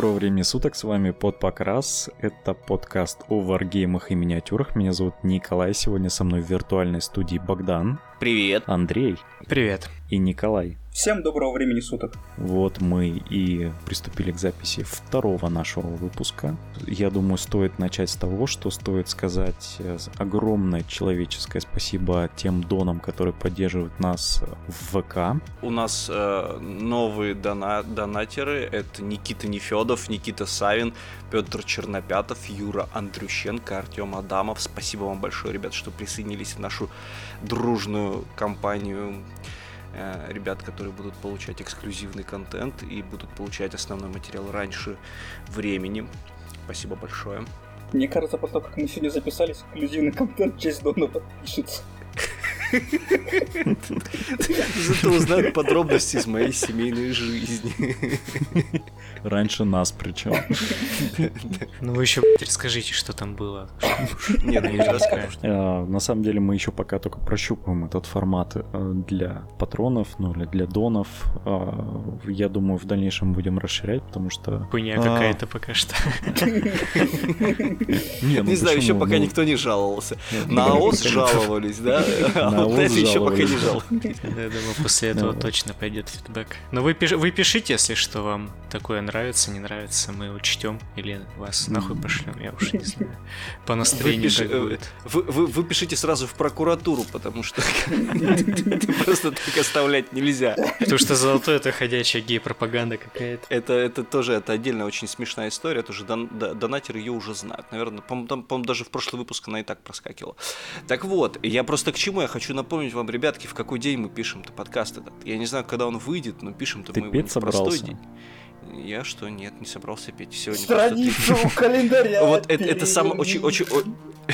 доброго 0.00 0.16
времени 0.16 0.40
суток, 0.40 0.76
с 0.76 0.84
вами 0.84 1.10
Под 1.10 1.38
Покрас. 1.38 2.08
Это 2.20 2.54
подкаст 2.54 3.18
о 3.28 3.40
варгеймах 3.40 4.10
и 4.10 4.14
миниатюрах. 4.14 4.74
Меня 4.74 4.94
зовут 4.94 5.12
Николай, 5.22 5.74
сегодня 5.74 6.08
со 6.08 6.24
мной 6.24 6.40
в 6.40 6.48
виртуальной 6.48 7.02
студии 7.02 7.36
Богдан. 7.36 8.00
Привет. 8.18 8.62
Андрей. 8.64 9.18
Привет. 9.46 9.90
И 10.08 10.16
Николай. 10.16 10.78
Всем 10.92 11.22
доброго 11.22 11.52
времени 11.52 11.78
суток. 11.78 12.14
Вот 12.36 12.80
мы 12.80 13.22
и 13.30 13.70
приступили 13.86 14.32
к 14.32 14.38
записи 14.38 14.82
второго 14.82 15.48
нашего 15.48 15.86
выпуска. 15.86 16.56
Я 16.84 17.10
думаю, 17.10 17.38
стоит 17.38 17.78
начать 17.78 18.10
с 18.10 18.16
того, 18.16 18.48
что 18.48 18.70
стоит 18.70 19.08
сказать 19.08 19.76
э, 19.78 19.98
огромное 20.18 20.82
человеческое 20.82 21.60
спасибо 21.60 22.28
тем 22.34 22.64
донам, 22.64 22.98
которые 22.98 23.32
поддерживают 23.32 23.98
нас 24.00 24.42
в 24.66 25.00
ВК. 25.00 25.40
У 25.62 25.70
нас 25.70 26.10
э, 26.12 26.58
новые 26.60 27.34
дона- 27.34 27.84
донатеры. 27.84 28.68
Это 28.70 29.02
Никита 29.04 29.46
Нефедов, 29.46 30.08
Никита 30.08 30.44
Савин, 30.44 30.92
Петр 31.30 31.62
Чернопятов, 31.62 32.46
Юра 32.46 32.88
Андрющенко, 32.92 33.78
Артем 33.78 34.16
Адамов. 34.16 34.60
Спасибо 34.60 35.04
вам 35.04 35.20
большое, 35.20 35.54
ребят, 35.54 35.72
что 35.72 35.92
присоединились 35.92 36.54
в 36.54 36.58
нашу 36.58 36.90
дружную 37.42 38.24
компанию 38.34 39.22
ребят, 40.28 40.62
которые 40.62 40.92
будут 40.92 41.14
получать 41.14 41.60
эксклюзивный 41.60 42.22
контент 42.22 42.82
и 42.82 43.02
будут 43.02 43.30
получать 43.30 43.74
основной 43.74 44.10
материал 44.10 44.50
раньше 44.50 44.96
времени. 45.48 46.06
Спасибо 46.64 46.96
большое. 46.96 47.44
Мне 47.92 48.06
кажется, 48.06 48.38
после 48.38 48.60
того, 48.60 48.66
как 48.66 48.76
мы 48.76 48.86
сегодня 48.86 49.10
записались, 49.10 49.62
эксклюзивный 49.62 50.12
контент 50.12 50.58
честь 50.58 50.82
Дона 50.82 51.06
подпишется. 51.06 51.82
Зато 54.88 55.10
узнают 55.10 55.54
подробности 55.54 56.16
из 56.16 56.26
моей 56.26 56.52
семейной 56.52 57.12
жизни. 57.12 57.96
Раньше 59.22 59.64
нас 59.64 59.92
причем. 59.92 60.34
Ну 61.80 61.94
вы 61.94 62.02
еще 62.02 62.22
расскажите, 62.40 62.92
что 62.94 63.12
там 63.12 63.34
было. 63.34 63.68
Нет, 64.44 64.64
не. 64.64 64.78
Э, 65.42 65.84
На 65.84 66.00
самом 66.00 66.22
деле 66.22 66.40
мы 66.40 66.54
еще 66.54 66.72
пока 66.72 66.98
только 66.98 67.18
прощупываем 67.18 67.84
этот 67.84 68.06
формат 68.06 68.52
э, 68.56 68.92
для 69.08 69.42
патронов, 69.58 70.08
ну 70.18 70.32
или 70.32 70.46
для 70.46 70.66
донов. 70.66 71.08
Э, 71.44 71.70
Я 72.26 72.48
думаю, 72.48 72.78
в 72.78 72.84
дальнейшем 72.86 73.32
будем 73.32 73.58
расширять, 73.58 74.02
потому 74.02 74.30
что... 74.30 74.66
Хуйня 74.70 74.94
А. 74.98 75.02
какая-то 75.02 75.46
пока 75.46 75.74
что. 75.74 75.94
Не, 78.22 78.42
ну 78.42 78.50
Не 78.50 78.56
знаю, 78.56 78.78
еще 78.78 78.94
пока 78.94 79.16
Ну, 79.16 79.18
никто 79.24 79.44
не 79.44 79.56
жаловался. 79.56 80.16
На 80.46 80.66
АОС 80.66 81.02
жаловались, 81.02 81.78
да? 81.78 82.02
На 82.68 82.82
АОС 82.82 82.92
это 82.92 83.00
еще 83.00 83.24
пока 83.24 83.36
не 83.36 83.46
жаловались. 83.56 84.16
Я 84.22 84.48
думаю, 84.48 84.74
после 84.82 85.08
этого 85.10 85.34
точно 85.34 85.74
пойдет 85.74 86.08
фидбэк. 86.08 86.48
Но 86.72 86.82
вы, 86.82 86.92
пиш- 86.92 87.16
вы 87.16 87.30
пишите, 87.30 87.74
если 87.74 87.94
что 87.94 88.22
вам 88.22 88.50
такое 88.70 89.00
нравится, 89.00 89.50
не 89.50 89.58
нравится, 89.60 90.12
мы 90.12 90.30
учтем 90.32 90.78
или 90.96 91.20
вас 91.36 91.68
нахуй 91.68 91.96
пошлем, 91.96 92.38
я 92.40 92.52
уж 92.52 92.72
не 92.72 92.80
знаю. 92.84 93.16
По 93.66 93.74
настроению 93.74 94.30
как 94.36 94.60
будет. 94.60 94.90
Вы, 95.04 95.22
вы, 95.22 95.64
пишите 95.64 95.96
сразу 95.96 96.26
в 96.26 96.34
прокуратуру, 96.34 97.04
потому 97.12 97.42
что 97.42 97.62
просто 99.04 99.32
так 99.32 99.56
оставлять 99.58 100.12
нельзя. 100.12 100.56
Потому 100.78 100.98
что 100.98 101.14
золотой 101.14 101.56
это 101.56 101.72
ходячая 101.72 102.22
гей-пропаганда 102.22 102.96
какая-то. 102.96 103.46
Это, 103.48 103.72
это 103.74 104.04
тоже 104.04 104.32
это 104.34 104.52
отдельная 104.52 104.86
очень 104.86 105.08
смешная 105.08 105.48
история. 105.48 105.82
Тоже 105.82 106.04
дон- 106.04 106.28
донатеры 106.54 106.98
ее 106.98 107.12
уже 107.12 107.34
знают. 107.34 107.70
Наверное, 107.72 108.00
по-моему, 108.02 108.64
даже 108.64 108.84
в 108.84 108.90
прошлый 108.90 109.18
выпуск 109.20 109.48
она 109.48 109.60
и 109.60 109.62
так 109.62 109.82
проскакивала. 109.82 110.36
Так 110.86 111.04
вот, 111.04 111.38
я 111.44 111.64
просто 111.64 111.92
к 111.92 111.96
чему? 111.96 112.20
Я 112.22 112.28
хочу 112.28 112.49
напомнить 112.54 112.92
вам, 112.92 113.08
ребятки, 113.10 113.46
в 113.46 113.54
какой 113.54 113.78
день 113.78 113.98
мы 113.98 114.08
пишем-то 114.08 114.52
подкаст 114.52 114.98
этот. 114.98 115.12
Я 115.24 115.38
не 115.38 115.46
знаю, 115.46 115.64
когда 115.64 115.86
он 115.86 115.98
выйдет, 115.98 116.42
но 116.42 116.52
пишем-то 116.52 116.92
Ты 116.92 117.00
мы 117.00 117.06
его 117.06 117.12
петь 117.12 117.30
в 117.30 117.40
простой 117.40 117.78
собрался? 117.78 117.84
день. 117.84 117.98
Я 118.84 119.04
что, 119.04 119.28
нет, 119.28 119.60
не 119.60 119.66
собрался 119.66 120.12
петь. 120.12 120.32
Сегодня 120.32 120.62
Страницу 120.62 121.36
календаря. 121.54 122.24
вот 122.24 122.50
это, 122.50 122.64
это 122.64 122.86
самое 122.86 123.14
очень, 123.14 123.40
очень, 123.40 123.66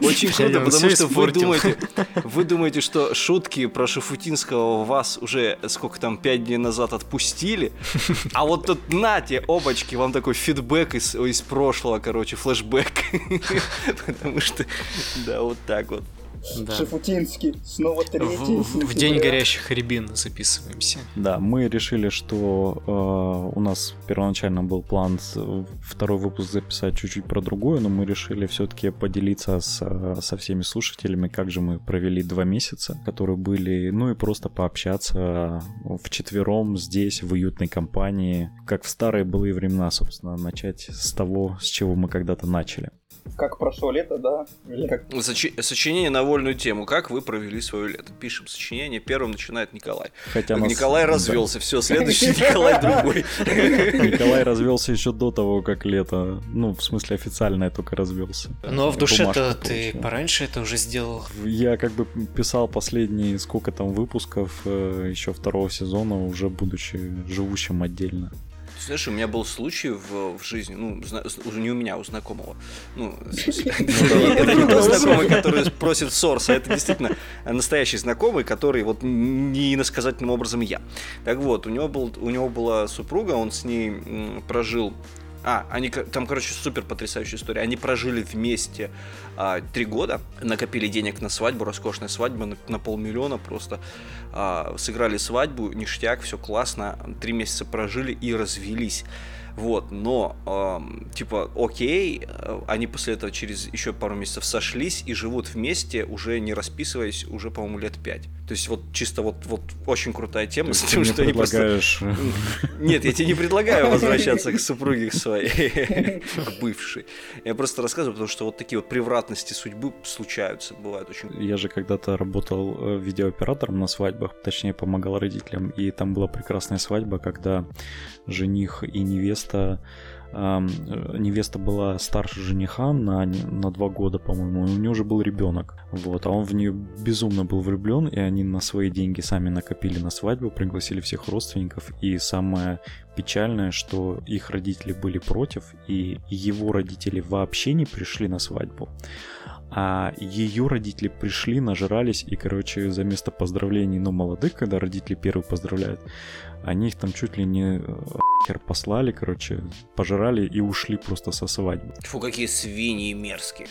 очень 0.00 0.32
круто, 0.32 0.60
потому 0.60 0.90
что 0.90 1.06
вы 1.06 1.32
думаете, 1.32 1.76
вы 2.24 2.44
думаете, 2.44 2.80
что 2.80 3.14
шутки 3.14 3.66
про 3.66 3.86
Шафутинского 3.86 4.84
вас 4.84 5.18
уже 5.18 5.58
сколько 5.68 6.00
там 6.00 6.18
пять 6.18 6.44
дней 6.44 6.56
назад 6.56 6.92
отпустили, 6.92 7.72
а 8.32 8.44
вот 8.44 8.66
тут 8.66 8.92
нате, 8.92 9.44
обочки, 9.46 9.94
вам 9.94 10.12
такой 10.12 10.34
фидбэк 10.34 10.94
из, 10.94 11.14
из 11.14 11.42
прошлого, 11.42 11.98
короче, 11.98 12.36
флешбэк, 12.36 12.92
потому 14.06 14.40
что, 14.40 14.66
да, 15.26 15.42
вот 15.42 15.58
так 15.66 15.90
вот. 15.90 16.02
Да. 16.60 16.74
Шафутинский. 16.74 17.54
Снова 17.64 18.04
третий. 18.04 18.62
В, 18.62 18.86
в 18.86 18.94
день 18.94 19.18
горящих 19.18 19.70
рябин 19.70 20.10
записываемся. 20.14 20.98
Да, 21.16 21.38
мы 21.38 21.68
решили, 21.68 22.08
что 22.08 22.82
э, 22.86 23.56
у 23.56 23.60
нас 23.60 23.94
первоначально 24.06 24.62
был 24.62 24.82
план 24.82 25.18
второй 25.82 26.18
выпуск 26.18 26.50
записать 26.50 26.96
чуть-чуть 26.96 27.24
про 27.24 27.40
другое, 27.40 27.80
но 27.80 27.88
мы 27.88 28.04
решили 28.04 28.46
все-таки 28.46 28.90
поделиться 28.90 29.60
с, 29.60 30.20
со 30.20 30.36
всеми 30.36 30.62
слушателями, 30.62 31.28
как 31.28 31.50
же 31.50 31.60
мы 31.60 31.78
провели 31.78 32.22
два 32.22 32.44
месяца, 32.44 32.98
которые 33.04 33.36
были, 33.36 33.90
ну 33.90 34.10
и 34.10 34.14
просто 34.14 34.48
пообщаться 34.48 35.62
в 35.84 36.10
четвером 36.10 36.76
здесь, 36.76 37.22
в 37.22 37.32
уютной 37.32 37.68
компании, 37.68 38.50
как 38.66 38.84
в 38.84 38.88
старые 38.88 39.24
былые 39.24 39.54
времена, 39.54 39.90
собственно, 39.90 40.36
начать 40.36 40.88
с 40.90 41.12
того, 41.12 41.58
с 41.60 41.66
чего 41.66 41.94
мы 41.94 42.08
когда-то 42.08 42.46
начали. 42.46 42.90
Как 43.36 43.58
прошло 43.58 43.90
лето, 43.90 44.18
да? 44.18 44.46
Или 44.72 44.86
как... 44.86 45.08
Сочи- 45.22 45.60
Сочинение 45.60 46.10
на 46.10 46.22
вольную 46.22 46.54
тему. 46.54 46.86
Как 46.86 47.10
вы 47.10 47.20
провели 47.22 47.60
свое 47.60 47.88
лето? 47.88 48.12
Пишем 48.20 48.46
сочинение. 48.46 49.00
Первым 49.00 49.32
начинает 49.32 49.72
Николай. 49.72 50.10
Хотя 50.32 50.56
нас- 50.56 50.68
Николай 50.70 51.04
да. 51.04 51.12
развелся. 51.12 51.58
Все, 51.58 51.80
следующий 51.80 52.28
Николай 52.28 52.80
другой. 52.80 53.24
Николай 54.10 54.42
развелся 54.42 54.92
еще 54.92 55.12
до 55.12 55.30
того, 55.30 55.62
как 55.62 55.84
лето, 55.84 56.42
ну, 56.52 56.74
в 56.74 56.82
смысле 56.82 57.16
официально 57.16 57.64
я 57.64 57.70
только 57.70 57.96
развелся. 57.96 58.50
Но 58.62 58.90
в 58.90 58.96
душе-то 58.96 59.54
ты 59.54 59.92
пораньше 60.00 60.44
это 60.44 60.60
уже 60.60 60.76
сделал. 60.76 61.24
Я 61.44 61.76
как 61.76 61.92
бы 61.92 62.06
писал 62.36 62.68
последние 62.68 63.38
сколько 63.38 63.72
там 63.72 63.92
выпусков 63.92 64.62
э, 64.64 65.08
еще 65.10 65.32
второго 65.32 65.70
сезона, 65.70 66.24
уже 66.24 66.48
будучи 66.48 66.98
живущим 67.28 67.82
отдельно. 67.82 68.30
Знаешь, 68.88 69.06
у 69.06 69.10
меня 69.10 69.28
был 69.28 69.44
случай 69.44 69.90
в, 69.90 70.38
в 70.38 70.42
жизни, 70.42 70.74
ну, 70.74 71.02
зна- 71.04 71.22
не 71.56 71.70
у 71.70 71.74
меня, 71.74 71.92
а 71.92 71.96
у 71.98 72.04
знакомого. 72.04 72.56
Ну, 72.96 73.14
это 73.26 74.54
не 74.54 74.66
тот 74.66 74.82
знакомый, 74.84 75.28
который 75.28 75.70
просит 75.70 76.10
сорс, 76.10 76.48
а 76.48 76.54
это 76.54 76.70
действительно 76.70 77.14
настоящий 77.44 77.98
знакомый, 77.98 78.44
который 78.44 78.82
вот 78.84 79.02
не 79.02 79.74
иносказательным 79.74 80.30
образом 80.30 80.60
я. 80.62 80.80
Так 81.26 81.36
вот, 81.36 81.66
у 81.66 81.70
него, 81.70 81.86
был, 81.88 82.14
у 82.18 82.30
него 82.30 82.48
была 82.48 82.88
супруга, 82.88 83.32
он 83.32 83.50
с 83.50 83.64
ней 83.66 83.92
прожил 84.48 84.94
а, 85.50 85.66
они 85.70 85.88
там, 85.88 86.26
короче, 86.26 86.52
супер 86.52 86.82
потрясающая 86.82 87.38
история. 87.38 87.62
Они 87.62 87.74
прожили 87.74 88.20
вместе 88.20 88.90
а, 89.34 89.62
три 89.72 89.86
года, 89.86 90.20
накопили 90.42 90.88
денег 90.88 91.22
на 91.22 91.30
свадьбу, 91.30 91.64
роскошная 91.64 92.08
свадьба 92.08 92.44
на, 92.44 92.58
на 92.68 92.78
полмиллиона 92.78 93.38
просто. 93.38 93.80
А, 94.34 94.74
сыграли 94.76 95.16
свадьбу, 95.16 95.72
ништяк, 95.72 96.20
все 96.20 96.36
классно. 96.36 96.98
Три 97.22 97.32
месяца 97.32 97.64
прожили 97.64 98.12
и 98.12 98.34
развелись. 98.34 99.06
Вот, 99.56 99.90
но, 99.90 100.36
ам, 100.44 101.08
типа, 101.14 101.50
окей, 101.56 102.22
э, 102.28 102.60
они 102.68 102.86
после 102.86 103.14
этого 103.14 103.32
через 103.32 103.72
еще 103.72 103.94
пару 103.94 104.14
месяцев 104.14 104.44
сошлись 104.44 105.02
и 105.06 105.14
живут 105.14 105.48
вместе, 105.48 106.04
уже 106.04 106.40
не 106.40 106.52
расписываясь, 106.52 107.24
уже, 107.24 107.50
по-моему, 107.50 107.78
лет 107.78 107.98
пять. 107.98 108.28
То 108.48 108.52
есть 108.52 108.66
вот 108.68 108.80
чисто 108.94 109.20
вот, 109.20 109.44
вот 109.44 109.60
очень 109.84 110.14
крутая 110.14 110.46
тема 110.46 110.72
с 110.72 110.80
Ты 110.80 110.86
тем, 110.86 111.00
мне 111.02 111.12
что 111.12 111.22
они 111.22 111.34
просто... 111.34 111.56
предлагаешь 111.58 112.00
Нет, 112.80 113.04
я 113.04 113.12
тебе 113.12 113.26
не 113.26 113.34
предлагаю 113.34 113.90
возвращаться 113.90 114.52
к 114.52 114.58
супруге 114.58 115.12
своей, 115.12 116.20
к 116.20 116.58
бывшей. 116.58 117.04
Я 117.44 117.54
просто 117.54 117.82
рассказываю, 117.82 118.14
потому 118.14 118.28
что 118.28 118.46
вот 118.46 118.56
такие 118.56 118.78
вот 118.78 118.88
превратности 118.88 119.52
судьбы 119.52 119.92
случаются, 120.02 120.72
бывают 120.72 121.10
очень. 121.10 121.30
Я 121.42 121.58
же 121.58 121.68
когда-то 121.68 122.16
работал 122.16 122.74
э, 122.80 122.98
видеооператором 122.98 123.78
на 123.78 123.86
свадьбах, 123.86 124.32
точнее 124.42 124.72
помогал 124.72 125.18
родителям, 125.18 125.68
и 125.68 125.90
там 125.90 126.14
была 126.14 126.26
прекрасная 126.26 126.78
свадьба, 126.78 127.18
когда 127.18 127.66
жених 128.26 128.82
и 128.82 129.00
невеста 129.00 129.78
невеста 130.32 131.58
была 131.58 131.98
старше 131.98 132.40
жениха 132.40 132.92
на, 132.92 133.24
на 133.24 133.70
два 133.70 133.88
года, 133.88 134.18
по-моему, 134.18 134.66
и 134.66 134.70
у 134.70 134.78
нее 134.78 134.90
уже 134.90 135.04
был 135.04 135.22
ребенок. 135.22 135.74
Вот, 135.90 136.26
а 136.26 136.30
он 136.30 136.44
в 136.44 136.54
нее 136.54 136.72
безумно 136.72 137.44
был 137.44 137.60
влюблен, 137.60 138.08
и 138.08 138.18
они 138.18 138.44
на 138.44 138.60
свои 138.60 138.90
деньги 138.90 139.20
сами 139.20 139.48
накопили 139.48 139.98
на 139.98 140.10
свадьбу, 140.10 140.50
пригласили 140.50 141.00
всех 141.00 141.28
родственников. 141.28 141.90
И 142.02 142.18
самое 142.18 142.80
печальное, 143.16 143.70
что 143.70 144.22
их 144.26 144.50
родители 144.50 144.92
были 144.92 145.18
против, 145.18 145.74
и 145.86 146.18
его 146.28 146.72
родители 146.72 147.20
вообще 147.20 147.72
не 147.72 147.86
пришли 147.86 148.28
на 148.28 148.38
свадьбу. 148.38 148.88
А 149.70 150.14
ее 150.18 150.66
родители 150.66 151.08
пришли, 151.08 151.60
нажрались, 151.60 152.24
и, 152.26 152.36
короче, 152.36 152.90
за 152.90 153.04
место 153.04 153.30
поздравлений, 153.30 153.98
ну, 153.98 154.12
молодых, 154.12 154.54
когда 154.54 154.78
родители 154.78 155.14
первые 155.14 155.44
поздравляют, 155.44 156.00
они 156.64 156.88
их 156.88 156.96
там 156.96 157.12
чуть 157.12 157.36
ли 157.36 157.44
не 157.44 157.78
э, 157.78 157.82
хер 158.46 158.58
послали, 158.58 159.12
короче, 159.12 159.62
пожрали 159.96 160.46
и 160.46 160.60
ушли 160.60 160.96
просто 160.96 161.32
со 161.32 161.46
свадьбы. 161.46 161.94
Фу, 162.00 162.20
какие 162.20 162.46
свиньи 162.46 163.12
мерзкие. 163.12 163.68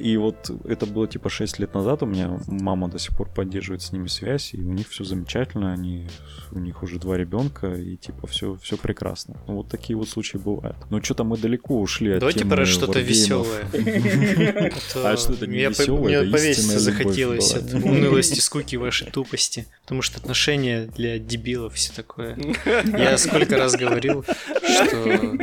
И 0.00 0.16
вот 0.16 0.50
это 0.64 0.86
было 0.86 1.06
типа 1.06 1.28
6 1.28 1.58
лет 1.58 1.74
назад, 1.74 2.02
у 2.02 2.06
меня 2.06 2.40
мама 2.46 2.88
до 2.88 2.98
сих 2.98 3.14
пор 3.16 3.28
поддерживает 3.28 3.82
с 3.82 3.92
ними 3.92 4.06
связь, 4.08 4.54
и 4.54 4.58
у 4.58 4.72
них 4.72 4.88
все 4.88 5.04
замечательно, 5.04 5.72
они, 5.72 6.08
у 6.52 6.58
них 6.58 6.82
уже 6.82 6.98
два 6.98 7.18
ребенка, 7.18 7.74
и 7.74 7.96
типа 7.96 8.26
все, 8.26 8.56
все 8.62 8.76
прекрасно. 8.76 9.36
Ну, 9.46 9.56
вот 9.56 9.68
такие 9.68 9.96
вот 9.96 10.08
случаи 10.08 10.38
бывают. 10.38 10.76
Но 10.88 11.02
что-то 11.02 11.24
мы 11.24 11.36
далеко 11.36 11.78
ушли 11.78 12.12
от 12.12 12.20
Давайте 12.20 12.40
темы 12.40 12.56
про 12.56 12.66
что-то 12.66 13.00
веселое. 13.00 13.64
А 14.96 15.16
что 15.16 15.34
это 15.34 15.46
не 15.46 15.58
весёлое, 15.58 16.22
Мне 16.22 16.32
повеситься 16.32 16.78
захотелось 16.78 17.54
от 17.54 17.72
унылости, 17.74 18.40
скуки 18.40 18.76
вашей 18.76 19.10
тупости. 19.10 19.66
Потому 19.82 20.02
что 20.02 20.18
отношения 20.18 20.86
для 20.86 21.18
дебилов 21.18 21.74
все 21.74 21.92
такое. 21.92 22.36
Я 22.86 23.18
сколько 23.18 23.56
раз 23.56 23.76
говорил, 23.76 24.24
что 24.24 25.38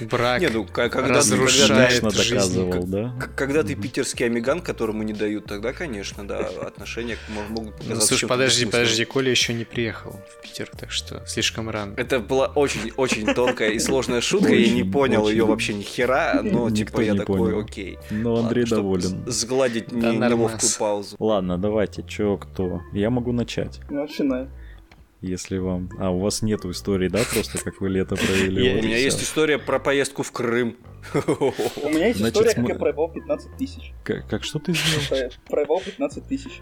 брак 0.00 0.42
ну, 0.52 0.66
разрушает 0.92 2.00
Конечно, 2.00 2.10
жизнь. 2.10 2.34
доказывал, 2.34 2.86
да? 2.86 3.14
к- 3.20 3.34
когда 3.34 3.62
ты 3.62 3.74
питерский 3.92 4.24
амиган, 4.26 4.60
которому 4.62 5.02
не 5.02 5.12
дают, 5.12 5.44
тогда, 5.44 5.72
конечно, 5.74 6.26
да, 6.26 6.38
отношения 6.66 7.18
мо- 7.28 7.42
могут 7.50 7.72
Ну, 7.72 7.76
показаться 7.78 8.06
слушай, 8.08 8.20
чем-то 8.20 8.34
подожди, 8.34 8.64
подожди, 8.64 9.04
Коля 9.04 9.30
еще 9.30 9.52
не 9.52 9.64
приехал 9.64 10.12
в 10.12 10.42
Питер, 10.42 10.70
так 10.78 10.90
что 10.90 11.22
слишком 11.26 11.68
рано. 11.68 11.92
Это 11.98 12.18
была 12.18 12.46
очень-очень 12.46 13.34
тонкая 13.34 13.70
и 13.70 13.78
сложная 13.78 14.22
шутка, 14.22 14.54
я 14.54 14.66
не 14.72 14.80
Очень, 14.82 14.92
понял 14.92 15.28
ее 15.28 15.44
вообще 15.44 15.74
ни 15.74 15.82
хера, 15.82 16.40
но 16.42 16.70
типа 16.70 17.00
я 17.02 17.14
такой, 17.14 17.38
понял. 17.38 17.58
окей. 17.60 17.98
Но 18.10 18.36
Андрей 18.36 18.64
доволен. 18.64 19.24
Сгладить 19.26 19.92
неловкую 19.92 20.70
паузу. 20.78 21.16
Ладно, 21.18 21.58
давайте, 21.58 22.02
чё, 22.02 22.38
кто? 22.38 22.80
Я 22.94 23.10
могу 23.10 23.32
начать, 23.32 23.80
Начинай. 23.90 24.46
Если 25.22 25.58
вам... 25.58 25.88
А, 25.98 26.10
у 26.10 26.18
вас 26.18 26.42
нету 26.42 26.70
истории, 26.70 27.08
да, 27.08 27.20
просто 27.32 27.58
как 27.62 27.80
вы 27.80 27.88
лето 27.88 28.16
провели? 28.16 28.78
У 28.80 28.82
меня 28.82 28.96
есть 28.98 29.22
история 29.22 29.58
про 29.58 29.78
поездку 29.78 30.22
в 30.22 30.32
Крым. 30.32 30.76
У 31.14 31.88
меня 31.88 32.08
есть 32.08 32.20
история, 32.20 32.54
как 32.54 32.68
я 32.68 32.74
проебал 32.74 33.10
15 33.12 33.56
тысяч. 33.56 33.92
Как, 34.04 34.44
что 34.44 34.58
ты 34.58 34.74
сделал? 34.74 35.30
Про- 35.46 35.54
Проебал 35.56 35.80
15 35.80 36.26
тысяч. 36.28 36.60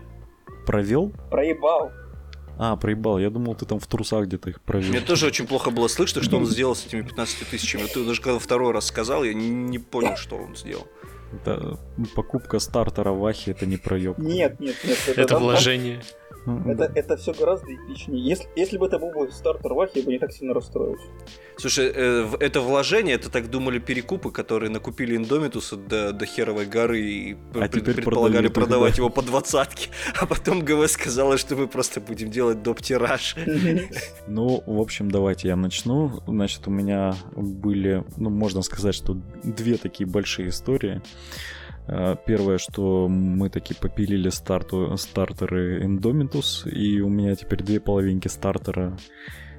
Провел? 0.67 1.13
Проебал. 1.31 1.91
А, 2.59 2.77
проебал. 2.77 3.19
Я 3.19 3.31
думал, 3.31 3.55
ты 3.55 3.65
там 3.65 3.81
в 3.81 3.87
трусах 3.87 4.27
где-то 4.27 4.51
их 4.51 4.61
провел. 4.61 4.91
Мне 4.91 5.01
тоже 5.01 5.27
очень 5.27 5.47
плохо 5.47 5.71
было 5.71 5.89
слышно, 5.89 6.23
что 6.23 6.37
он 6.37 6.45
сделал 6.47 6.77
с 6.77 6.85
этими 6.87 7.01
15 7.01 7.49
тысячами. 7.49 7.85
Ты 7.87 8.05
даже 8.05 8.21
когда 8.21 8.39
второй 8.39 8.73
раз 8.75 8.87
сказал, 8.87 9.25
я 9.25 9.33
не- 9.33 9.79
понял, 9.79 10.17
что 10.17 10.37
он 10.37 10.55
сделал. 10.55 10.87
Это 11.33 11.79
покупка 12.15 12.59
стартера 12.59 13.13
в 13.13 13.25
Ахе, 13.25 13.53
это 13.53 13.65
не 13.65 13.77
проеб. 13.79 14.19
Нет, 14.19 14.61
нет, 14.61 14.77
нет. 14.85 14.99
Это 15.07 15.27
там- 15.27 15.43
вложение. 16.45 16.73
Это, 16.73 16.93
это 16.95 17.17
все 17.17 17.33
гораздо 17.33 17.67
эпичнее. 17.75 18.23
Если, 18.23 18.49
если 18.57 18.79
бы 18.79 18.87
это 18.87 18.99
был 18.99 19.11
бы 19.11 19.31
стартер 19.31 19.75
Вахи, 19.75 19.99
я 19.99 20.05
бы 20.05 20.13
не 20.13 20.19
так 20.19 20.33
сильно 20.33 20.55
расстроился. 20.55 21.05
Слушай, 21.57 21.93
э, 21.95 22.29
это 22.41 22.61
вложение, 22.61 23.15
это 23.17 23.31
так 23.31 23.51
думали 23.51 23.79
перекупы, 23.79 24.31
которые 24.31 24.71
накупили 24.71 25.17
Индомитуса 25.17 25.77
до, 25.77 26.13
до 26.13 26.27
херовой 26.27 26.67
горы 26.67 27.01
и 27.01 27.37
А 27.55 27.69
пред- 27.69 27.85
предполагали 27.85 28.49
продавать 28.49 28.93
да. 28.93 28.99
его 28.99 29.11
по 29.11 29.23
двадцатке, 29.23 29.91
а 30.19 30.27
потом 30.27 30.61
ГВ 30.65 30.89
сказала, 30.89 31.37
что 31.39 31.57
мы 31.57 31.69
просто 31.69 32.01
будем 32.01 32.31
делать 32.31 32.63
доп-тираж. 32.63 33.37
Ну, 34.27 34.63
в 34.67 34.81
общем, 34.81 35.11
давайте 35.11 35.49
я 35.49 35.57
начну. 35.57 36.21
Значит, 36.27 36.67
у 36.67 36.71
меня 36.71 37.15
были, 37.37 38.05
ну, 38.17 38.31
можно 38.31 38.63
сказать, 38.63 38.95
что 38.95 39.17
две 39.43 39.77
такие 39.77 40.09
большие 40.09 40.49
истории. 40.49 41.03
Э, 41.91 42.15
Первое, 42.27 42.59
что 42.59 43.09
мы 43.09 43.51
таки 43.51 43.75
попилили 43.75 44.29
старту, 44.31 44.97
стартеры 44.97 45.83
Indomitus, 45.85 46.69
и 46.71 47.01
у 47.01 47.09
меня 47.09 47.35
теперь 47.35 47.63
две 47.63 47.81
половинки 47.81 48.29
стартера. 48.29 48.97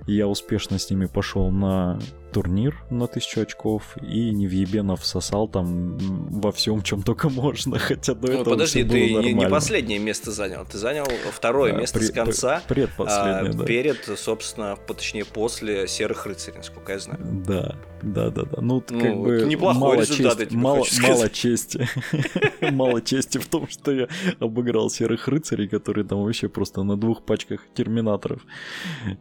И 0.08 0.14
я 0.16 0.28
успешно 0.28 0.80
с 0.80 0.90
ними 0.90 1.06
пошел 1.06 1.52
на 1.52 2.00
турнир 2.34 2.76
на 2.90 3.06
1000 3.06 3.42
очков, 3.42 3.96
и 4.02 4.32
Невъебенов 4.32 5.06
сосал 5.06 5.48
там 5.48 5.98
м, 6.00 6.40
во 6.42 6.52
всем, 6.52 6.82
чем 6.82 7.04
только 7.04 7.30
можно, 7.30 7.78
хотя 7.80 8.16
до 8.16 8.28
Ну, 8.28 8.34
этого 8.42 8.54
подожди, 8.54 8.80
всё 8.84 8.90
ты 8.90 8.96
было 8.96 8.98
не, 9.22 9.28
не 9.28 9.34
нормально. 9.34 9.50
последнее 9.56 10.00
место 10.00 10.32
занял, 10.32 10.66
ты 10.66 10.78
занял 10.80 11.06
второе 11.32 11.74
А, 11.74 11.78
место 11.78 12.00
при- 12.00 12.06
с 12.06 12.12
конца. 12.12 12.62
Предпоследнее, 12.68 13.52
а, 13.52 13.54
да. 13.54 13.66
Перед, 13.66 13.98
собственно, 14.18 14.76
точнее, 14.88 15.26
после 15.26 15.88
серых 15.88 16.26
рыцарей, 16.26 16.58
насколько 16.58 16.94
я 16.94 17.00
знаю. 17.00 17.20
Да, 17.46 17.76
да, 18.04 18.30
да, 18.30 18.44
да. 18.44 18.62
Ну, 18.62 18.84
Ну, 18.90 19.00
как 19.00 19.18
бы 19.18 19.36
это 19.36 19.46
неплохой 19.46 19.82
мало 19.82 20.02
результат, 20.02 20.40
чести, 20.40 20.56
мало, 20.56 20.86
мало 21.02 21.30
чести. 21.30 21.88
мало 22.72 23.02
чести 23.02 23.38
в 23.38 23.48
том, 23.48 23.68
что 23.68 23.92
я 23.92 24.08
обыграл 24.40 24.90
серых 24.90 25.28
рыцарей, 25.28 25.68
которые 25.68 26.06
там 26.06 26.24
вообще 26.24 26.50
просто 26.50 26.84
на 26.84 26.98
двух 26.98 27.24
пачках 27.24 27.62
терминаторов 27.74 28.42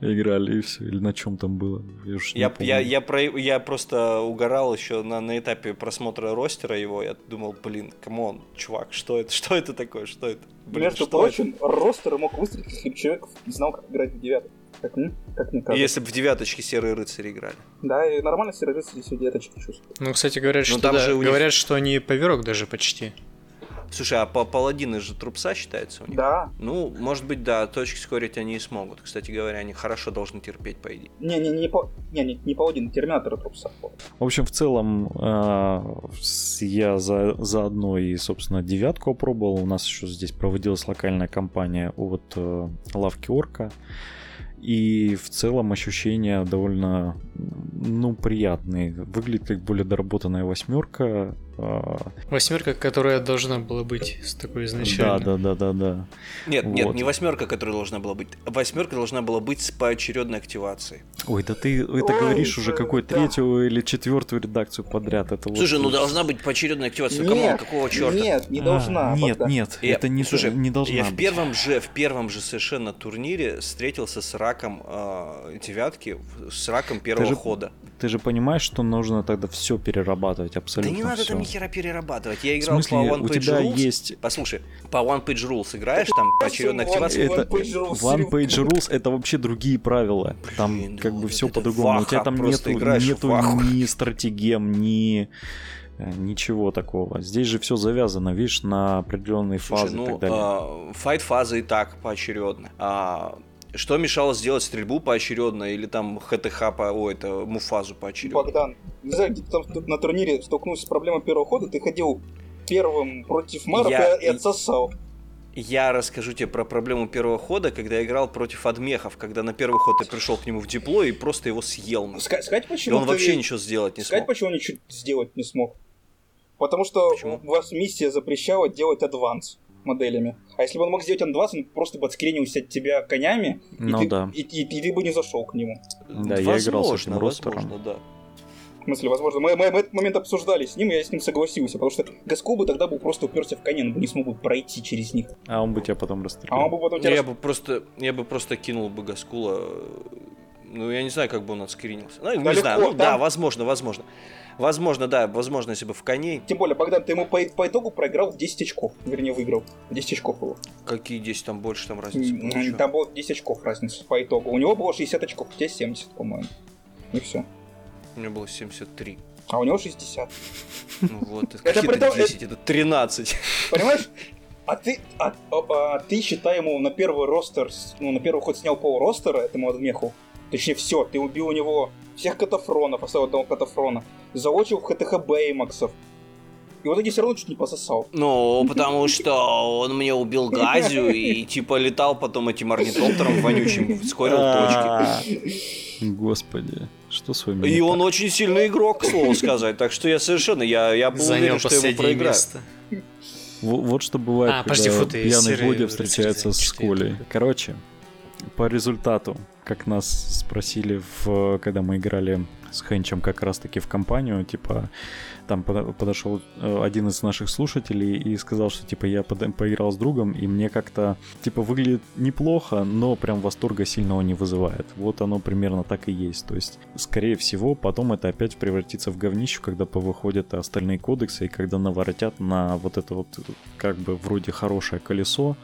играли 0.01 0.59
и 0.59 0.61
все. 0.61 0.85
Или 0.85 0.99
на 0.99 1.13
чем 1.13 1.37
там 1.37 1.57
было. 1.59 1.83
Я, 2.05 2.53
Я, 2.59 2.79
я, 2.79 2.79
я, 2.81 3.01
про, 3.01 3.21
я 3.21 3.61
просто 3.61 4.21
угорал 4.21 4.75
еще 4.75 5.03
на, 5.03 5.21
на 5.21 5.39
этапе 5.39 5.75
просмотра 5.75 6.35
ростера 6.35 6.79
его. 6.79 7.03
Я 7.03 7.17
думал, 7.29 7.55
блин, 7.63 7.93
come 8.01 8.25
on, 8.25 8.43
чувак, 8.57 8.89
что 8.93 9.19
это? 9.19 9.33
Что 9.41 9.55
это 9.55 9.73
такое? 9.73 10.07
Что 10.07 10.29
это? 10.29 10.43
Блин, 10.67 10.85
Между 10.85 11.07
что 11.07 11.19
прочим, 11.19 11.57
ростер 11.61 12.19
мог 12.19 12.39
выстрелить, 12.39 12.71
если 12.71 12.91
бы 12.91 12.95
человек 12.95 13.27
не 13.47 13.53
знал, 13.53 13.73
как 13.73 13.91
играть 13.91 14.13
в 14.13 14.21
девяток. 14.21 14.51
Как, 14.83 14.93
как 14.95 15.51
кажется. 15.51 15.73
Если 15.75 16.01
бы 16.01 16.07
в 16.07 16.13
девяточке 16.13 16.63
серые 16.63 16.95
рыцари 16.95 17.31
играли. 17.31 17.55
Да, 17.83 18.07
и 18.07 18.23
нормально 18.23 18.53
все 18.53 18.67
рыцари 18.67 19.03
все 19.03 19.17
девяточки 19.17 19.59
чувствуют. 19.59 19.99
Ну, 20.01 20.13
кстати, 20.13 20.39
говорят, 20.39 20.67
Ну, 20.69 20.73
что 20.75 20.81
там 20.83 20.95
да, 20.95 21.01
же 21.01 21.15
них- 21.15 21.25
говорят, 21.25 21.53
что 21.53 21.75
они 21.75 21.99
поверок 21.99 22.45
даже 22.45 22.67
почти. 22.67 23.13
Слушай, 23.93 24.19
а 24.21 24.27
па- 24.27 24.45
паладины 24.45 25.01
же 25.01 25.17
трупса 25.17 25.53
считается 25.53 26.05
у 26.05 26.07
них? 26.07 26.17
Да. 26.17 26.53
Ну, 26.61 26.95
может 27.01 27.25
быть, 27.25 27.43
да, 27.43 27.67
точки 27.67 27.99
скорить 27.99 28.39
они 28.39 28.55
и 28.55 28.59
смогут. 28.61 29.01
Кстати 29.03 29.33
говоря, 29.33 29.59
они 29.59 29.73
хорошо 29.73 30.13
должны 30.13 30.41
терпеть, 30.41 30.77
по 30.77 30.95
идее. 30.95 31.11
Не, 31.19 31.41
не, 31.41 31.49
не, 31.51 31.69
по... 31.69 31.91
не, 32.13 32.23
не, 32.23 32.35
не 32.45 32.55
паладин, 32.55 32.93
терминатор 32.93 33.37
трупса. 33.37 33.73
В 34.21 34.25
общем, 34.25 34.45
в 34.47 34.53
целом, 34.53 35.11
а, 35.17 36.09
я 36.61 36.99
за, 36.99 37.35
заодно 37.45 37.99
и, 37.99 38.17
собственно, 38.17 38.63
девятку 38.63 39.11
опробовал. 39.11 39.55
У 39.61 39.67
нас 39.67 39.85
еще 39.85 40.07
здесь 40.07 40.31
проводилась 40.31 40.87
локальная 40.87 41.27
кампания 41.27 41.93
от 41.97 42.23
э, 42.37 42.69
лавки 42.95 43.29
Орка. 43.33 43.73
И 44.61 45.17
в 45.17 45.31
целом 45.31 45.73
ощущения 45.73 46.45
довольно, 46.45 47.17
ну, 47.35 48.15
приятные. 48.15 48.93
Выглядит 48.93 49.49
как 49.49 49.61
более 49.63 49.85
доработанная 49.85 50.45
восьмерка. 50.45 51.35
А, 51.63 52.13
Восьмерка, 52.31 52.73
которая 52.75 53.21
должна 53.21 53.59
была 53.59 53.85
быть 53.85 54.19
с 54.23 54.35
такой 54.35 54.63
Да, 54.63 54.67
изначально. 54.67 55.19
да, 55.19 55.37
да, 55.37 55.55
да, 55.55 55.73
да. 55.73 56.07
Нет, 56.47 56.65
нет, 56.65 56.87
Вот. 56.87 56.95
не 56.95 57.05
восьмерка, 57.05 57.47
которая 57.47 57.75
должна 57.75 57.99
была 57.99 58.15
быть. 58.15 58.29
Восьмерка 58.47 58.97
должна 58.97 59.21
была 59.21 59.41
быть 59.41 59.61
с 59.61 59.71
поочередной 59.71 60.39
активацией. 60.39 61.03
Ой, 61.27 61.43
да 61.43 61.55
ты 61.55 61.83
это 61.83 61.93
Ой, 61.93 62.03
говоришь 62.21 62.57
уже 62.57 62.71
да, 62.71 62.77
какой 62.79 63.03
да. 63.03 63.09
третью 63.17 63.67
или 63.67 63.83
четвертую 63.83 64.41
редакцию 64.41 64.85
подряд. 64.87 65.33
Это 65.33 65.55
Слушай, 65.55 65.79
вот... 65.79 65.85
ну 65.85 65.91
должна 65.91 66.25
быть 66.25 66.41
поочередная 66.43 66.89
активация. 66.89 67.25
Come 67.25 67.33
on, 67.33 67.39
Нет, 67.39 67.59
какого 67.61 67.91
черта? 67.91 68.15
Нет, 68.19 68.51
не 68.51 68.61
А, 68.61 68.65
должна. 68.65 69.15
Нет, 69.17 69.39
Богдан. 69.39 69.49
нет, 69.49 69.79
Я- 69.83 69.95
это 69.95 70.09
не, 70.09 70.25
слушай, 70.25 70.51
не 70.53 70.71
должна 70.71 70.95
Я 70.95 71.05
в 71.05 71.11
быть. 71.11 71.19
первом 71.19 71.53
же, 71.53 71.81
в 71.81 71.89
первом 71.89 72.31
же 72.31 72.41
совершенно 72.41 72.93
турнире 72.95 73.61
встретился 73.61 74.23
с 74.23 74.35
раком 74.35 74.83
э, 74.87 75.59
девятки, 75.63 76.17
в- 76.19 76.51
с 76.51 76.69
раком 76.71 77.01
первого 77.01 77.27
же- 77.27 77.35
хода. 77.37 77.73
Ты 78.01 78.09
же 78.09 78.19
понимаешь, 78.19 78.63
что 78.63 78.83
нужно 78.83 79.23
тогда 79.23 79.47
все 79.49 79.77
перерабатывать, 79.79 80.53
Да 80.55 80.61
абсолютно 80.61 80.97
не 80.97 81.03
надо 81.03 81.23
всё. 81.23 81.33
там 81.35 81.41
ни 81.41 81.45
хера 81.45 81.69
перерабатывать. 81.69 82.39
Я 82.43 82.55
В 82.55 82.59
играл 82.59 82.83
смысле, 82.83 82.91
по 82.97 83.15
One 83.15 83.21
у 83.21 83.27
Page 83.27 83.41
тебя 83.41 83.61
Rules. 83.61 83.77
есть 83.77 84.17
Послушай, 84.21 84.63
по 84.91 84.97
One 84.99 85.25
Page 85.25 85.49
Rules 85.49 85.77
играешь, 85.77 86.09
там 86.17 86.27
поочередная 86.41 86.87
One- 86.87 86.89
активация. 86.89 87.29
One 87.29 87.33
это 87.35 87.43
Page 87.43 87.75
Rules, 87.75 88.01
One 88.03 88.31
Page 88.31 88.49
Серёга. 88.49 88.69
Rules 88.77 88.91
это 88.91 89.11
вообще 89.11 89.39
другие 89.39 89.79
правила. 89.79 90.35
там 90.57 90.79
Блин, 90.79 90.99
как 90.99 91.15
бы 91.15 91.29
все 91.29 91.49
по-другому. 91.49 92.01
У 92.01 92.05
тебя 92.05 92.25
там 92.25 92.37
нету, 92.37 92.71
в 92.73 92.83
нету 93.01 93.29
ни 93.73 93.85
стратегем, 93.85 94.73
ни 94.73 95.29
э, 95.99 96.13
ничего 96.17 96.71
такого. 96.71 97.21
Здесь 97.21 97.47
же 97.47 97.59
все 97.59 97.77
завязано, 97.77 98.31
видишь, 98.33 98.63
на 98.63 98.99
определенные 98.99 99.59
Слушай, 99.59 99.83
фазы 99.83 99.95
и 99.95 99.99
ну, 99.99 100.07
так 100.07 100.19
далее. 100.21 100.37
а, 100.41 100.93
файт-фаза 100.95 101.57
и 101.59 101.63
так 101.63 101.97
поочередно. 102.01 102.71
А, 102.79 103.39
что 103.75 103.97
мешало 103.97 104.35
сделать 104.35 104.63
стрельбу 104.63 105.01
поочередно 105.01 105.65
или 105.73 105.87
там 105.87 106.19
ХТХ 106.19 106.75
по, 106.77 106.91
о, 106.93 107.11
это 107.11 107.29
муфазу 107.47 107.95
поочередно? 107.95 108.43
Богдан, 108.43 108.77
не 109.03 109.13
знаю, 109.13 109.31
где 109.33 109.43
ты 109.43 109.51
там 109.51 109.63
на 109.87 109.99
турнире 109.99 110.43
столкнулся 110.43 110.83
с 110.83 110.89
проблемой 110.89 111.23
первого 111.23 111.47
хода, 111.47 111.69
ты 111.69 111.81
ходил 111.81 112.21
первым 112.69 113.25
против 113.25 113.67
мэров 113.67 113.91
Я- 113.91 114.17
и, 114.17 114.25
и 114.25 114.27
отсосал. 114.29 114.93
Я 115.53 115.91
расскажу 115.93 116.33
тебе 116.33 116.47
про 116.47 116.65
проблему 116.65 117.09
первого 117.09 117.37
хода, 117.37 117.73
когда 117.73 117.97
я 117.97 118.05
играл 118.05 118.31
против 118.31 118.67
адмехов, 118.67 119.17
когда 119.17 119.43
на 119.43 119.53
первый 119.53 119.79
ход 119.81 119.97
я 120.01 120.07
пришел 120.07 120.37
к 120.37 120.47
нему 120.47 120.61
в 120.61 120.69
дипло 120.69 121.03
и 121.03 121.11
просто 121.11 121.49
его 121.49 121.61
съел. 121.61 122.07
Ска- 122.17 122.41
Сказать, 122.43 122.67
И 122.67 122.69
почему 122.69 122.97
он 122.99 123.03
ты- 123.05 123.09
вообще 123.11 123.35
ничего 123.35 123.59
сделать 123.59 123.99
не 123.99 124.05
Сказать, 124.05 124.21
смог. 124.21 124.29
почему 124.29 124.49
он 124.51 124.55
ничего 124.55 124.79
сделать 124.89 125.35
не 125.37 125.43
смог? 125.43 125.75
Потому 126.57 126.85
что 126.85 127.11
Почему? 127.11 127.41
у 127.43 127.49
вас 127.49 127.73
миссия 127.73 128.11
запрещала 128.13 128.69
делать 128.69 129.03
адванс 129.03 129.59
моделями. 129.85 130.37
А 130.57 130.63
если 130.63 130.79
бы 130.79 130.85
он 130.85 130.91
мог 130.91 131.03
сделать 131.03 131.23
адванс, 131.23 131.55
он 131.55 131.65
просто 131.65 131.99
бы 131.99 132.07
отскренился 132.07 132.61
от 132.61 132.69
тебя 132.69 133.03
конями, 133.03 133.61
и, 133.79 133.83
Ну 133.83 133.99
ты, 134.01 134.09
да. 134.09 134.31
и, 134.35 134.43
и- 134.43 134.63
и 134.63 134.81
ты 134.83 134.93
бы 134.93 135.03
не 135.03 135.11
зашел 135.13 135.45
к 135.45 135.55
нему. 135.55 135.77
Да, 136.09 136.37
я 136.37 136.43
играл 136.59 136.85
с 136.85 136.91
Возможно, 136.91 137.11
этим 137.13 137.19
ростером. 137.19 137.55
возможно, 137.57 137.85
да. 137.85 137.97
В 138.81 138.85
смысле, 138.85 139.09
возможно, 139.11 139.41
мы, 139.41 139.57
мы- 139.57 139.71
мы 139.71 139.79
этот 139.81 139.93
момент 139.93 140.17
обсуждали 140.17 140.65
с 140.65 140.75
ним, 140.77 140.91
и 140.91 140.95
я 140.95 141.05
с 141.05 141.11
ним 141.13 141.21
согласился, 141.21 141.75
потому 141.75 141.91
что 141.91 142.05
Гаскул 142.25 142.57
бы 142.57 142.65
тогда 142.67 142.87
бы 142.89 142.99
просто 142.99 143.27
уперся 143.27 143.57
в 143.57 143.63
коня, 143.63 143.85
он 143.85 143.93
бы 143.93 144.01
не 144.01 144.07
смог 144.07 144.27
бы 144.27 144.35
пройти 144.35 144.83
через 144.83 145.13
них. 145.13 145.27
А 145.49 145.63
он 145.63 145.75
бы 145.75 145.83
тебя 145.83 145.95
потом 145.97 146.19
А 146.19 146.21
он 146.21 146.25
расстрелял. 146.25 146.69
бы 146.71 146.79
потом 146.79 146.99
Ну, 146.99 147.03
тебя 147.05 147.15
Я 147.15 147.23
бы 147.23 147.35
просто, 147.35 147.83
я 147.99 148.13
бы 148.15 148.25
просто 148.25 148.57
кинул 148.57 148.89
бы 148.89 149.03
Гаскула 149.03 149.59
э, 149.61 149.89
Ну, 150.73 150.89
я 150.91 151.03
не 151.03 151.11
знаю, 151.11 151.29
как 151.29 151.45
бы 151.45 151.55
он 151.55 151.63
отскринился. 151.63 152.21
Ну, 152.23 152.31
не 152.33 152.45
Далеко, 152.45 152.61
знаю, 152.61 152.81
ну, 152.81 152.87
там- 152.91 152.97
да, 152.97 153.19
возможно, 153.19 153.65
возможно. 153.65 154.05
Возможно, 154.61 155.09
да, 155.09 155.27
возможно, 155.27 155.71
если 155.71 155.87
бы 155.87 155.95
в 155.95 156.03
коней. 156.03 156.43
Тем 156.47 156.59
более, 156.59 156.77
Богдан, 156.77 157.03
ты 157.03 157.13
ему 157.13 157.25
по, 157.25 157.41
по 157.57 157.67
итогу 157.67 157.91
проиграл 157.91 158.31
в 158.31 158.37
10 158.37 158.61
очков. 158.61 158.93
Вернее, 159.07 159.33
выиграл. 159.33 159.65
10 159.91 160.13
очков 160.13 160.39
было. 160.39 160.57
Какие 160.85 161.19
10 161.19 161.47
там 161.47 161.61
больше, 161.61 161.89
там 161.89 161.99
разница? 161.99 162.35
М, 162.35 162.51
чё? 162.51 162.77
Там 162.77 162.93
было 162.93 163.11
10 163.11 163.31
очков 163.31 163.63
разница 163.65 164.05
по 164.05 164.23
итогу. 164.23 164.51
У 164.51 164.59
него 164.59 164.77
было 164.77 164.93
60 164.93 165.23
очков, 165.23 165.49
у 165.51 165.57
тебя 165.57 165.69
70, 165.69 166.11
по-моему. 166.11 166.47
И 167.13 167.21
все. 167.21 167.45
У 168.17 168.21
меня 168.21 168.29
было 168.29 168.47
73. 168.47 169.19
А 169.49 169.59
у 169.59 169.65
него 169.65 169.79
60. 169.79 170.31
Ну 171.01 171.19
вот, 171.23 171.45
это 171.55 171.57
Это 171.57 171.63
какие-то 171.65 171.89
при 171.89 171.99
том- 171.99 172.15
10, 172.17 172.43
это 172.43 172.57
13. 172.57 173.37
Понимаешь? 173.71 174.11
А 174.67 174.77
ты, 174.77 175.01
а, 175.19 175.33
а- 175.51 175.95
а 175.95 175.99
ты 176.01 176.21
считай 176.21 176.59
ему 176.59 176.79
на 176.81 176.91
первый 176.91 177.27
ростер, 177.27 177.71
ну, 177.99 178.13
на 178.13 178.21
первый 178.21 178.43
ход 178.43 178.59
снял 178.59 178.77
пол 178.77 178.99
ростера 178.99 179.39
этому 179.39 179.71
Адмеху. 179.71 180.13
Точнее, 180.51 180.75
все, 180.75 181.05
ты 181.05 181.19
убил 181.19 181.47
у 181.49 181.53
него 181.53 181.91
всех 182.17 182.37
катафронов, 182.37 183.03
оставил 183.03 183.27
одного 183.27 183.45
катафрона. 183.45 184.05
Залочил 184.35 184.79
в 184.79 184.83
ХТХ 184.85 185.19
Беймаксов. 185.27 185.91
И 186.83 186.89
вот 186.89 186.99
эти 186.99 187.11
все 187.11 187.21
равно 187.21 187.37
чуть 187.37 187.49
не 187.49 187.57
пососал. 187.57 188.09
Ну, 188.13 188.65
потому 188.67 189.07
что 189.07 189.35
он 189.81 189.97
мне 189.99 190.15
убил 190.15 190.49
Газю 190.49 191.11
и 191.11 191.45
типа 191.45 191.77
летал 191.77 192.19
потом 192.19 192.49
этим 192.49 192.73
орнитоптером 192.73 193.43
вонючим, 193.43 194.03
скорил 194.05 194.39
точки. 194.39 196.05
Господи, 196.05 196.89
что 197.11 197.35
с 197.35 197.47
вами? 197.47 197.69
И 197.69 197.81
он 197.81 198.01
очень 198.01 198.31
сильный 198.31 198.69
игрок, 198.69 199.01
к 199.01 199.05
слову 199.05 199.35
сказать. 199.35 199.77
Так 199.77 199.93
что 199.93 200.09
я 200.09 200.19
совершенно, 200.19 200.63
я, 200.63 200.95
я 200.95 201.11
был 201.11 201.29
уверен, 201.29 201.59
что 201.59 201.69
последнее 201.69 201.97
проиграю. 201.97 202.35
Вот 203.61 204.03
что 204.03 204.19
бывает, 204.19 204.55
А, 204.55 204.63
когда 204.63 204.75
подожди, 204.75 204.89
фу, 204.89 205.05
ты 205.05 205.23
пьяный 205.23 205.57
Бодя 205.67 205.87
встречается 205.87 206.51
с 206.51 206.59
4. 206.59 206.89
Колей. 206.89 207.15
Короче, 207.29 207.77
по 208.57 208.67
результату, 208.67 209.37
как 209.71 209.87
нас 209.87 210.41
спросили, 210.41 211.01
в, 211.25 211.59
когда 211.59 211.81
мы 211.81 211.99
играли 211.99 212.45
с 212.73 212.83
Хенчем 212.83 213.21
как 213.21 213.41
раз-таки 213.41 213.79
в 213.79 213.87
компанию, 213.87 214.45
типа, 214.45 214.91
там 215.47 215.61
подо- 215.61 215.93
подошел 215.93 216.43
э, 216.57 216.83
один 216.83 217.07
из 217.07 217.23
наших 217.23 217.49
слушателей 217.49 218.17
и 218.17 218.37
сказал, 218.37 218.71
что, 218.71 218.85
типа, 218.85 219.07
я 219.07 219.23
поиграл 219.23 219.93
с 219.93 219.97
другом, 219.97 220.33
и 220.33 220.49
мне 220.49 220.71
как-то, 220.71 221.17
типа, 221.43 221.63
выглядит 221.63 222.03
неплохо, 222.17 222.83
но 222.83 223.15
прям 223.15 223.41
восторга 223.41 223.85
сильного 223.85 224.23
не 224.23 224.35
вызывает. 224.35 224.87
Вот 224.97 225.21
оно 225.21 225.39
примерно 225.39 225.85
так 225.85 226.09
и 226.09 226.13
есть. 226.13 226.47
То 226.47 226.57
есть, 226.57 226.81
скорее 226.97 227.37
всего, 227.37 227.77
потом 227.77 228.13
это 228.13 228.29
опять 228.29 228.57
превратится 228.57 229.13
в 229.13 229.19
говнище, 229.19 229.61
когда 229.63 229.87
повыходят 229.87 230.53
остальные 230.53 230.99
кодексы, 230.99 231.45
и 231.45 231.49
когда 231.49 231.79
наворотят 231.79 232.41
на 232.41 232.77
вот 232.77 232.99
это 232.99 233.15
вот, 233.15 233.29
как 233.77 233.97
бы, 233.99 234.17
вроде 234.17 234.51
хорошее 234.51 235.01
колесо 235.01 235.57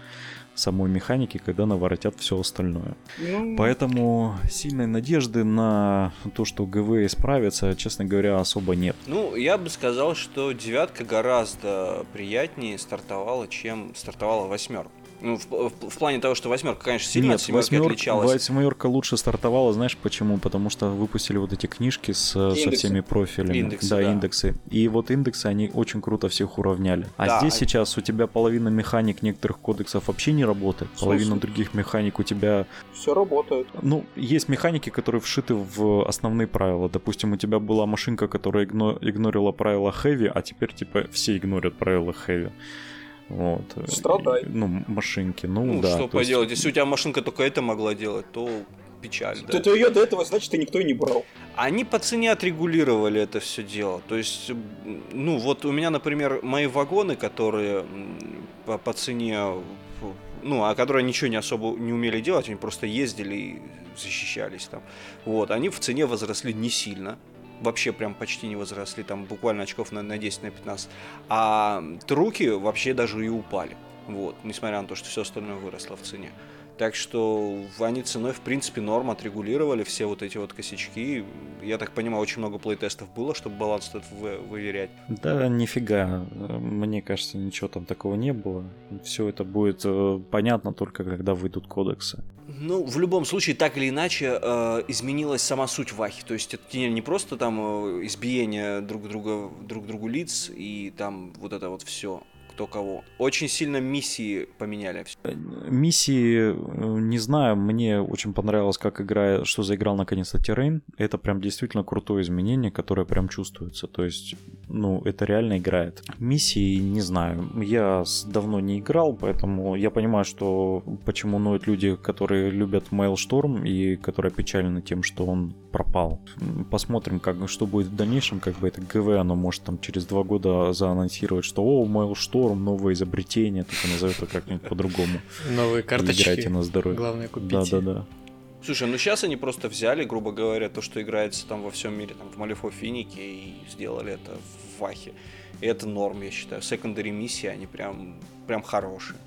самой 0.56 0.90
механики, 0.90 1.38
когда 1.38 1.66
наворотят 1.66 2.18
все 2.18 2.40
остальное. 2.40 2.96
Ну, 3.18 3.56
Поэтому 3.56 4.34
сильной 4.50 4.86
надежды 4.86 5.44
на 5.44 6.12
то, 6.34 6.44
что 6.44 6.66
ГВ 6.66 7.04
исправится, 7.06 7.76
честно 7.76 8.04
говоря, 8.04 8.38
особо 8.40 8.74
нет. 8.74 8.96
Ну, 9.06 9.36
я 9.36 9.58
бы 9.58 9.68
сказал, 9.70 10.14
что 10.14 10.52
девятка 10.52 11.04
гораздо 11.04 12.04
приятнее 12.12 12.78
стартовала, 12.78 13.46
чем 13.48 13.94
стартовала 13.94 14.46
восьмерка. 14.46 14.90
Ну, 15.20 15.36
в, 15.38 15.46
в- 15.50 15.88
в 15.90 15.98
плане 15.98 16.18
того, 16.20 16.34
что 16.34 16.48
восьмерка, 16.48 16.84
конечно, 16.84 17.10
сильно 17.10 17.34
от 17.34 17.40
Нет, 17.40 17.40
семерки 17.40 17.64
восьмерка, 17.64 17.86
отличалась. 17.86 18.32
восьмерка 18.32 18.86
лучше 18.86 19.16
стартовала, 19.16 19.72
знаешь 19.72 19.96
почему? 19.96 20.38
Потому 20.38 20.70
что 20.70 20.88
выпустили 20.90 21.38
вот 21.38 21.52
эти 21.52 21.66
книжки 21.66 22.12
с, 22.12 22.32
со 22.32 22.70
всеми 22.70 23.00
профилями. 23.00 23.58
Индексы, 23.58 23.88
да, 23.88 23.96
да. 23.96 24.12
индексы. 24.12 24.54
И 24.70 24.88
вот 24.88 25.10
индексы, 25.10 25.46
они 25.46 25.70
очень 25.72 26.00
круто 26.02 26.28
всех 26.28 26.58
уравняли. 26.58 27.06
А 27.16 27.26
Да. 27.26 27.40
здесь 27.40 27.54
сейчас 27.54 27.96
у 27.96 28.00
тебя 28.00 28.26
половина 28.26 28.68
механик 28.68 29.22
некоторых 29.22 29.58
кодексов 29.58 30.08
вообще 30.08 30.32
не 30.32 30.44
работает, 30.44 30.90
половина 31.00 31.36
других 31.38 31.74
механик 31.74 32.18
у 32.18 32.22
тебя 32.22 32.66
все 32.92 33.14
работает. 33.14 33.66
Ну, 33.82 34.04
есть 34.16 34.48
механики, 34.48 34.90
которые 34.90 35.20
вшиты 35.20 35.54
в 35.54 36.06
основные 36.06 36.46
правила. 36.46 36.88
Допустим, 36.88 37.32
у 37.32 37.36
тебя 37.36 37.58
была 37.58 37.86
машинка, 37.86 38.28
которая 38.28 38.64
игно- 38.66 38.98
игнорила 39.00 39.52
правила 39.52 39.94
heavy, 40.04 40.26
а 40.26 40.42
теперь, 40.42 40.72
типа, 40.74 41.06
все 41.10 41.36
игнорят 41.36 41.74
правила 41.76 42.14
heavy. 42.26 42.50
Вот. 43.28 43.62
Страдай. 43.88 44.42
Ну, 44.46 44.84
машинки. 44.86 45.46
Ну, 45.46 45.64
Ну, 45.64 45.80
да. 45.80 45.88
что 45.88 45.98
то 45.98 46.02
есть- 46.04 46.12
поделать, 46.30 46.50
если 46.50 46.68
у 46.68 46.72
тебя 46.72 46.84
машинка 46.84 47.22
только 47.22 47.42
это 47.42 47.60
могла 47.62 47.94
делать, 47.94 48.26
то 48.32 48.48
печаль, 49.02 49.38
да. 49.46 49.60
То, 49.60 49.74
ее 49.74 49.90
до 49.90 50.00
этого, 50.02 50.24
значит, 50.24 50.54
и 50.54 50.58
никто 50.58 50.78
и 50.78 50.84
не 50.84 50.94
брал. 50.94 51.24
Они 51.56 51.84
по 51.84 51.98
цене 51.98 52.32
отрегулировали 52.32 53.20
это 53.20 53.40
все 53.40 53.62
дело. 53.62 54.00
То 54.08 54.16
есть, 54.16 54.50
ну 55.12 55.38
вот 55.38 55.64
у 55.64 55.72
меня, 55.72 55.90
например, 55.90 56.40
мои 56.42 56.66
вагоны, 56.66 57.16
которые 57.16 57.84
по, 58.64 58.78
по 58.78 58.92
цене, 58.92 59.38
ну, 60.42 60.62
а 60.64 60.74
которые 60.74 61.02
ничего 61.02 61.28
не 61.28 61.36
особо 61.36 61.76
не 61.78 61.92
умели 61.92 62.20
делать, 62.20 62.48
они 62.48 62.56
просто 62.56 62.86
ездили 62.86 63.34
и 63.34 63.58
защищались 63.96 64.66
там. 64.66 64.82
Вот, 65.24 65.50
они 65.50 65.68
в 65.68 65.78
цене 65.80 66.06
возросли 66.06 66.52
не 66.54 66.70
сильно. 66.70 67.18
Вообще 67.60 67.92
прям 67.92 68.14
почти 68.14 68.46
не 68.46 68.56
возросли, 68.56 69.02
там 69.02 69.24
буквально 69.24 69.62
очков 69.62 69.92
на, 69.92 70.02
на 70.02 70.18
10, 70.18 70.42
на 70.42 70.50
15. 70.50 70.90
А 71.28 71.82
труки 72.06 72.48
вообще 72.48 72.94
даже 72.94 73.24
и 73.24 73.28
упали. 73.28 73.76
Вот, 74.06 74.36
несмотря 74.44 74.80
на 74.82 74.86
то, 74.86 74.94
что 74.94 75.08
все 75.08 75.22
остальное 75.22 75.56
выросло 75.56 75.96
в 75.96 76.02
цене. 76.02 76.30
Так 76.78 76.94
что 76.94 77.62
они 77.80 78.02
ценой, 78.02 78.32
в 78.32 78.40
принципе, 78.40 78.82
норм 78.82 79.10
отрегулировали 79.10 79.82
все 79.82 80.06
вот 80.06 80.22
эти 80.22 80.36
вот 80.36 80.52
косячки. 80.52 81.24
Я 81.62 81.78
так 81.78 81.92
понимаю, 81.92 82.22
очень 82.22 82.38
много 82.38 82.58
плейтестов 82.58 83.08
было, 83.14 83.34
чтобы 83.34 83.56
баланс 83.56 83.88
этот 83.88 84.04
вы- 84.12 84.38
выверять. 84.38 84.90
Да, 85.08 85.48
нифига. 85.48 86.26
Мне 86.34 87.00
кажется, 87.00 87.38
ничего 87.38 87.68
там 87.68 87.86
такого 87.86 88.14
не 88.14 88.32
было. 88.32 88.64
Все 89.04 89.28
это 89.28 89.42
будет 89.44 89.82
э, 89.84 90.20
понятно 90.30 90.74
только 90.74 91.02
когда 91.02 91.34
выйдут 91.34 91.66
кодексы. 91.66 92.22
Ну, 92.46 92.84
в 92.84 92.98
любом 92.98 93.24
случае, 93.24 93.56
так 93.56 93.76
или 93.78 93.88
иначе, 93.88 94.38
э, 94.40 94.82
изменилась 94.88 95.42
сама 95.42 95.66
суть 95.66 95.92
Вахи. 95.92 96.22
То 96.24 96.34
есть 96.34 96.52
это 96.54 96.62
не, 96.76 96.88
не 96.90 97.00
просто 97.02 97.36
там 97.36 97.58
э, 97.58 98.06
избиение 98.06 98.82
друг 98.82 99.08
друга, 99.08 99.50
друг 99.62 99.86
другу 99.86 100.08
лиц 100.08 100.50
и 100.54 100.92
там 100.96 101.32
вот 101.38 101.52
это 101.52 101.70
вот 101.70 101.82
все 101.82 102.22
кто 102.56 102.66
кого. 102.66 103.04
Очень 103.18 103.48
сильно 103.48 103.80
миссии 103.80 104.48
поменяли. 104.58 105.04
Миссии, 105.68 106.54
э, 106.54 107.00
не 107.00 107.18
знаю, 107.18 107.56
мне 107.56 108.00
очень 108.00 108.32
понравилось, 108.32 108.78
как 108.78 109.00
игра, 109.00 109.44
что 109.44 109.62
заиграл 109.62 109.94
наконец-то 109.94 110.38
Террейн. 110.38 110.82
Это 110.96 111.18
прям 111.18 111.40
действительно 111.42 111.84
крутое 111.84 112.22
изменение, 112.22 112.70
которое 112.70 113.04
прям 113.04 113.28
чувствуется. 113.28 113.86
То 113.86 114.04
есть, 114.04 114.36
ну, 114.68 115.02
это 115.04 115.26
реально 115.26 115.58
играет. 115.58 116.02
Миссии, 116.18 116.76
не 116.76 117.02
знаю, 117.02 117.44
я 117.62 118.04
давно 118.26 118.60
не 118.60 118.78
играл, 118.78 119.12
поэтому 119.12 119.76
я 119.76 119.90
понимаю, 119.90 120.24
что 120.24 120.82
почему 121.04 121.38
ноют 121.38 121.66
люди, 121.66 121.94
которые 121.94 122.50
любят 122.50 122.86
Mailstorm 122.90 123.68
и 123.68 123.96
которые 123.96 124.32
печалены 124.32 124.80
тем, 124.80 125.02
что 125.02 125.26
он 125.26 125.54
пропал. 125.76 126.20
Посмотрим, 126.70 127.20
как, 127.20 127.36
что 127.50 127.66
будет 127.66 127.88
в 127.88 127.96
дальнейшем, 127.96 128.40
как 128.40 128.58
бы 128.58 128.68
это 128.68 128.80
ГВ, 128.80 129.20
оно 129.20 129.34
может 129.36 129.62
там 129.64 129.78
через 129.78 130.06
два 130.06 130.22
года 130.22 130.72
заанонсировать, 130.72 131.44
что 131.44 131.62
о, 131.62 131.84
Mailstorm, 131.84 132.45
новое 132.54 132.94
изобретение, 132.94 133.64
только 133.64 133.88
назовет 133.88 134.16
это 134.16 134.26
как-нибудь 134.26 134.62
по-другому. 134.62 135.20
Новые 135.50 135.82
И 135.82 135.84
Играйте 135.86 136.14
карточки. 136.14 136.48
на 136.48 136.62
здоровье. 136.62 136.96
Главное 136.96 137.28
купить. 137.28 137.48
Да-да-да. 137.48 138.06
Слушай, 138.64 138.88
ну 138.88 138.98
сейчас 138.98 139.22
они 139.24 139.36
просто 139.36 139.68
взяли, 139.68 140.04
грубо 140.04 140.32
говоря, 140.32 140.68
то, 140.68 140.82
что 140.82 141.00
играется 141.00 141.46
там 141.46 141.62
во 141.62 141.70
всем 141.70 141.96
мире, 141.96 142.14
там 142.18 142.28
в 142.30 142.36
Малифо 142.36 142.70
Финике, 142.70 143.20
и 143.20 143.54
сделали 143.70 144.14
это 144.14 144.32
в 144.76 144.80
Вахе. 144.80 145.12
И 145.60 145.66
это 145.66 145.86
норм, 145.86 146.22
я 146.22 146.30
считаю. 146.30 146.62
Секондари 146.62 147.10
миссии, 147.10 147.46
они 147.46 147.66
прям, 147.66 148.16
прям 148.46 148.62
хорошие. 148.62 149.18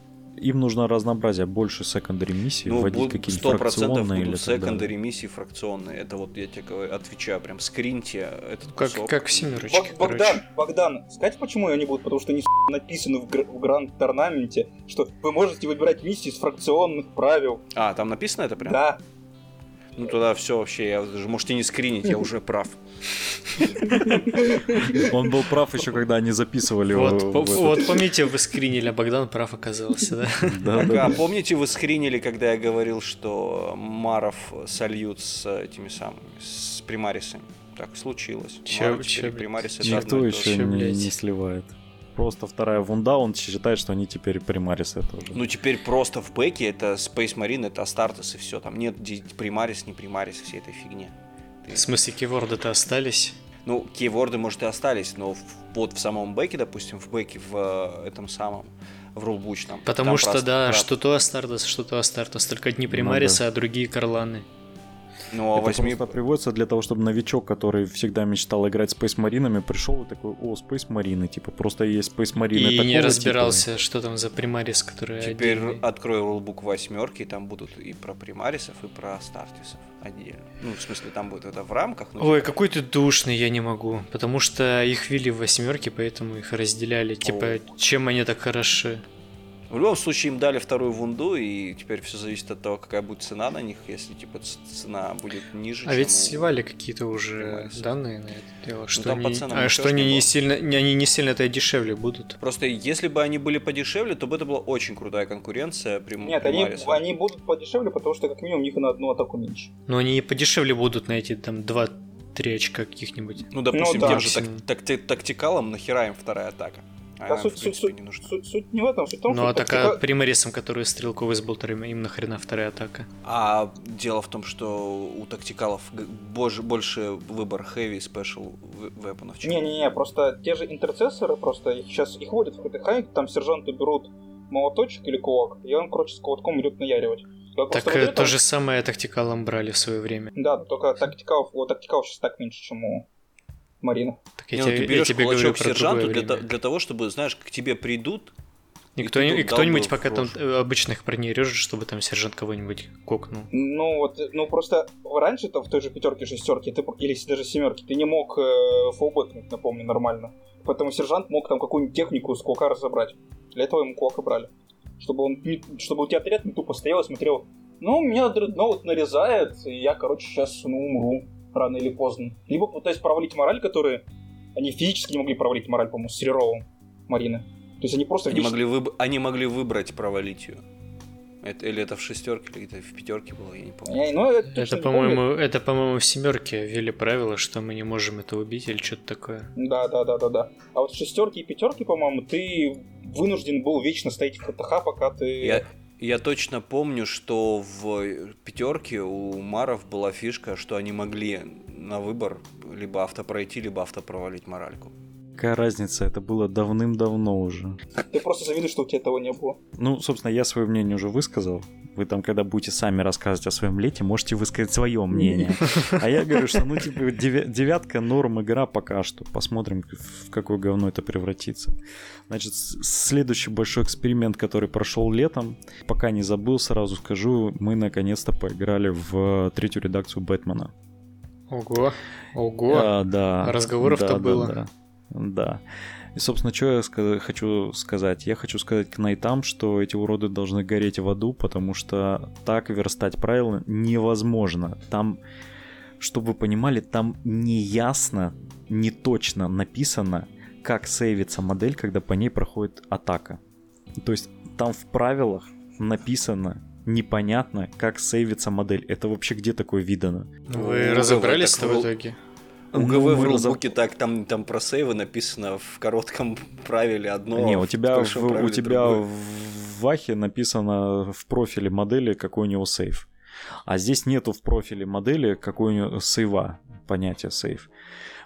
Им 0.41 0.59
нужно 0.59 0.87
разнообразие, 0.87 1.45
больше 1.45 1.83
секондари 1.83 2.33
миссий, 2.33 2.69
Ну, 2.69 2.79
вводить 2.81 3.11
100% 3.13 3.57
фракционные 3.57 4.21
или 4.21 4.35
секондари 4.35 4.95
миссии 4.97 5.27
фракционные. 5.27 5.97
Это 5.99 6.17
вот 6.17 6.35
я 6.37 6.47
тебе 6.47 6.63
говорю, 6.67 6.93
отвечаю, 6.93 7.41
прям 7.41 7.59
скриньте 7.59 8.29
этот 8.51 8.71
Как, 8.73 8.91
кусок. 8.91 9.09
как 9.09 9.25
в 9.25 9.31
семерочке, 9.31 9.77
Бог- 9.77 9.97
Богдан. 10.09 10.41
Богдан, 10.55 11.03
сказать, 11.11 11.37
почему 11.37 11.67
они 11.67 11.85
будут? 11.85 12.03
Потому 12.03 12.19
что 12.19 12.31
они 12.31 12.43
написаны 12.71 13.19
в, 13.19 13.27
гр- 13.27 13.45
в 13.45 13.59
гранд-торнаменте, 13.59 14.67
что 14.87 15.07
вы 15.21 15.31
можете 15.31 15.67
выбирать 15.67 16.03
миссии 16.03 16.29
с 16.29 16.37
фракционных 16.39 17.07
правил. 17.09 17.59
А, 17.75 17.93
там 17.93 18.09
написано 18.09 18.45
это 18.45 18.55
прям? 18.55 18.71
Да. 18.73 18.97
Ну 19.99 20.07
тогда 20.07 20.33
все 20.33 20.57
вообще, 20.57 20.87
я 20.89 21.01
даже 21.01 21.27
можете 21.27 21.53
не 21.55 21.63
скринить, 21.63 22.05
я 22.05 22.17
уже 22.17 22.39
прав. 22.39 22.67
Он 25.11 25.29
был 25.29 25.43
прав 25.49 25.73
еще, 25.73 25.91
когда 25.91 26.15
они 26.15 26.31
записывали 26.31 26.93
Вот, 26.93 27.21
его 27.21 27.31
по- 27.33 27.41
вот 27.41 27.85
помните, 27.85 28.23
вы 28.25 28.37
скринили, 28.37 28.87
а 28.87 28.93
Богдан 28.93 29.27
прав 29.27 29.53
оказался, 29.53 30.15
да? 30.15 30.27
Да, 30.63 30.77
Так, 30.79 30.87
да, 30.87 31.05
а 31.05 31.09
да. 31.09 31.15
помните, 31.15 31.55
вы 31.55 31.67
скринили, 31.67 32.19
когда 32.19 32.53
я 32.53 32.57
говорил, 32.57 33.01
что 33.01 33.73
Маров 33.77 34.35
сольют 34.67 35.19
с 35.19 35.45
этими 35.45 35.89
самыми, 35.89 36.19
с 36.39 36.81
примарисами? 36.87 37.43
Так 37.77 37.89
случилось. 37.95 38.59
Чё- 38.63 38.91
Маров 38.91 39.05
теперь 39.07 39.31
примарис 39.31 39.79
это 39.79 39.89
Никто 39.89 40.25
еще 40.25 40.55
не, 40.57 40.91
не 40.91 41.11
сливает. 41.11 41.65
Просто 42.19 42.47
вторая 42.47 42.81
вунда, 42.81 43.15
он 43.15 43.33
считает, 43.33 43.79
что 43.79 43.93
они 43.93 44.05
теперь 44.05 44.41
примарисы 44.41 45.01
тоже. 45.09 45.27
Ну 45.29 45.45
теперь 45.45 45.77
просто 45.77 46.21
в 46.21 46.33
бэке 46.33 46.65
это 46.67 46.95
Space 46.95 47.35
Marine, 47.37 47.67
это 47.67 47.81
Астартес 47.81 48.35
и 48.35 48.37
все. 48.37 48.59
Там 48.59 48.77
нет 48.77 48.97
примарис, 49.37 49.87
не 49.87 49.93
примарис, 49.93 50.41
всей 50.41 50.59
этой 50.59 50.73
фигни. 50.73 51.07
Ты- 51.65 51.75
В 51.75 51.79
смысле, 51.79 52.11
киворды-то 52.11 52.71
остались? 52.71 53.33
Ну, 53.65 53.87
кейворды, 53.93 54.37
может, 54.37 54.63
и 54.63 54.65
остались, 54.65 55.15
но 55.15 55.33
в- 55.33 55.39
вот 55.75 55.93
в 55.93 55.99
самом 55.99 56.35
бэке, 56.35 56.57
допустим, 56.57 56.99
в 56.99 57.09
бэке, 57.09 57.39
в 57.39 57.55
э, 58.03 58.07
этом 58.09 58.27
самом, 58.27 58.65
в 59.15 59.23
рулбучном. 59.23 59.79
Потому 59.85 60.17
что, 60.17 60.31
просто 60.31 60.45
да, 60.45 60.73
что 60.73 60.97
то 60.97 61.13
Астартес, 61.13 61.63
что 61.63 61.85
то 61.85 61.99
Астартес. 61.99 62.45
Только 62.47 62.67
одни 62.67 62.85
Ну 62.85 62.91
Примарисы, 62.91 63.43
а 63.43 63.51
другие 63.51 63.87
Карланы. 63.87 64.43
Ну, 65.33 65.53
а 65.53 65.57
это 65.57 65.65
возьми... 65.65 65.95
просто 65.95 66.13
приводится 66.13 66.51
для 66.51 66.65
того, 66.65 66.81
чтобы 66.81 67.03
новичок, 67.03 67.45
который 67.45 67.85
всегда 67.85 68.25
мечтал 68.25 68.67
играть 68.67 68.93
Space 68.93 69.15
Маринами, 69.17 69.59
пришел 69.59 70.03
и 70.03 70.05
такой, 70.05 70.35
о, 70.41 70.55
Space 70.55 70.85
Марины, 70.89 71.27
типа, 71.27 71.51
просто 71.51 71.83
есть 71.83 72.11
Space 72.15 72.37
Марины 72.37 72.59
И 72.67 72.77
такого 72.77 72.87
не 72.87 72.93
типа». 72.93 73.05
разбирался, 73.05 73.77
что 73.77 74.01
там 74.01 74.17
за 74.17 74.29
примарис, 74.29 74.83
который 74.83 75.21
Теперь 75.21 75.57
отдельный. 75.57 75.79
открой 75.81 76.19
рулбук 76.19 76.63
восьмерки, 76.63 77.23
и 77.23 77.25
там 77.25 77.47
будут 77.47 77.77
и 77.77 77.93
про 77.93 78.13
примарисов, 78.13 78.75
и 78.83 78.87
про 78.87 79.19
стартисов 79.21 79.79
отдельно. 80.01 80.39
Ну, 80.61 80.73
в 80.73 80.81
смысле, 80.81 81.11
там 81.13 81.29
будет 81.29 81.45
это 81.45 81.63
в 81.63 81.71
рамках. 81.71 82.13
но 82.13 82.25
Ой, 82.25 82.41
какой 82.41 82.69
ты 82.69 82.81
душный, 82.81 83.35
я 83.35 83.49
не 83.49 83.61
могу. 83.61 84.01
Потому 84.11 84.39
что 84.39 84.83
их 84.83 85.09
ввели 85.09 85.31
в 85.31 85.37
восьмерки, 85.37 85.89
поэтому 85.89 86.37
их 86.37 86.53
разделяли. 86.53 87.15
Типа, 87.15 87.59
чем 87.77 88.07
они 88.07 88.23
так 88.23 88.39
хороши? 88.39 89.01
В 89.69 89.77
любом 89.77 89.95
случае 89.95 90.33
им 90.33 90.39
дали 90.39 90.57
вторую 90.57 90.91
вунду, 90.91 91.35
и 91.35 91.75
теперь 91.75 92.01
все 92.01 92.17
зависит 92.17 92.49
от 92.49 92.59
того, 92.61 92.77
какая 92.77 93.03
будет 93.03 93.21
цена 93.21 93.51
на 93.51 93.61
них. 93.61 93.77
Если 93.87 94.13
типа 94.15 94.39
цена 94.39 95.13
будет 95.21 95.43
ниже, 95.53 95.83
А 95.85 95.89
чем 95.89 95.97
ведь 95.99 96.07
у- 96.07 96.11
сливали 96.11 96.61
какие-то 96.63 97.05
уже 97.05 97.43
Примарисов. 97.43 97.81
данные 97.81 98.19
на 98.19 98.27
это 98.29 98.65
дело. 98.65 98.87
Что 98.87 99.03
там 99.03 99.21
по 99.21 99.27
они, 99.27 99.35
ценам 99.35 99.57
а, 99.57 99.69
что 99.69 99.89
они 99.89 100.03
не 100.05 100.11
было. 100.13 100.21
сильно, 100.21 100.59
не- 100.59 100.75
они 100.75 100.95
не 100.95 101.05
сильно-то 101.05 101.43
и 101.43 101.49
дешевле 101.49 101.95
будут. 101.95 102.37
Просто 102.39 102.65
если 102.65 103.07
бы 103.07 103.21
они 103.21 103.37
были 103.37 103.59
подешевле, 103.59 104.15
то 104.15 104.25
бы 104.25 104.37
это 104.37 104.45
была 104.45 104.57
очень 104.59 104.95
крутая 104.95 105.27
конкуренция. 105.27 105.99
Прим... 105.99 106.25
Нет, 106.25 106.43
они, 106.45 106.63
Примарисов. 106.63 106.89
они 106.89 107.13
будут 107.13 107.43
подешевле, 107.43 107.91
потому 107.91 108.15
что 108.15 108.27
как 108.27 108.41
минимум 108.41 108.61
у 108.61 108.63
них 108.63 108.75
на 108.75 108.89
одну 108.89 109.11
атаку 109.11 109.37
меньше. 109.37 109.69
Но 109.87 109.97
они 109.97 110.17
и 110.17 110.21
подешевле 110.21 110.73
будут 110.73 111.07
на 111.07 111.13
эти 111.13 111.35
там 111.35 111.57
2-3 111.59 112.55
очка 112.55 112.85
каких-нибудь. 112.85 113.45
Ну, 113.51 113.61
допустим, 113.61 113.99
Ну, 114.01 114.07
да. 114.07 114.07
тем 114.09 114.19
же 114.19 114.33
так- 114.33 114.43
Максимум. 114.45 114.61
такти- 114.61 114.97
тактикалом 114.97 115.69
нахера 115.69 116.07
им 116.07 116.15
вторая 116.15 116.47
атака. 116.47 116.81
А 117.19 117.27
Да, 117.27 117.33
она, 117.33 117.37
суть, 117.43 117.57
в 117.57 117.61
принципе, 117.61 117.87
суть, 117.87 117.95
не 117.99 118.01
нужна. 118.05 118.27
суть- 118.29 118.45
суть 118.47 118.73
не 118.73 118.81
в 118.81 118.85
этом, 118.85 119.05
суть 119.07 119.19
в 119.19 119.21
том, 119.21 119.35
Ну 119.35 119.43
что 119.43 119.53
так 119.53 119.73
а 119.73 119.83
тактика- 119.83 119.99
примарисам, 119.99 120.51
которые 120.51 120.85
стрелковые 120.85 121.35
с 121.35 121.41
болтерами, 121.41 121.87
им 121.89 122.01
нахрена 122.01 122.37
вторая 122.37 122.69
атака? 122.69 123.05
А 123.25 123.71
дело 123.85 124.21
в 124.21 124.27
том, 124.29 124.43
что 124.43 124.65
у 125.21 125.25
тактикалов 125.25 125.81
больше, 126.33 126.61
больше 126.61 127.11
выбор 127.29 127.65
heavy 127.75 127.97
special 127.99 128.55
в- 128.61 129.05
weaponов, 129.05 129.37
чем 129.37 129.51
Не-не-не, 129.51 129.91
просто 129.91 130.39
те 130.45 130.55
же 130.55 130.65
интерцессоры, 130.65 131.35
просто 131.35 131.71
их 131.71 131.85
сейчас 131.87 132.15
их 132.21 132.31
вводят 132.31 132.55
в 132.55 132.61
КТХ, 132.63 133.03
там 133.13 133.27
сержанты 133.27 133.71
берут 133.73 134.09
молоточек 134.49 135.05
или 135.07 135.17
кулак, 135.17 135.57
и 135.63 135.73
он, 135.75 135.89
короче, 135.89 136.15
с 136.15 136.19
кулаком 136.19 136.59
идет 136.61 136.79
наяривать. 136.79 137.21
Я 137.57 137.65
Так 137.65 137.93
э, 137.95 138.07
то 138.07 138.25
же 138.25 138.39
самое 138.39 138.81
тактикалом 138.81 139.43
брали 139.43 139.71
в 139.71 139.77
свое 139.77 139.99
время. 139.99 140.31
Да, 140.35 140.57
только 140.57 140.93
тактикалов, 140.93 141.49
у 141.53 141.65
тактикалов 141.65 142.07
сейчас 142.07 142.19
так 142.19 142.39
меньше, 142.39 142.61
чем 142.61 142.83
у 142.85 143.09
Марина. 143.81 144.17
Так 144.35 144.51
Не, 144.51 144.57
я, 144.57 144.63
ну, 144.65 144.69
тебе, 144.69 144.77
ты 144.77 144.83
я 144.83 144.87
берешь 144.89 145.07
тебе 145.07 145.23
говорю 145.23 145.39
кулачок 145.39 145.57
про 145.57 145.73
сержанту 145.73 146.05
для, 146.07 146.21
время. 146.21 146.27
то- 146.27 146.37
для 146.37 146.59
того, 146.59 146.79
чтобы, 146.79 147.09
знаешь, 147.09 147.35
к 147.35 147.49
тебе 147.49 147.75
придут. 147.75 148.33
И, 148.95 149.01
и 149.01 149.05
кто, 149.05 149.19
ты 149.21 149.27
и 149.39 149.43
кто-нибудь 149.43 149.87
пока 149.87 150.09
там 150.09 150.27
обычных 150.59 151.03
парней 151.05 151.31
режет, 151.31 151.55
чтобы 151.55 151.85
там 151.85 152.01
сержант 152.01 152.35
кого-нибудь 152.35 152.89
кокнул. 153.05 153.43
Ну 153.51 153.97
вот, 153.97 154.19
ну 154.33 154.47
просто 154.47 154.87
раньше 155.05 155.47
там 155.47 155.63
в 155.63 155.69
той 155.69 155.79
же 155.79 155.89
пятерке, 155.89 156.25
шестерке, 156.25 156.73
ты, 156.73 156.83
или 156.97 157.15
даже 157.27 157.45
семерке, 157.45 157.85
ты 157.87 157.95
не 157.95 158.03
мог 158.05 158.37
э, 158.37 158.91
фулбэкнуть, 158.97 159.49
напомню, 159.51 159.85
нормально. 159.85 160.33
Поэтому 160.65 160.91
сержант 160.91 161.29
мог 161.29 161.47
там 161.47 161.59
какую-нибудь 161.59 161.95
технику 161.95 162.35
с 162.35 162.41
кулака 162.41 162.67
разобрать. 162.67 163.15
Для 163.53 163.63
этого 163.63 163.81
ему 163.81 163.95
кулака 163.95 164.21
брали. 164.21 164.49
Чтобы 164.99 165.23
он 165.23 165.41
не- 165.43 165.61
чтобы 165.79 166.03
у 166.03 166.07
тебя 166.07 166.17
отряд 166.17 166.43
не 166.43 166.51
тупо 166.51 166.73
стоял 166.73 166.99
и 166.99 167.03
смотрел, 167.05 167.45
ну, 167.79 168.01
меня 168.01 168.27
дредноут 168.27 168.83
нарезает, 168.83 169.53
и 169.65 169.79
я, 169.79 169.95
короче, 169.95 170.27
сейчас 170.27 170.63
ну, 170.65 170.77
умру 170.77 171.23
рано 171.53 171.77
или 171.77 171.89
поздно. 171.89 172.31
Либо 172.47 172.67
пытаясь 172.67 172.97
провалить 172.97 173.35
мораль, 173.35 173.59
которые 173.61 174.03
они 174.55 174.71
физически 174.71 175.13
не 175.13 175.17
могли 175.19 175.35
провалить 175.35 175.67
мораль, 175.67 175.87
по-моему, 175.89 176.09
с 176.09 176.15
Сереровым 176.17 176.65
Марины. 177.07 177.39
То 177.39 177.83
есть 177.83 177.95
они 177.95 178.05
просто 178.05 178.29
Они 178.29 178.39
физически- 178.41 178.63
могли, 178.63 178.79
выб- 178.79 178.95
они 178.97 179.19
могли 179.19 179.45
выбрать 179.45 179.93
провалить 179.93 180.47
ее. 180.47 180.57
Это, 181.41 181.65
или 181.67 181.81
это 181.81 181.95
в 181.95 182.01
шестерке, 182.01 182.51
или 182.59 182.65
это 182.67 182.81
в 182.81 182.93
пятерке 182.93 183.33
было, 183.33 183.53
я 183.53 183.61
не 183.61 183.71
помню. 183.71 184.11
Ну, 184.13 184.29
это, 184.29 184.59
Это, 184.61 184.75
по-моему, 184.75 185.21
это, 185.31 185.61
по-моему, 185.61 185.97
в 185.99 186.03
семерке 186.03 186.65
ввели 186.67 186.91
правило, 186.91 187.37
что 187.37 187.61
мы 187.61 187.73
не 187.75 187.83
можем 187.83 188.19
это 188.19 188.35
убить 188.35 188.67
или 188.67 188.75
что-то 188.77 189.03
такое. 189.05 189.49
Да, 189.55 189.87
да, 189.87 190.03
да, 190.03 190.17
да, 190.17 190.27
да. 190.29 190.49
А 190.73 190.81
вот 190.81 190.93
шестерки 190.93 191.39
и 191.39 191.43
пятерки, 191.45 191.85
по-моему, 191.85 192.23
ты 192.23 192.83
вынужден 193.15 193.63
был 193.63 193.79
вечно 193.81 194.11
стоять 194.11 194.37
в 194.37 194.45
КТХ, 194.45 194.83
пока 194.83 195.11
ты. 195.11 195.45
Я, 195.45 195.63
я 195.99 196.17
точно 196.19 196.61
помню, 196.61 197.05
что 197.05 197.61
в 197.61 198.33
пятерке 198.45 199.01
у 199.01 199.41
Маров 199.41 199.85
была 199.85 200.11
фишка, 200.11 200.55
что 200.55 200.75
они 200.75 200.91
могли 200.91 201.41
на 201.67 201.99
выбор 201.99 202.39
либо 202.73 203.03
автопройти, 203.03 203.61
либо 203.61 203.81
автопровалить 203.81 204.47
моральку. 204.47 204.91
Какая 205.39 205.55
разница, 205.55 206.03
это 206.03 206.19
было 206.19 206.49
давным-давно 206.49 207.39
уже. 207.39 207.77
Ты 208.11 208.19
просто 208.19 208.43
завидуешь, 208.43 208.71
что 208.71 208.81
у 208.81 208.85
тебя 208.85 208.99
этого 208.99 209.19
не 209.19 209.31
было. 209.31 209.57
Ну, 209.77 209.97
собственно, 210.01 210.33
я 210.33 210.43
свое 210.43 210.67
мнение 210.67 210.97
уже 210.97 211.07
высказал. 211.07 211.63
Вы 211.95 212.05
там, 212.05 212.21
когда 212.21 212.43
будете 212.43 212.71
сами 212.71 213.01
рассказывать 213.01 213.47
о 213.47 213.51
своем 213.51 213.79
лете, 213.79 214.03
можете 214.03 214.35
высказать 214.35 214.73
свое 214.73 215.05
мнение. 215.05 215.55
А 215.91 216.09
я 216.09 216.25
говорю, 216.25 216.47
что, 216.47 216.65
ну, 216.65 216.75
типа, 216.75 217.03
девя- 217.11 217.47
девятка 217.47 218.01
норм 218.01 218.41
игра 218.41 218.65
пока 218.65 219.01
что. 219.01 219.23
Посмотрим, 219.31 219.81
в 220.25 220.29
какое 220.29 220.57
говно 220.57 220.89
это 220.89 221.01
превратится. 221.01 221.73
Значит, 222.27 222.53
следующий 222.53 223.49
большой 223.49 223.83
эксперимент, 223.83 224.35
который 224.35 224.67
прошел 224.67 225.09
летом, 225.09 225.55
пока 225.87 226.11
не 226.11 226.21
забыл, 226.21 226.59
сразу 226.59 226.97
скажу, 226.97 227.55
мы 227.61 227.75
наконец-то 227.75 228.33
поиграли 228.33 228.89
в 228.89 229.53
третью 229.55 229.83
редакцию 229.83 230.21
Бэтмена. 230.21 230.73
Ого, 231.49 231.93
ого. 232.35 232.73
А, 232.75 233.03
да. 233.05 233.49
Разговоров-то 233.53 234.07
да, 234.07 234.19
было. 234.19 234.47
Да, 234.47 234.53
да. 234.53 234.67
И, 235.11 236.19
собственно, 236.19 236.53
что 236.53 236.65
я 236.73 236.79
ска- 236.79 237.19
хочу 237.19 237.71
сказать? 237.73 238.25
Я 238.27 238.35
хочу 238.35 238.57
сказать 238.59 238.89
к 238.89 238.97
найтам, 238.97 239.43
что 239.43 239.81
эти 239.81 239.95
уроды 239.95 240.29
должны 240.29 240.63
гореть 240.63 240.99
в 240.99 241.07
аду, 241.09 241.33
потому 241.33 241.73
что 241.73 242.31
так 242.45 242.69
верстать 242.69 243.17
правила 243.17 243.63
невозможно. 243.67 244.77
Там, 244.89 245.19
чтобы 245.99 246.27
вы 246.27 246.33
понимали, 246.33 246.79
там 246.79 247.15
не 247.23 247.59
ясно, 247.61 248.33
не 248.69 248.91
точно 248.91 249.47
написано, 249.47 250.27
как 250.63 250.87
сейвится 250.87 251.41
модель, 251.41 251.75
когда 251.75 252.01
по 252.01 252.13
ней 252.13 252.29
проходит 252.29 252.83
атака. 252.89 253.39
То 254.05 254.11
есть 254.11 254.29
там 254.57 254.73
в 254.73 254.85
правилах 254.91 255.47
написано 255.79 256.63
непонятно, 256.85 257.69
как 257.77 257.99
сейвится 257.99 258.51
модель. 258.51 258.83
Это 258.87 259.07
вообще 259.07 259.35
где 259.35 259.53
такое 259.53 259.81
видано? 259.83 260.27
Вы 260.47 260.87
Ну, 260.89 260.95
разобрались-то 260.95 261.67
в 261.67 261.81
итоге? 261.81 262.15
У 262.73 262.79
Ну, 262.79 262.85
ГВ 262.85 262.95
в 263.15 263.19
мы 263.19 263.25
разоб- 263.25 263.43
рулбуке 263.45 263.69
так, 263.69 263.95
там, 263.95 264.25
там 264.25 264.43
про 264.43 264.59
сейвы 264.59 264.93
написано 264.93 265.57
в 265.57 265.79
коротком 265.79 266.37
правиле 266.67 267.09
одно. 267.09 267.39
Не, 267.39 267.57
у 267.57 267.61
в 267.63 267.67
тебя, 267.67 267.95
большом 267.95 268.27
в, 268.27 268.43
у 268.43 268.49
тебя 268.49 268.81
другое. 268.87 269.01
в 269.07 269.81
Вахе 269.81 270.15
написано 270.15 271.11
в 271.13 271.25
профиле 271.25 271.69
модели, 271.69 272.13
какой 272.13 272.47
у 272.47 272.51
него 272.51 272.65
сейф. 272.65 273.07
А 273.65 273.77
здесь 273.77 274.05
нету 274.05 274.33
в 274.33 274.41
профиле 274.41 274.85
модели, 274.85 275.33
какой 275.35 275.73
у 275.73 275.75
него 275.77 275.99
сейва, 275.99 276.59
понятие 276.87 277.31
сейф. 277.31 277.69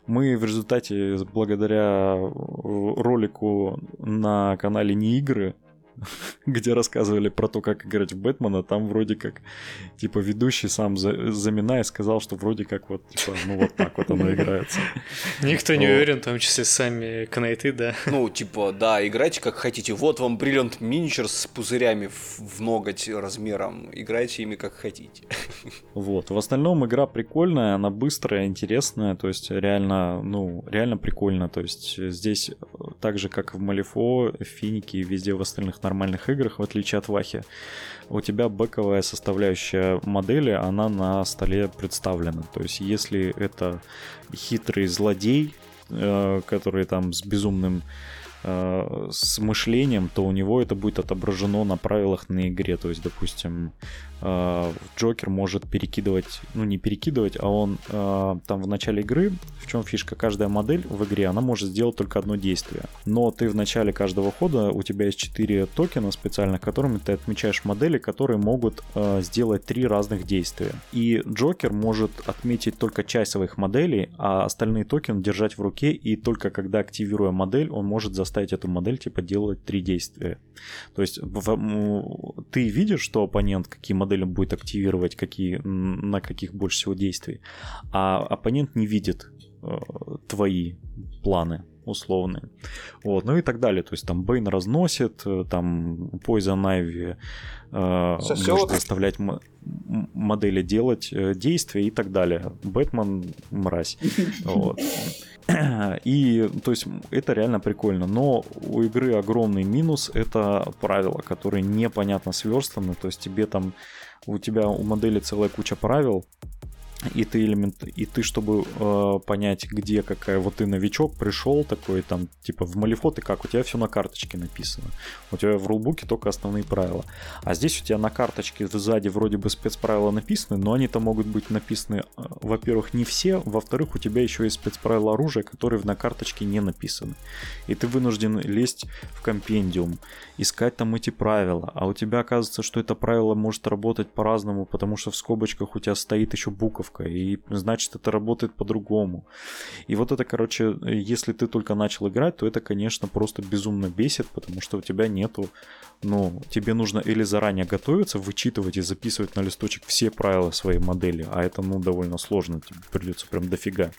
Мы 0.07 0.35
в 0.37 0.43
результате, 0.43 1.17
благодаря 1.33 2.15
ролику 2.17 3.79
на 3.99 4.57
канале 4.57 4.95
Не 4.95 5.17
игры, 5.19 5.55
где 6.45 6.73
рассказывали 6.73 7.29
про 7.29 7.47
то, 7.47 7.61
как 7.61 7.85
играть 7.85 8.13
в 8.13 8.17
Бэтмена, 8.17 8.63
там 8.63 8.87
вроде 8.87 9.15
как, 9.15 9.41
типа, 9.97 10.19
ведущий 10.19 10.67
сам 10.67 10.97
за- 10.97 11.31
заминая 11.31 11.83
сказал, 11.83 12.19
что 12.21 12.35
вроде 12.35 12.65
как 12.65 12.89
вот, 12.89 13.07
типа, 13.09 13.37
ну 13.45 13.57
вот 13.57 13.75
так 13.75 13.97
вот 13.97 14.11
оно 14.11 14.31
играется. 14.33 14.79
Никто 15.43 15.75
не 15.75 15.87
уверен, 15.87 16.19
в 16.19 16.23
том 16.23 16.39
числе 16.39 16.65
сами 16.65 17.25
кнайты, 17.25 17.71
да. 17.71 17.95
Ну, 18.05 18.29
типа, 18.29 18.71
да, 18.71 19.05
играйте 19.05 19.41
как 19.41 19.55
хотите. 19.55 19.93
Вот 19.93 20.19
вам 20.19 20.37
Brilliant 20.37 20.79
Miniature 20.79 21.27
с 21.27 21.47
пузырями 21.47 22.07
в, 22.07 22.59
ноготь 22.61 23.09
размером. 23.09 23.89
Играйте 23.91 24.43
ими 24.43 24.55
как 24.55 24.73
хотите. 24.73 25.23
Вот. 25.93 26.29
В 26.29 26.37
остальном 26.37 26.85
игра 26.85 27.07
прикольная, 27.07 27.75
она 27.75 27.89
быстрая, 27.89 28.45
интересная, 28.45 29.15
то 29.15 29.27
есть 29.27 29.51
реально, 29.51 30.21
ну, 30.21 30.63
реально 30.67 30.97
прикольно. 30.97 31.49
То 31.49 31.61
есть 31.61 31.97
здесь 31.97 32.49
э, 32.49 32.53
так 32.99 33.17
же, 33.17 33.29
как 33.29 33.53
в 33.53 33.59
Малифо, 33.59 34.31
в 34.39 34.43
Финике 34.43 34.99
и 34.99 35.03
везде 35.03 35.33
в 35.33 35.41
остальных 35.41 35.79
нормальных 35.83 36.29
играх, 36.29 36.59
в 36.59 36.63
отличие 36.63 36.99
от 36.99 37.07
Вахи, 37.07 37.43
у 38.09 38.21
тебя 38.21 38.49
бэковая 38.49 39.01
составляющая 39.01 39.99
модели, 40.03 40.51
она 40.51 40.89
на 40.89 41.23
столе 41.25 41.67
представлена. 41.67 42.43
То 42.53 42.61
есть 42.61 42.79
если 42.79 43.33
это 43.37 43.81
хитрый 44.35 44.87
злодей, 44.87 45.55
э, 45.89 46.41
который 46.45 46.85
там 46.85 47.13
с 47.13 47.23
безумным 47.23 47.83
э, 48.43 49.07
с 49.11 49.39
мышлением, 49.39 50.09
то 50.13 50.25
у 50.25 50.31
него 50.31 50.61
это 50.61 50.75
будет 50.75 50.99
отображено 50.99 51.63
на 51.63 51.77
правилах 51.77 52.29
на 52.29 52.49
игре. 52.49 52.77
То 52.77 52.89
есть, 52.89 53.03
допустим, 53.03 53.71
Джокер 54.97 55.29
может 55.29 55.67
перекидывать, 55.69 56.41
ну 56.53 56.63
не 56.63 56.77
перекидывать, 56.77 57.37
а 57.39 57.47
он 57.49 57.77
э, 57.89 58.35
там 58.47 58.61
в 58.61 58.67
начале 58.67 59.01
игры, 59.01 59.31
в 59.59 59.67
чем 59.67 59.83
фишка, 59.83 60.15
каждая 60.15 60.47
модель 60.49 60.85
в 60.87 61.03
игре, 61.03 61.27
она 61.27 61.41
может 61.41 61.69
сделать 61.69 61.95
только 61.95 62.19
одно 62.19 62.35
действие. 62.35 62.83
Но 63.05 63.31
ты 63.31 63.49
в 63.49 63.55
начале 63.55 63.91
каждого 63.91 64.31
хода, 64.31 64.71
у 64.71 64.81
тебя 64.83 65.05
есть 65.07 65.19
4 65.19 65.65
токена 65.65 66.11
специальных, 66.11 66.61
которыми 66.61 66.99
ты 66.99 67.13
отмечаешь 67.13 67.65
модели, 67.65 67.97
которые 67.97 68.37
могут 68.37 68.83
э, 68.95 69.21
сделать 69.21 69.65
три 69.65 69.85
разных 69.85 70.25
действия. 70.25 70.71
И 70.91 71.21
Джокер 71.27 71.73
может 71.73 72.11
отметить 72.25 72.77
только 72.77 73.03
часть 73.03 73.31
своих 73.31 73.57
моделей, 73.57 74.09
а 74.17 74.45
остальные 74.45 74.85
токены 74.85 75.21
держать 75.21 75.57
в 75.57 75.61
руке, 75.61 75.91
и 75.91 76.15
только 76.15 76.49
когда 76.49 76.79
активируя 76.79 77.31
модель, 77.31 77.69
он 77.69 77.85
может 77.85 78.13
заставить 78.13 78.53
эту 78.53 78.67
модель 78.67 78.97
типа 78.97 79.21
делать 79.21 79.63
три 79.65 79.81
действия. 79.81 80.37
То 80.95 81.01
есть 81.01 81.19
в- 81.21 81.49
м, 81.49 82.43
ты 82.51 82.69
видишь, 82.69 83.01
что 83.01 83.23
оппонент 83.23 83.67
какие 83.67 83.95
модели 83.95 84.12
модель 84.13 84.25
будет 84.25 84.53
активировать 84.53 85.15
какие, 85.15 85.57
на 85.63 86.21
каких 86.21 86.53
больше 86.53 86.77
всего 86.77 86.93
действий. 86.93 87.41
А 87.91 88.25
оппонент 88.29 88.75
не 88.75 88.85
видит 88.85 89.31
э, 89.61 89.77
твои 90.27 90.75
планы 91.23 91.63
условные. 91.85 92.43
Вот, 93.03 93.25
ну 93.25 93.37
и 93.37 93.41
так 93.41 93.59
далее. 93.59 93.83
То 93.83 93.93
есть 93.93 94.07
там 94.07 94.23
Бейн 94.23 94.47
разносит, 94.47 95.23
э, 95.25 95.45
там 95.49 96.09
Poison 96.25 96.63
Ivy 96.63 97.15
э, 97.71 98.17
может 98.47 98.69
заставлять 98.69 99.15
модели 100.13 100.61
делать 100.61 101.09
э, 101.11 101.33
действия 101.35 101.83
и 101.87 101.91
так 101.91 102.11
далее. 102.11 102.51
Бэтмен 102.63 103.33
мразь. 103.51 103.97
Вот. 104.45 104.79
И, 106.03 106.49
то 106.63 106.71
есть, 106.71 106.85
это 107.11 107.33
реально 107.33 107.59
прикольно. 107.59 108.07
Но 108.07 108.45
у 108.61 108.81
игры 108.81 109.15
огромный 109.15 109.63
минус— 109.63 110.11
это 110.13 110.71
правила, 110.79 111.19
которые 111.19 111.61
непонятно 111.61 112.31
сверстаны. 112.31 112.95
То 112.95 113.07
есть, 113.07 113.19
тебе 113.19 113.45
там, 113.45 113.73
у 114.25 114.37
тебя 114.37 114.67
у 114.67 114.83
модели 114.83 115.19
целая 115.19 115.49
куча 115.49 115.75
правил, 115.75 116.25
и 117.13 117.25
ты 117.25 117.43
элемент, 117.43 117.83
и 117.83 118.05
ты, 118.05 118.23
чтобы 118.23 118.63
э, 118.79 119.19
понять, 119.25 119.65
где 119.69 120.01
какая, 120.01 120.39
вот 120.39 120.55
ты 120.55 120.65
новичок 120.65 121.15
пришел 121.15 121.63
такой, 121.63 122.01
там, 122.01 122.27
типа 122.43 122.65
в 122.65 122.75
Малифот, 122.75 123.19
и 123.19 123.21
как, 123.21 123.45
у 123.45 123.47
тебя 123.47 123.63
все 123.63 123.77
на 123.77 123.87
карточке 123.87 124.37
написано. 124.37 124.87
У 125.31 125.37
тебя 125.37 125.57
в 125.57 125.67
рулбуке 125.67 126.05
только 126.05 126.29
основные 126.29 126.63
правила. 126.63 127.05
А 127.43 127.53
здесь 127.53 127.81
у 127.81 127.85
тебя 127.85 127.97
на 127.97 128.09
карточке 128.09 128.67
сзади 128.67 129.09
вроде 129.09 129.37
бы 129.37 129.49
спецправила 129.49 130.11
написаны, 130.11 130.61
но 130.61 130.73
они-то 130.73 130.99
могут 130.99 131.27
быть 131.27 131.49
написаны, 131.49 132.03
э, 132.17 132.21
во-первых, 132.41 132.93
не 132.93 133.03
все, 133.03 133.41
во-вторых, 133.45 133.95
у 133.95 133.97
тебя 133.97 134.21
еще 134.21 134.43
есть 134.43 134.55
спецправила 134.55 135.13
оружия, 135.13 135.43
которые 135.43 135.81
на 135.83 135.95
карточке 135.95 136.45
не 136.45 136.59
написаны. 136.59 137.15
И 137.67 137.75
ты 137.75 137.87
вынужден 137.87 138.39
лезть 138.39 138.85
в 139.13 139.21
компендиум, 139.21 139.97
искать 140.37 140.75
там 140.75 140.95
эти 140.95 141.09
правила. 141.09 141.71
А 141.73 141.87
у 141.87 141.93
тебя 141.93 142.19
оказывается, 142.19 142.63
что 142.63 142.79
это 142.79 142.95
правило 142.95 143.33
может 143.35 143.67
работать 143.67 144.09
по-разному, 144.09 144.65
потому 144.65 144.97
что 144.97 145.11
в 145.11 145.15
скобочках 145.15 145.75
у 145.75 145.79
тебя 145.79 145.95
стоит 145.95 146.33
еще 146.33 146.51
буковка 146.51 146.92
ошибка, 146.93 147.03
и 147.03 147.37
значит 147.49 147.95
это 147.95 148.11
работает 148.11 148.53
по-другому. 148.53 149.25
И 149.87 149.95
вот 149.95 150.11
это, 150.11 150.23
короче, 150.23 150.75
если 150.83 151.33
ты 151.33 151.47
только 151.47 151.75
начал 151.75 152.07
играть, 152.07 152.37
то 152.37 152.47
это, 152.47 152.59
конечно, 152.59 153.07
просто 153.07 153.41
безумно 153.41 153.87
бесит, 153.87 154.27
потому 154.27 154.61
что 154.61 154.77
у 154.77 154.81
тебя 154.81 155.07
нету, 155.07 155.49
ну, 156.03 156.41
тебе 156.49 156.73
нужно 156.73 156.99
или 156.99 157.23
заранее 157.23 157.65
готовиться, 157.65 158.19
вычитывать 158.19 158.77
и 158.77 158.81
записывать 158.81 159.35
на 159.35 159.41
листочек 159.41 159.83
все 159.85 160.09
правила 160.09 160.51
своей 160.51 160.79
модели, 160.79 161.25
а 161.31 161.43
это, 161.43 161.61
ну, 161.61 161.79
довольно 161.79 162.17
сложно, 162.17 162.61
тебе 162.61 162.79
придется 162.91 163.27
прям 163.27 163.49
дофига. 163.49 163.91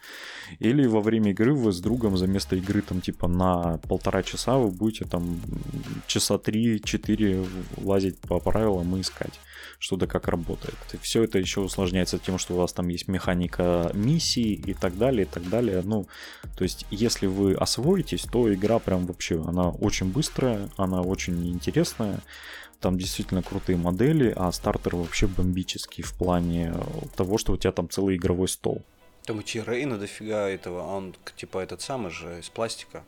Или 0.60 0.86
во 0.86 1.00
время 1.00 1.30
игры 1.30 1.54
вы 1.54 1.72
с 1.72 1.80
другом 1.80 2.16
за 2.16 2.26
место 2.26 2.56
игры 2.56 2.82
там 2.82 3.00
типа 3.00 3.28
на 3.28 3.78
полтора 3.88 4.22
часа 4.22 4.58
вы 4.58 4.70
будете 4.70 5.04
там 5.04 5.40
часа 6.06 6.38
три-четыре 6.38 7.44
лазить 7.78 8.18
по 8.18 8.38
правилам 8.38 8.96
и 8.96 9.00
искать 9.00 9.40
что 9.78 9.96
да 9.96 10.06
как 10.06 10.28
работает. 10.28 10.76
И 10.92 10.96
все 10.98 11.22
это 11.22 11.38
еще 11.38 11.60
усложняется 11.60 12.18
тем, 12.18 12.38
что 12.38 12.54
у 12.54 12.56
вас 12.58 12.72
там 12.72 12.88
есть 12.88 13.08
механика 13.08 13.90
миссий 13.94 14.54
и 14.54 14.74
так 14.74 14.96
далее, 14.96 15.22
и 15.22 15.28
так 15.28 15.48
далее. 15.48 15.82
Ну, 15.84 16.06
то 16.56 16.64
есть, 16.64 16.86
если 16.90 17.26
вы 17.26 17.54
освоитесь, 17.54 18.22
то 18.22 18.52
игра 18.52 18.78
прям 18.78 19.06
вообще, 19.06 19.42
она 19.42 19.70
очень 19.70 20.10
быстрая, 20.10 20.68
она 20.76 21.02
очень 21.02 21.48
интересная. 21.50 22.20
Там 22.80 22.98
действительно 22.98 23.42
крутые 23.42 23.78
модели, 23.78 24.32
а 24.36 24.52
стартер 24.52 24.96
вообще 24.96 25.26
бомбический 25.26 26.02
в 26.02 26.12
плане 26.14 26.74
того, 27.16 27.38
что 27.38 27.52
у 27.52 27.56
тебя 27.56 27.72
там 27.72 27.88
целый 27.88 28.16
игровой 28.16 28.48
стол. 28.48 28.82
Там 29.24 29.40
и 29.40 29.44
Рейна 29.60 29.96
дофига 29.96 30.48
этого, 30.48 30.82
а 30.82 30.96
он 30.96 31.14
типа 31.36 31.60
этот 31.60 31.80
самый 31.80 32.10
же 32.10 32.40
из 32.40 32.50
пластика. 32.50 33.02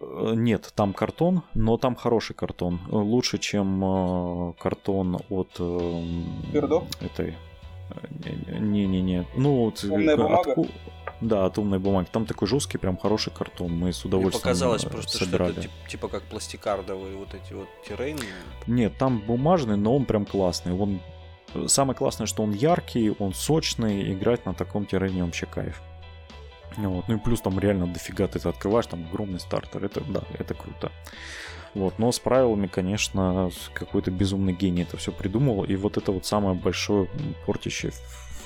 Э, 0.00 0.32
нет, 0.34 0.72
там 0.74 0.92
картон, 0.92 1.42
но 1.54 1.76
там 1.76 1.94
хороший 1.94 2.34
картон. 2.34 2.80
Лучше, 2.88 3.38
чем 3.38 3.84
э, 3.84 4.52
картон 4.58 5.20
от 5.28 5.50
э, 5.58 6.04
Пердо? 6.52 6.84
этой. 7.00 7.36
Не-не-не. 8.60 9.26
Ну, 9.36 9.64
вот, 9.64 9.84
Умная 9.84 10.16
бумага? 10.16 10.52
От, 10.52 10.68
да, 11.20 11.44
от 11.46 11.58
умной 11.58 11.80
бумаги. 11.80 12.06
Там 12.12 12.24
такой 12.24 12.46
жесткий, 12.46 12.78
прям 12.78 12.96
хороший 12.96 13.32
картон. 13.32 13.72
Мы 13.72 13.92
с 13.92 14.04
удовольствием 14.04 14.42
Мне 14.42 14.42
показалось 14.42 14.84
просто, 14.84 15.18
собирали. 15.18 15.52
что 15.52 15.60
это 15.60 15.68
типа, 15.68 15.88
типа 15.90 16.08
как 16.08 16.22
пластикардовые 16.22 17.16
вот 17.16 17.34
эти 17.34 17.52
вот 17.52 17.68
террейны. 17.86 18.22
Нет, 18.68 18.96
там 18.96 19.18
бумажный, 19.18 19.76
но 19.76 19.96
он 19.96 20.04
прям 20.04 20.24
классный. 20.24 20.72
Он 20.72 21.00
Самое 21.66 21.96
классное, 21.96 22.26
что 22.26 22.42
он 22.44 22.52
яркий, 22.52 23.12
он 23.18 23.34
сочный, 23.34 24.12
играть 24.12 24.46
на 24.46 24.54
таком 24.54 24.86
террене 24.86 25.24
вообще 25.24 25.46
кайф. 25.46 25.82
Вот. 26.76 27.08
Ну 27.08 27.16
и 27.16 27.18
плюс 27.18 27.40
там 27.40 27.58
реально 27.58 27.86
дофига 27.86 28.26
ты 28.26 28.38
это 28.38 28.50
открываешь, 28.50 28.86
там 28.86 29.06
огромный 29.06 29.40
стартер. 29.40 29.84
Это, 29.84 30.00
да, 30.02 30.22
это 30.38 30.54
круто. 30.54 30.90
Вот. 31.74 31.98
Но 31.98 32.10
с 32.10 32.18
правилами, 32.18 32.66
конечно, 32.66 33.50
какой-то 33.74 34.10
безумный 34.10 34.52
гений 34.52 34.82
это 34.82 34.96
все 34.96 35.12
придумал. 35.12 35.64
И 35.64 35.76
вот 35.76 35.96
это 35.96 36.12
вот 36.12 36.26
самое 36.26 36.54
большое 36.54 37.08
портящее 37.46 37.92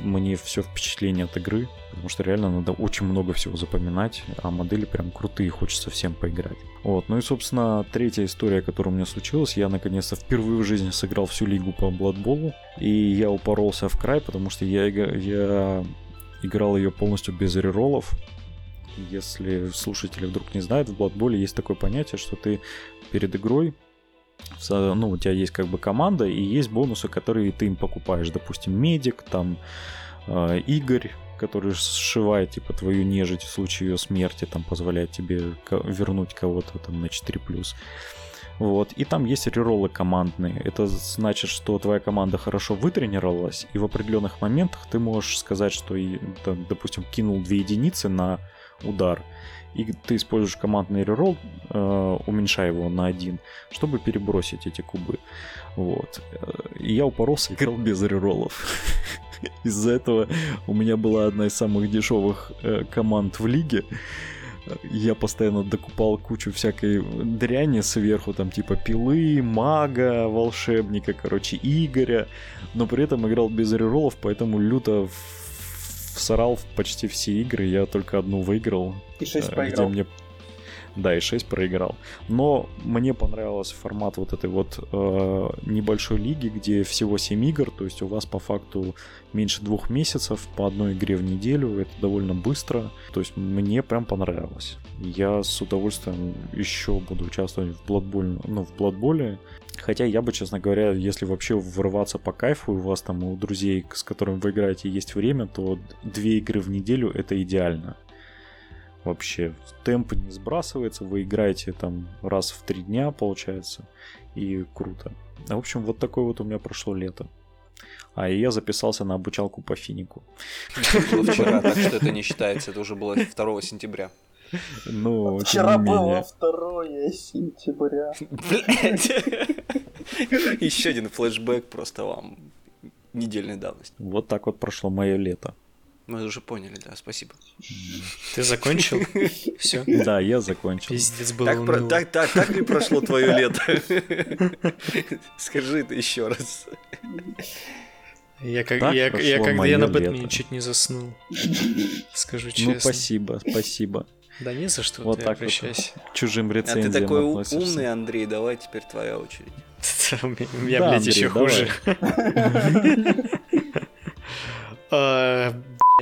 мне 0.01 0.37
все 0.37 0.63
впечатление 0.63 1.25
от 1.25 1.37
игры, 1.37 1.69
потому 1.91 2.09
что 2.09 2.23
реально 2.23 2.51
надо 2.51 2.73
очень 2.73 3.07
много 3.07 3.33
всего 3.33 3.57
запоминать, 3.57 4.25
а 4.43 4.51
модели 4.51 4.85
прям 4.85 5.11
крутые, 5.11 5.51
хочется 5.51 5.91
всем 5.91 6.15
поиграть. 6.15 6.57
Вот, 6.83 7.09
ну 7.09 7.19
и, 7.19 7.23
собственно, 7.23 7.85
третья 7.93 8.25
история, 8.25 8.63
которая 8.63 8.93
у 8.93 8.97
меня 8.97 9.07
случилась, 9.07 9.57
я 9.57 9.69
наконец-то 9.69 10.17
впервые 10.17 10.59
в 10.59 10.65
жизни 10.65 10.91
сыграл 10.91 11.27
всю 11.27 11.47
лигу 11.47 11.73
по 11.73 11.91
Бладболу, 11.91 12.53
и 12.79 12.91
я 12.91 13.31
упоролся 13.31 13.89
в 13.89 13.99
край, 13.99 14.21
потому 14.21 14.51
что 14.51 14.65
я, 14.65 14.87
я 14.87 15.85
играл 16.45 16.77
ее 16.77 16.91
полностью 16.91 17.35
без 17.35 17.57
реролов. 17.57 18.13
Если 19.11 19.69
слушатели 19.69 20.27
вдруг 20.27 20.55
не 20.55 20.61
знают, 20.61 20.89
в 20.89 21.01
Blood 21.01 21.35
есть 21.35 21.57
такое 21.57 21.77
понятие, 21.77 22.19
что 22.19 22.37
ты 22.37 22.61
перед 23.11 23.35
игрой 23.35 23.75
ну, 24.71 25.11
у 25.11 25.17
тебя 25.17 25.33
есть 25.33 25.53
как 25.53 25.67
бы 25.67 25.79
команда, 25.79 26.27
и 26.27 26.41
есть 26.41 26.71
бонусы, 26.71 27.09
которые 27.09 27.53
ты 27.53 27.67
им 27.67 27.77
покупаешь. 27.77 28.31
Допустим, 28.31 28.73
медик, 28.79 29.23
там, 29.23 29.57
э, 30.27 30.61
Игорь, 30.67 31.13
который 31.39 31.75
сшивает, 31.75 32.51
типа, 32.51 32.73
твою 32.73 33.05
нежить 33.05 33.43
в 33.43 33.51
случае 33.51 33.91
ее 33.91 33.99
смерти, 33.99 34.47
там, 34.47 34.63
позволяет 34.63 35.11
тебе 35.11 35.55
вернуть 35.71 36.35
кого-то 36.35 36.79
там 36.79 37.01
на 37.01 37.07
4+. 37.07 37.75
Вот. 38.59 38.93
И 38.93 39.05
там 39.05 39.25
есть 39.25 39.47
реролы 39.47 39.89
командные. 39.89 40.61
Это 40.65 40.87
значит, 40.87 41.51
что 41.51 41.79
твоя 41.79 42.01
команда 42.01 42.39
хорошо 42.39 42.75
вытренировалась, 42.75 43.67
и 43.73 43.79
в 43.79 43.85
определенных 43.85 44.41
моментах 44.41 44.87
ты 44.91 44.99
можешь 44.99 45.39
сказать, 45.39 45.73
что, 45.73 45.97
допустим, 46.69 47.05
кинул 47.11 47.41
две 47.41 47.59
единицы 47.59 48.09
на 48.09 48.39
удар, 48.83 49.23
и 49.75 49.93
ты 49.93 50.17
используешь 50.17 50.57
командный 50.57 51.03
рерол, 51.03 51.37
э, 51.71 52.19
уменьшая 52.27 52.69
его 52.69 52.89
на 52.89 53.07
один, 53.07 53.39
чтобы 53.71 53.99
перебросить 53.99 54.67
эти 54.67 54.83
кубы. 54.83 55.19
Вот. 55.77 56.23
И 56.79 56.95
я 56.95 57.07
упоролся, 57.07 57.55
играл 57.55 57.77
без 57.77 58.01
реролов. 58.03 58.65
Из-за 59.65 59.93
этого 59.93 60.29
у 60.67 60.75
меня 60.75 60.97
была 60.97 61.27
одна 61.27 61.47
из 61.47 61.55
самых 61.55 61.91
дешевых 61.91 62.53
э, 62.63 62.85
команд 62.85 63.41
в 63.41 63.47
лиге 63.47 63.85
я 64.91 65.15
постоянно 65.15 65.63
докупал 65.63 66.19
кучу 66.19 66.53
всякой 66.53 67.03
дряни 67.03 67.81
сверху, 67.81 68.33
там 68.33 68.51
типа 68.51 68.77
пилы, 68.77 69.43
мага, 69.43 70.29
волшебника, 70.29 71.13
короче, 71.13 71.59
Игоря, 71.63 72.29
но 72.75 72.87
при 72.87 73.05
этом 73.05 73.27
играл 73.29 73.49
без 73.49 73.73
реролов, 73.73 74.17
поэтому 74.21 74.59
люто 74.59 75.09
всорал 76.15 76.59
почти 76.77 77.09
все 77.09 77.33
игры, 77.41 77.65
я 77.65 77.87
только 77.87 78.19
одну 78.19 78.41
выиграл. 78.41 78.95
И 79.21 79.25
6 79.25 79.49
э, 79.49 79.53
проиграл. 79.53 79.91
Где 79.91 80.03
мне 80.03 80.07
да, 80.97 81.17
и 81.17 81.21
6 81.21 81.47
проиграл. 81.47 81.97
Но 82.29 82.69
мне 82.83 83.15
понравился 83.15 83.75
формат 83.75 84.17
вот 84.17 84.33
этой 84.33 84.51
вот 84.51 84.79
э, 84.93 85.51
небольшой 85.67 86.19
лиги, 86.19 86.49
где 86.49 86.83
всего 86.83 87.19
7 87.19 87.45
игр, 87.45 87.71
то 87.71 87.85
есть 87.85 88.03
у 88.03 88.07
вас 88.07 88.27
по 88.27 88.39
факту 88.39 88.95
меньше 89.33 89.63
двух 89.63 89.91
месяцев 89.91 90.47
по 90.57 90.67
одной 90.67 90.93
игре 90.93 91.17
в 91.17 91.23
неделю, 91.23 91.81
это 91.81 91.91
довольно 92.01 92.35
быстро. 92.35 92.91
То 93.13 93.21
есть 93.21 93.37
мне 93.37 93.83
прям 93.83 94.05
понравилось. 94.05 94.79
Я 94.99 95.43
с 95.43 95.61
удовольствием 95.61 96.35
еще 96.53 97.01
буду 97.01 97.25
участвовать 97.25 97.77
в 97.77 97.91
Blood 97.91 98.11
Bowl, 98.11 98.41
ну, 98.45 98.65
в 98.65 98.73
Blood 98.75 98.99
Bowl. 98.99 99.39
Хотя 99.77 100.05
я 100.05 100.23
бы, 100.23 100.33
честно 100.33 100.61
говоря, 100.61 100.93
если 100.93 101.25
вообще 101.25 101.57
врываться 101.57 102.19
по 102.19 102.33
кайфу, 102.33 102.73
у 102.73 102.77
вас 102.77 103.03
там 103.03 103.25
у 103.25 103.37
друзей, 103.37 103.85
с 103.93 104.05
которыми 104.05 104.39
вы 104.39 104.51
играете, 104.51 104.89
есть 104.89 105.17
время, 105.17 105.49
то 105.49 105.79
две 106.05 106.39
игры 106.39 106.61
в 106.61 106.71
неделю 106.71 107.11
это 107.11 107.41
идеально 107.43 107.97
вообще. 109.05 109.55
Темп 109.85 110.13
не 110.13 110.31
сбрасывается, 110.31 111.05
вы 111.05 111.23
играете 111.23 111.73
там 111.73 112.09
раз 112.23 112.51
в 112.51 112.63
три 112.63 112.83
дня, 112.83 113.11
получается, 113.11 113.85
и 114.35 114.65
круто. 114.75 115.13
В 115.47 115.57
общем, 115.57 115.83
вот 115.83 115.99
такое 115.99 116.25
вот 116.25 116.41
у 116.41 116.45
меня 116.45 116.59
прошло 116.59 116.95
лето. 116.95 117.27
А 118.15 118.29
я 118.29 118.51
записался 118.51 119.05
на 119.05 119.15
обучалку 119.15 119.61
по 119.63 119.75
финику. 119.75 120.23
вчера, 120.71 121.61
так 121.61 121.77
что 121.77 121.97
это 121.97 122.11
не 122.11 122.23
считается, 122.29 122.71
это 122.71 122.81
уже 122.81 122.95
было 122.95 123.17
2 123.17 123.63
сентября. 123.63 124.11
Ну, 124.87 125.39
Вчера 125.41 125.79
было 125.79 126.25
2 126.41 127.11
сентября. 127.13 128.13
Еще 130.61 130.91
один 130.91 131.09
флешбэк 131.09 131.65
просто 131.65 132.05
вам 132.05 132.39
недельной 133.13 133.57
давности. 133.57 133.95
Вот 133.99 134.29
так 134.29 134.47
вот 134.47 134.61
прошло 134.61 134.91
мое 134.91 135.17
лето. 135.17 135.55
Мы 136.07 136.23
уже 136.25 136.41
поняли, 136.43 136.77
да, 136.85 136.95
спасибо. 136.97 137.35
Ты 138.35 138.43
закончил? 138.43 139.01
Все? 139.59 139.85
Да, 139.87 140.21
я 140.21 140.41
закончил. 140.43 140.89
Пиздец 140.89 141.33
был 141.33 141.47
так, 141.47 141.65
про, 141.65 141.81
так, 141.81 142.11
так, 142.13 142.31
так 142.31 142.51
ли 142.51 142.61
прошло 142.63 143.01
твое 143.01 143.27
лето? 143.39 143.63
Скажи 145.39 145.79
это 145.81 145.95
еще 145.95 146.29
раз. 146.29 146.67
Я, 148.43 148.65
как, 148.65 148.83
я, 148.93 149.07
я, 149.07 149.39
когда 149.43 149.65
я 149.65 149.79
на 149.79 149.87
лето. 149.87 149.93
Бэтмене 149.95 150.29
чуть 150.29 150.51
не 150.51 150.61
заснул. 150.61 151.15
Скажу 152.13 152.51
честно. 152.51 152.75
Ну, 152.75 152.81
спасибо, 152.81 153.41
спасибо. 153.49 154.07
Да 154.41 154.53
не 154.53 154.69
за 154.69 154.83
что, 154.83 155.03
Вот 155.03 155.19
ты 155.19 155.25
так 155.25 155.31
вот. 155.31 155.39
обращайся. 155.39 155.93
К 156.11 156.15
Чужим 156.15 156.51
А 156.51 156.55
рецензиям 156.55 156.93
ты 156.93 157.01
такой 157.01 157.21
относишься. 157.27 157.57
умный, 157.59 157.91
Андрей, 157.91 158.27
давай 158.27 158.57
теперь 158.59 158.83
твоя 158.83 159.17
очередь. 159.19 159.53
Да, 160.11 160.19
блядь, 160.29 160.83
Андрей, 160.83 161.15
еще 161.15 161.31
давай. 161.31 161.49
хуже. 161.49 161.71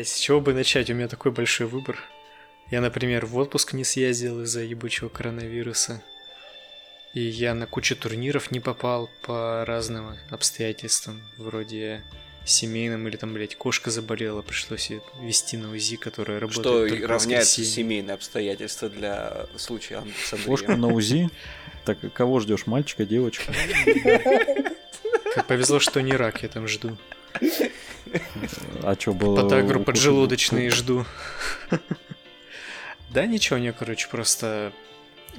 С 0.00 0.18
чего 0.18 0.40
бы 0.40 0.54
начать? 0.54 0.88
У 0.90 0.94
меня 0.94 1.08
такой 1.08 1.32
большой 1.32 1.66
выбор. 1.66 1.98
Я, 2.70 2.80
например, 2.80 3.26
в 3.26 3.36
отпуск 3.36 3.74
не 3.74 3.84
съездил 3.84 4.42
из-за 4.42 4.62
ебучего 4.62 5.08
коронавируса. 5.08 6.02
И 7.12 7.20
я 7.20 7.54
на 7.54 7.66
кучу 7.66 7.94
турниров 7.94 8.50
не 8.50 8.60
попал 8.60 9.10
по 9.22 9.64
разным 9.66 10.16
обстоятельствам. 10.30 11.22
Вроде 11.36 12.02
семейным 12.46 13.06
или 13.06 13.16
там, 13.16 13.34
блядь, 13.34 13.54
кошка 13.54 13.90
заболела, 13.90 14.40
пришлось 14.40 14.88
ее 14.88 15.02
вести 15.20 15.58
на 15.58 15.70
УЗИ, 15.70 15.96
которая 15.96 16.40
работает 16.40 16.96
Что 16.96 17.06
равняется 17.06 17.60
воскресенье. 17.60 17.70
семейные 17.70 18.14
обстоятельства 18.14 18.88
для 18.88 19.46
случая 19.56 20.02
с 20.24 20.36
Кошку 20.44 20.72
на 20.72 20.88
УЗИ? 20.88 21.28
Так 21.84 21.98
кого 22.14 22.40
ждешь, 22.40 22.66
мальчика, 22.66 23.04
девочку? 23.04 23.52
Как 25.34 25.46
повезло, 25.46 25.80
что 25.80 26.00
не 26.00 26.12
рак, 26.12 26.42
я 26.42 26.48
там 26.48 26.66
жду. 26.66 26.96
А 28.82 28.96
что 28.98 29.12
было? 29.12 29.42
Подагру 29.42 29.80
поджелудочные 29.80 30.70
жду. 30.70 31.04
Да 33.10 33.26
ничего, 33.26 33.58
у 33.58 33.60
нее, 33.60 33.72
короче, 33.72 34.08
просто 34.08 34.72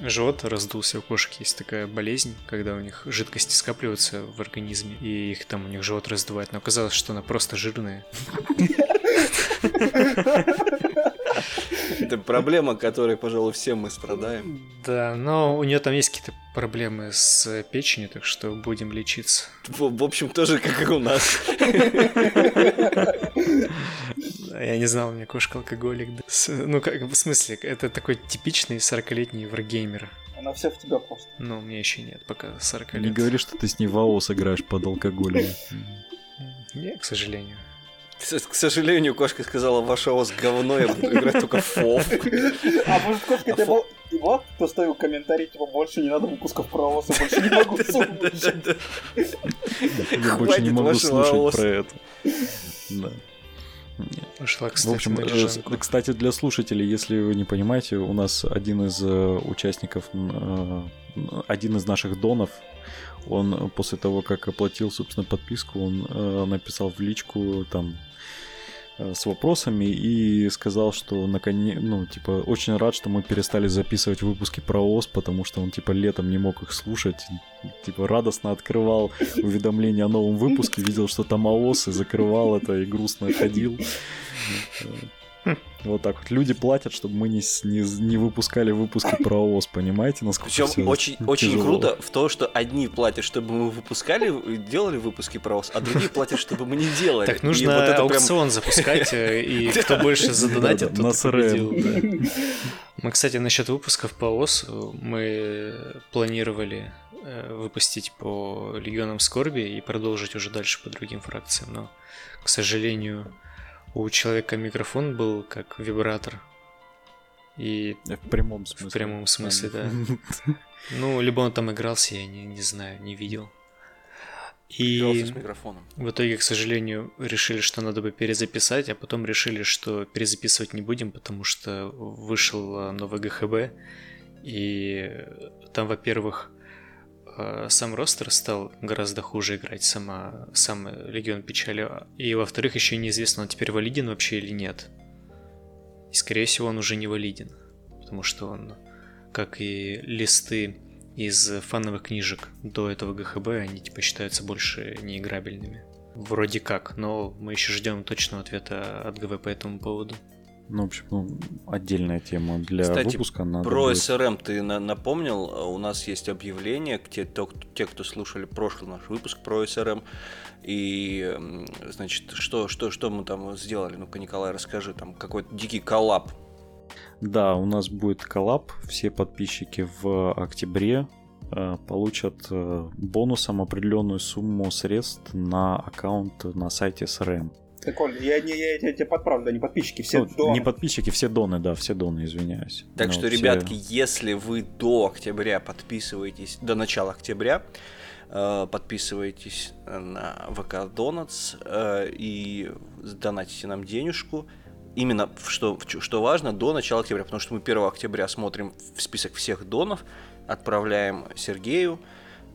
живот 0.00 0.44
раздулся. 0.44 0.98
У 0.98 1.02
кошек 1.02 1.32
есть 1.40 1.58
такая 1.58 1.86
болезнь, 1.86 2.34
когда 2.46 2.74
у 2.74 2.80
них 2.80 3.02
жидкости 3.06 3.54
скапливаются 3.54 4.22
в 4.22 4.40
организме, 4.40 4.96
и 5.00 5.32
их 5.32 5.44
там 5.44 5.64
у 5.64 5.68
них 5.68 5.82
живот 5.82 6.08
раздувает. 6.08 6.52
Но 6.52 6.58
оказалось, 6.58 6.92
что 6.92 7.12
она 7.12 7.22
просто 7.22 7.56
жирная. 7.56 8.04
Это 12.14 12.22
проблема, 12.22 12.76
которой, 12.76 13.16
пожалуй, 13.16 13.52
все 13.52 13.74
мы 13.74 13.90
страдаем. 13.90 14.60
Да, 14.84 15.16
но 15.16 15.58
у 15.58 15.64
нее 15.64 15.80
там 15.80 15.92
есть 15.94 16.10
какие-то 16.10 16.32
проблемы 16.54 17.10
с 17.12 17.64
печенью, 17.72 18.08
так 18.08 18.24
что 18.24 18.52
будем 18.52 18.92
лечиться. 18.92 19.46
В, 19.66 19.96
в 19.96 20.04
общем, 20.04 20.28
тоже 20.28 20.58
как 20.58 20.80
и 20.80 20.86
у 20.86 21.00
нас. 21.00 21.40
Я 24.50 24.78
не 24.78 24.86
знал, 24.86 25.08
у 25.08 25.12
меня 25.12 25.26
кошка 25.26 25.58
алкоголик. 25.58 26.08
Ну, 26.48 26.80
как, 26.80 27.02
в 27.02 27.14
смысле, 27.14 27.56
это 27.56 27.90
такой 27.90 28.14
типичный 28.14 28.76
40-летний 28.76 29.46
варгеймер. 29.46 30.08
Она 30.38 30.52
вся 30.52 30.70
в 30.70 30.78
тебя 30.78 30.98
просто. 31.00 31.28
Но 31.38 31.58
у 31.58 31.62
меня 31.62 31.80
еще 31.80 32.02
нет 32.02 32.24
пока 32.26 32.60
40 32.60 32.94
лет. 32.94 33.02
Не 33.02 33.10
говори, 33.10 33.38
что 33.38 33.56
ты 33.56 33.66
с 33.66 33.80
ней 33.80 33.88
в 33.88 33.98
АОС 33.98 34.30
играешь 34.30 34.62
под 34.64 34.86
алкоголем. 34.86 35.46
Не, 36.74 36.96
к 36.96 37.04
сожалению. 37.04 37.56
К 38.18 38.54
сожалению, 38.54 39.14
кошка 39.14 39.42
сказала, 39.42 39.80
ваше 39.80 40.10
ос 40.10 40.32
говно, 40.32 40.78
я 40.78 40.88
буду 40.88 41.12
играть 41.12 41.40
только 41.40 41.58
в 41.60 41.64
фов. 41.64 42.08
А 42.86 42.98
может, 43.00 43.22
кошка 43.24 43.52
тебе 43.52 43.66
был... 43.66 43.86
И 44.10 44.16
вот, 44.18 44.44
кто 44.54 44.68
ставил 44.68 44.94
комментарий, 44.94 45.46
типа, 45.46 45.66
больше 45.66 46.00
не 46.00 46.08
надо 46.08 46.26
выпусков 46.26 46.68
про 46.68 46.98
ОС, 46.98 47.06
я 47.08 47.16
больше 47.18 47.40
не 47.40 47.50
могу 47.50 47.76
слушать. 47.82 48.76
Я 50.10 50.36
больше 50.36 50.62
не 50.62 50.70
могу 50.70 50.94
слушать 50.94 51.56
про 51.56 51.68
это. 51.68 51.94
Да. 52.90 53.10
В 54.40 54.44
кстати, 54.44 54.94
общем, 54.94 55.14
на 55.14 55.20
э, 55.20 55.76
кстати, 55.78 56.12
для 56.12 56.32
слушателей, 56.32 56.84
если 56.84 57.20
вы 57.20 57.34
не 57.34 57.44
понимаете, 57.44 57.96
у 57.96 58.12
нас 58.12 58.44
один 58.44 58.86
из 58.86 59.00
э, 59.00 59.06
участников, 59.06 60.04
э, 60.12 60.82
один 61.46 61.76
из 61.76 61.86
наших 61.86 62.20
донов, 62.20 62.50
он 63.28 63.54
э, 63.54 63.68
после 63.68 63.98
того, 63.98 64.22
как 64.22 64.48
оплатил, 64.48 64.90
собственно, 64.90 65.24
подписку, 65.24 65.80
он 65.80 66.06
э, 66.08 66.44
написал 66.46 66.90
в 66.90 67.00
личку 67.00 67.64
там 67.70 67.96
э, 68.98 69.14
с 69.14 69.26
вопросами 69.26 69.84
и 69.86 70.48
сказал, 70.50 70.92
что 70.92 71.26
наконец, 71.26 71.78
ну, 71.80 72.06
типа, 72.06 72.42
очень 72.46 72.76
рад, 72.76 72.94
что 72.94 73.08
мы 73.08 73.22
перестали 73.22 73.66
записывать 73.66 74.22
выпуски 74.22 74.60
про 74.60 74.80
ОС, 74.80 75.06
потому 75.06 75.44
что 75.44 75.60
он, 75.60 75.70
типа, 75.70 75.92
летом 75.92 76.30
не 76.30 76.38
мог 76.38 76.62
их 76.62 76.72
слушать, 76.72 77.22
типа, 77.84 78.06
радостно 78.08 78.50
открывал 78.50 79.12
уведомления 79.36 80.04
о 80.04 80.08
новом 80.08 80.36
выпуске, 80.36 80.82
видел, 80.82 81.08
что 81.08 81.24
там 81.24 81.46
АОС, 81.46 81.88
и 81.88 81.92
закрывал 81.92 82.56
это, 82.56 82.76
и 82.78 82.84
грустно 82.84 83.32
ходил. 83.32 83.78
Вот 85.84 86.00
так 86.00 86.16
вот. 86.18 86.30
Люди 86.30 86.54
платят, 86.54 86.92
чтобы 86.94 87.14
мы 87.14 87.28
не, 87.28 87.42
не, 87.64 87.80
не 88.00 88.16
выпускали 88.16 88.70
выпуски 88.70 89.22
про 89.22 89.36
ОС, 89.36 89.66
понимаете, 89.66 90.24
насколько 90.24 90.48
Причем 90.50 90.66
всё 90.66 90.84
очень, 90.86 91.16
очень 91.26 91.48
тяжело. 91.50 91.64
круто 91.64 91.96
в 92.00 92.10
то, 92.10 92.28
что 92.30 92.46
одни 92.46 92.88
платят, 92.88 93.24
чтобы 93.24 93.52
мы 93.52 93.70
выпускали, 93.70 94.56
делали 94.56 94.96
выпуски 94.96 95.36
про 95.38 95.56
ОС, 95.58 95.70
а 95.74 95.80
другие 95.80 96.08
платят, 96.08 96.38
чтобы 96.38 96.64
мы 96.64 96.76
не 96.76 96.86
делали. 96.98 97.26
Так 97.26 97.44
И 97.44 97.46
нужно 97.46 97.74
вот 97.74 97.82
это 97.82 97.92
прям- 97.96 98.02
аукцион 98.12 98.50
запускать, 98.50 99.12
э, 99.12 99.42
и 99.42 99.68
кто 99.82 99.98
больше 99.98 100.32
задонатит, 100.32 100.94
тот 100.94 101.20
победил. 101.20 101.72
Мы, 103.02 103.10
кстати, 103.10 103.36
насчет 103.36 103.68
выпусков 103.68 104.12
по 104.12 104.24
ОС, 104.26 104.64
мы 104.68 105.74
планировали 106.10 106.90
э, 107.22 107.52
выпустить 107.52 108.12
по 108.12 108.74
Легионам 108.78 109.18
Скорби 109.20 109.60
и 109.60 109.80
продолжить 109.82 110.34
уже 110.34 110.48
дальше 110.48 110.82
по 110.82 110.88
другим 110.88 111.20
фракциям, 111.20 111.74
но, 111.74 111.90
к 112.42 112.48
сожалению, 112.48 113.30
у 113.94 114.10
человека 114.10 114.56
микрофон 114.56 115.16
был 115.16 115.42
как 115.42 115.78
вибратор. 115.78 116.40
И, 117.56 117.96
В 118.04 118.28
прямом 118.28 118.66
смысле. 118.66 118.88
В 118.88 118.92
прямом 118.92 119.26
смысле, 119.26 119.70
да. 119.70 119.90
ну, 120.90 121.20
либо 121.20 121.40
он 121.40 121.52
там 121.52 121.70
игрался, 121.70 122.16
я 122.16 122.26
не, 122.26 122.44
не 122.44 122.62
знаю, 122.62 123.00
не 123.00 123.14
видел. 123.14 123.48
Игрался 124.68 125.20
И 125.20 125.24
с 125.26 125.30
микрофоном. 125.30 125.86
в 125.96 126.10
итоге, 126.10 126.36
к 126.36 126.42
сожалению, 126.42 127.12
решили, 127.18 127.60
что 127.60 127.80
надо 127.80 128.02
бы 128.02 128.10
перезаписать, 128.10 128.88
а 128.88 128.96
потом 128.96 129.24
решили, 129.24 129.62
что 129.62 130.04
перезаписывать 130.04 130.72
не 130.72 130.82
будем, 130.82 131.12
потому 131.12 131.44
что 131.44 131.90
вышел 131.90 132.80
э, 132.80 132.90
новый 132.90 133.20
ГХБ, 133.20 133.72
и 134.42 135.24
там, 135.72 135.86
во-первых, 135.86 136.50
э, 137.36 137.66
сам 137.68 137.94
ростер 137.94 138.30
стал 138.30 138.72
гораздо 138.80 139.22
хуже 139.22 139.56
играть, 139.56 139.82
сама, 139.82 140.48
сам 140.52 140.88
Легион 141.08 141.42
Печали, 141.42 141.88
и, 142.18 142.34
во-вторых, 142.34 142.74
еще 142.74 142.96
неизвестно, 142.96 143.42
он 143.42 143.48
теперь 143.48 143.72
валиден 143.72 144.08
вообще 144.08 144.38
или 144.38 144.50
нет. 144.50 144.90
И, 146.10 146.14
скорее 146.14 146.46
всего, 146.46 146.68
он 146.68 146.78
уже 146.78 146.96
не 146.96 147.06
валиден, 147.06 147.50
потому 148.00 148.22
что 148.22 148.48
он, 148.48 148.74
как 149.32 149.60
и 149.60 150.00
листы 150.02 150.76
из 151.16 151.60
фановых 151.60 152.02
книжек 152.02 152.48
до 152.62 152.90
этого 152.90 153.14
ГХБ, 153.14 153.48
они 153.48 153.80
типа 153.80 154.00
считаются 154.00 154.42
больше 154.42 154.96
неиграбельными. 155.02 155.84
Вроде 156.14 156.60
как, 156.60 156.96
но 156.96 157.30
мы 157.38 157.52
еще 157.52 157.72
ждем 157.72 158.04
точного 158.04 158.42
ответа 158.42 159.02
от 159.02 159.18
ГВ 159.18 159.40
по 159.40 159.48
этому 159.48 159.78
поводу. 159.78 160.14
Ну, 160.68 160.82
в 160.82 160.86
общем, 160.86 161.04
ну, 161.10 161.28
отдельная 161.66 162.20
тема 162.20 162.58
для 162.58 162.84
Кстати, 162.84 163.12
выпуска. 163.12 163.44
Надо 163.44 163.68
Про 163.68 163.82
будет- 163.84 163.98
СРМ 163.98 164.38
ты 164.38 164.62
на- 164.62 164.80
напомнил, 164.80 165.42
у 165.44 165.76
нас 165.78 166.08
есть 166.08 166.28
объявление, 166.30 166.98
те, 167.10 167.24
то- 167.26 167.50
те, 167.74 167.84
кто 167.86 168.02
слушали 168.02 168.46
прошлый 168.46 168.88
наш 168.90 169.08
выпуск 169.10 169.38
про 169.44 169.66
СРМ, 169.66 170.02
и, 170.62 171.36
значит, 171.90 172.30
что, 172.32 172.68
что, 172.68 172.90
что 172.90 173.10
мы 173.10 173.24
там 173.24 173.56
сделали? 173.58 173.96
Ну-ка, 173.96 174.18
Николай, 174.18 174.52
расскажи, 174.52 174.94
там 174.94 175.12
какой-то 175.14 175.54
дикий 175.54 175.80
коллаб. 175.80 176.32
Да, 177.20 177.56
у 177.56 177.66
нас 177.66 177.88
будет 177.90 178.22
коллаб. 178.22 178.72
Все 178.88 179.10
подписчики 179.10 179.86
в 180.02 180.32
октябре 180.32 181.06
э, 181.52 181.76
получат 181.86 182.46
э, 182.50 182.88
бонусом 182.96 183.60
определенную 183.60 184.18
сумму 184.18 184.70
средств 184.70 185.34
на 185.34 185.76
аккаунт 185.76 186.44
на 186.54 186.70
сайте 186.70 187.04
SRM. 187.04 187.50
Прикольно. 187.84 188.18
Я, 188.18 188.40
не, 188.40 188.56
я, 188.56 188.76
я 188.80 188.92
тебя 188.92 189.06
подправлю, 189.06 189.44
да, 189.44 189.52
не 189.52 189.58
подписчики, 189.58 190.02
все 190.02 190.20
Ну, 190.20 190.26
доны. 190.36 190.52
не 190.54 190.60
подписчики, 190.60 191.10
все 191.10 191.28
доны, 191.28 191.58
да, 191.58 191.74
все 191.74 191.94
доны, 191.94 192.24
извиняюсь. 192.24 192.84
Так 192.96 193.08
Ну, 193.08 193.12
что, 193.12 193.28
все- 193.28 193.36
ребятки, 193.36 193.72
если 193.74 194.32
вы 194.32 194.62
до 194.62 195.06
октября 195.06 195.60
подписываетесь, 195.60 196.58
до 196.62 196.74
начала 196.74 197.12
октября, 197.12 197.62
э, 198.30 198.66
подписываетесь 198.70 199.72
на 199.86 200.46
ВК 200.50 200.92
Донатс 200.94 201.56
э, 201.64 202.10
и 202.12 202.70
донатите 203.02 203.66
нам 203.66 203.84
денежку, 203.84 204.46
именно 204.96 205.28
что, 205.46 205.78
что 205.86 206.22
важно, 206.22 206.52
до 206.52 206.72
начала 206.72 207.00
октября, 207.02 207.24
потому 207.24 207.40
что 207.40 207.54
мы 207.54 207.60
1 207.60 207.78
октября 207.86 208.28
смотрим 208.28 208.72
в 208.96 209.02
список 209.02 209.34
всех 209.34 209.68
донов, 209.68 210.04
отправляем 210.48 211.26
Сергею, 211.36 211.98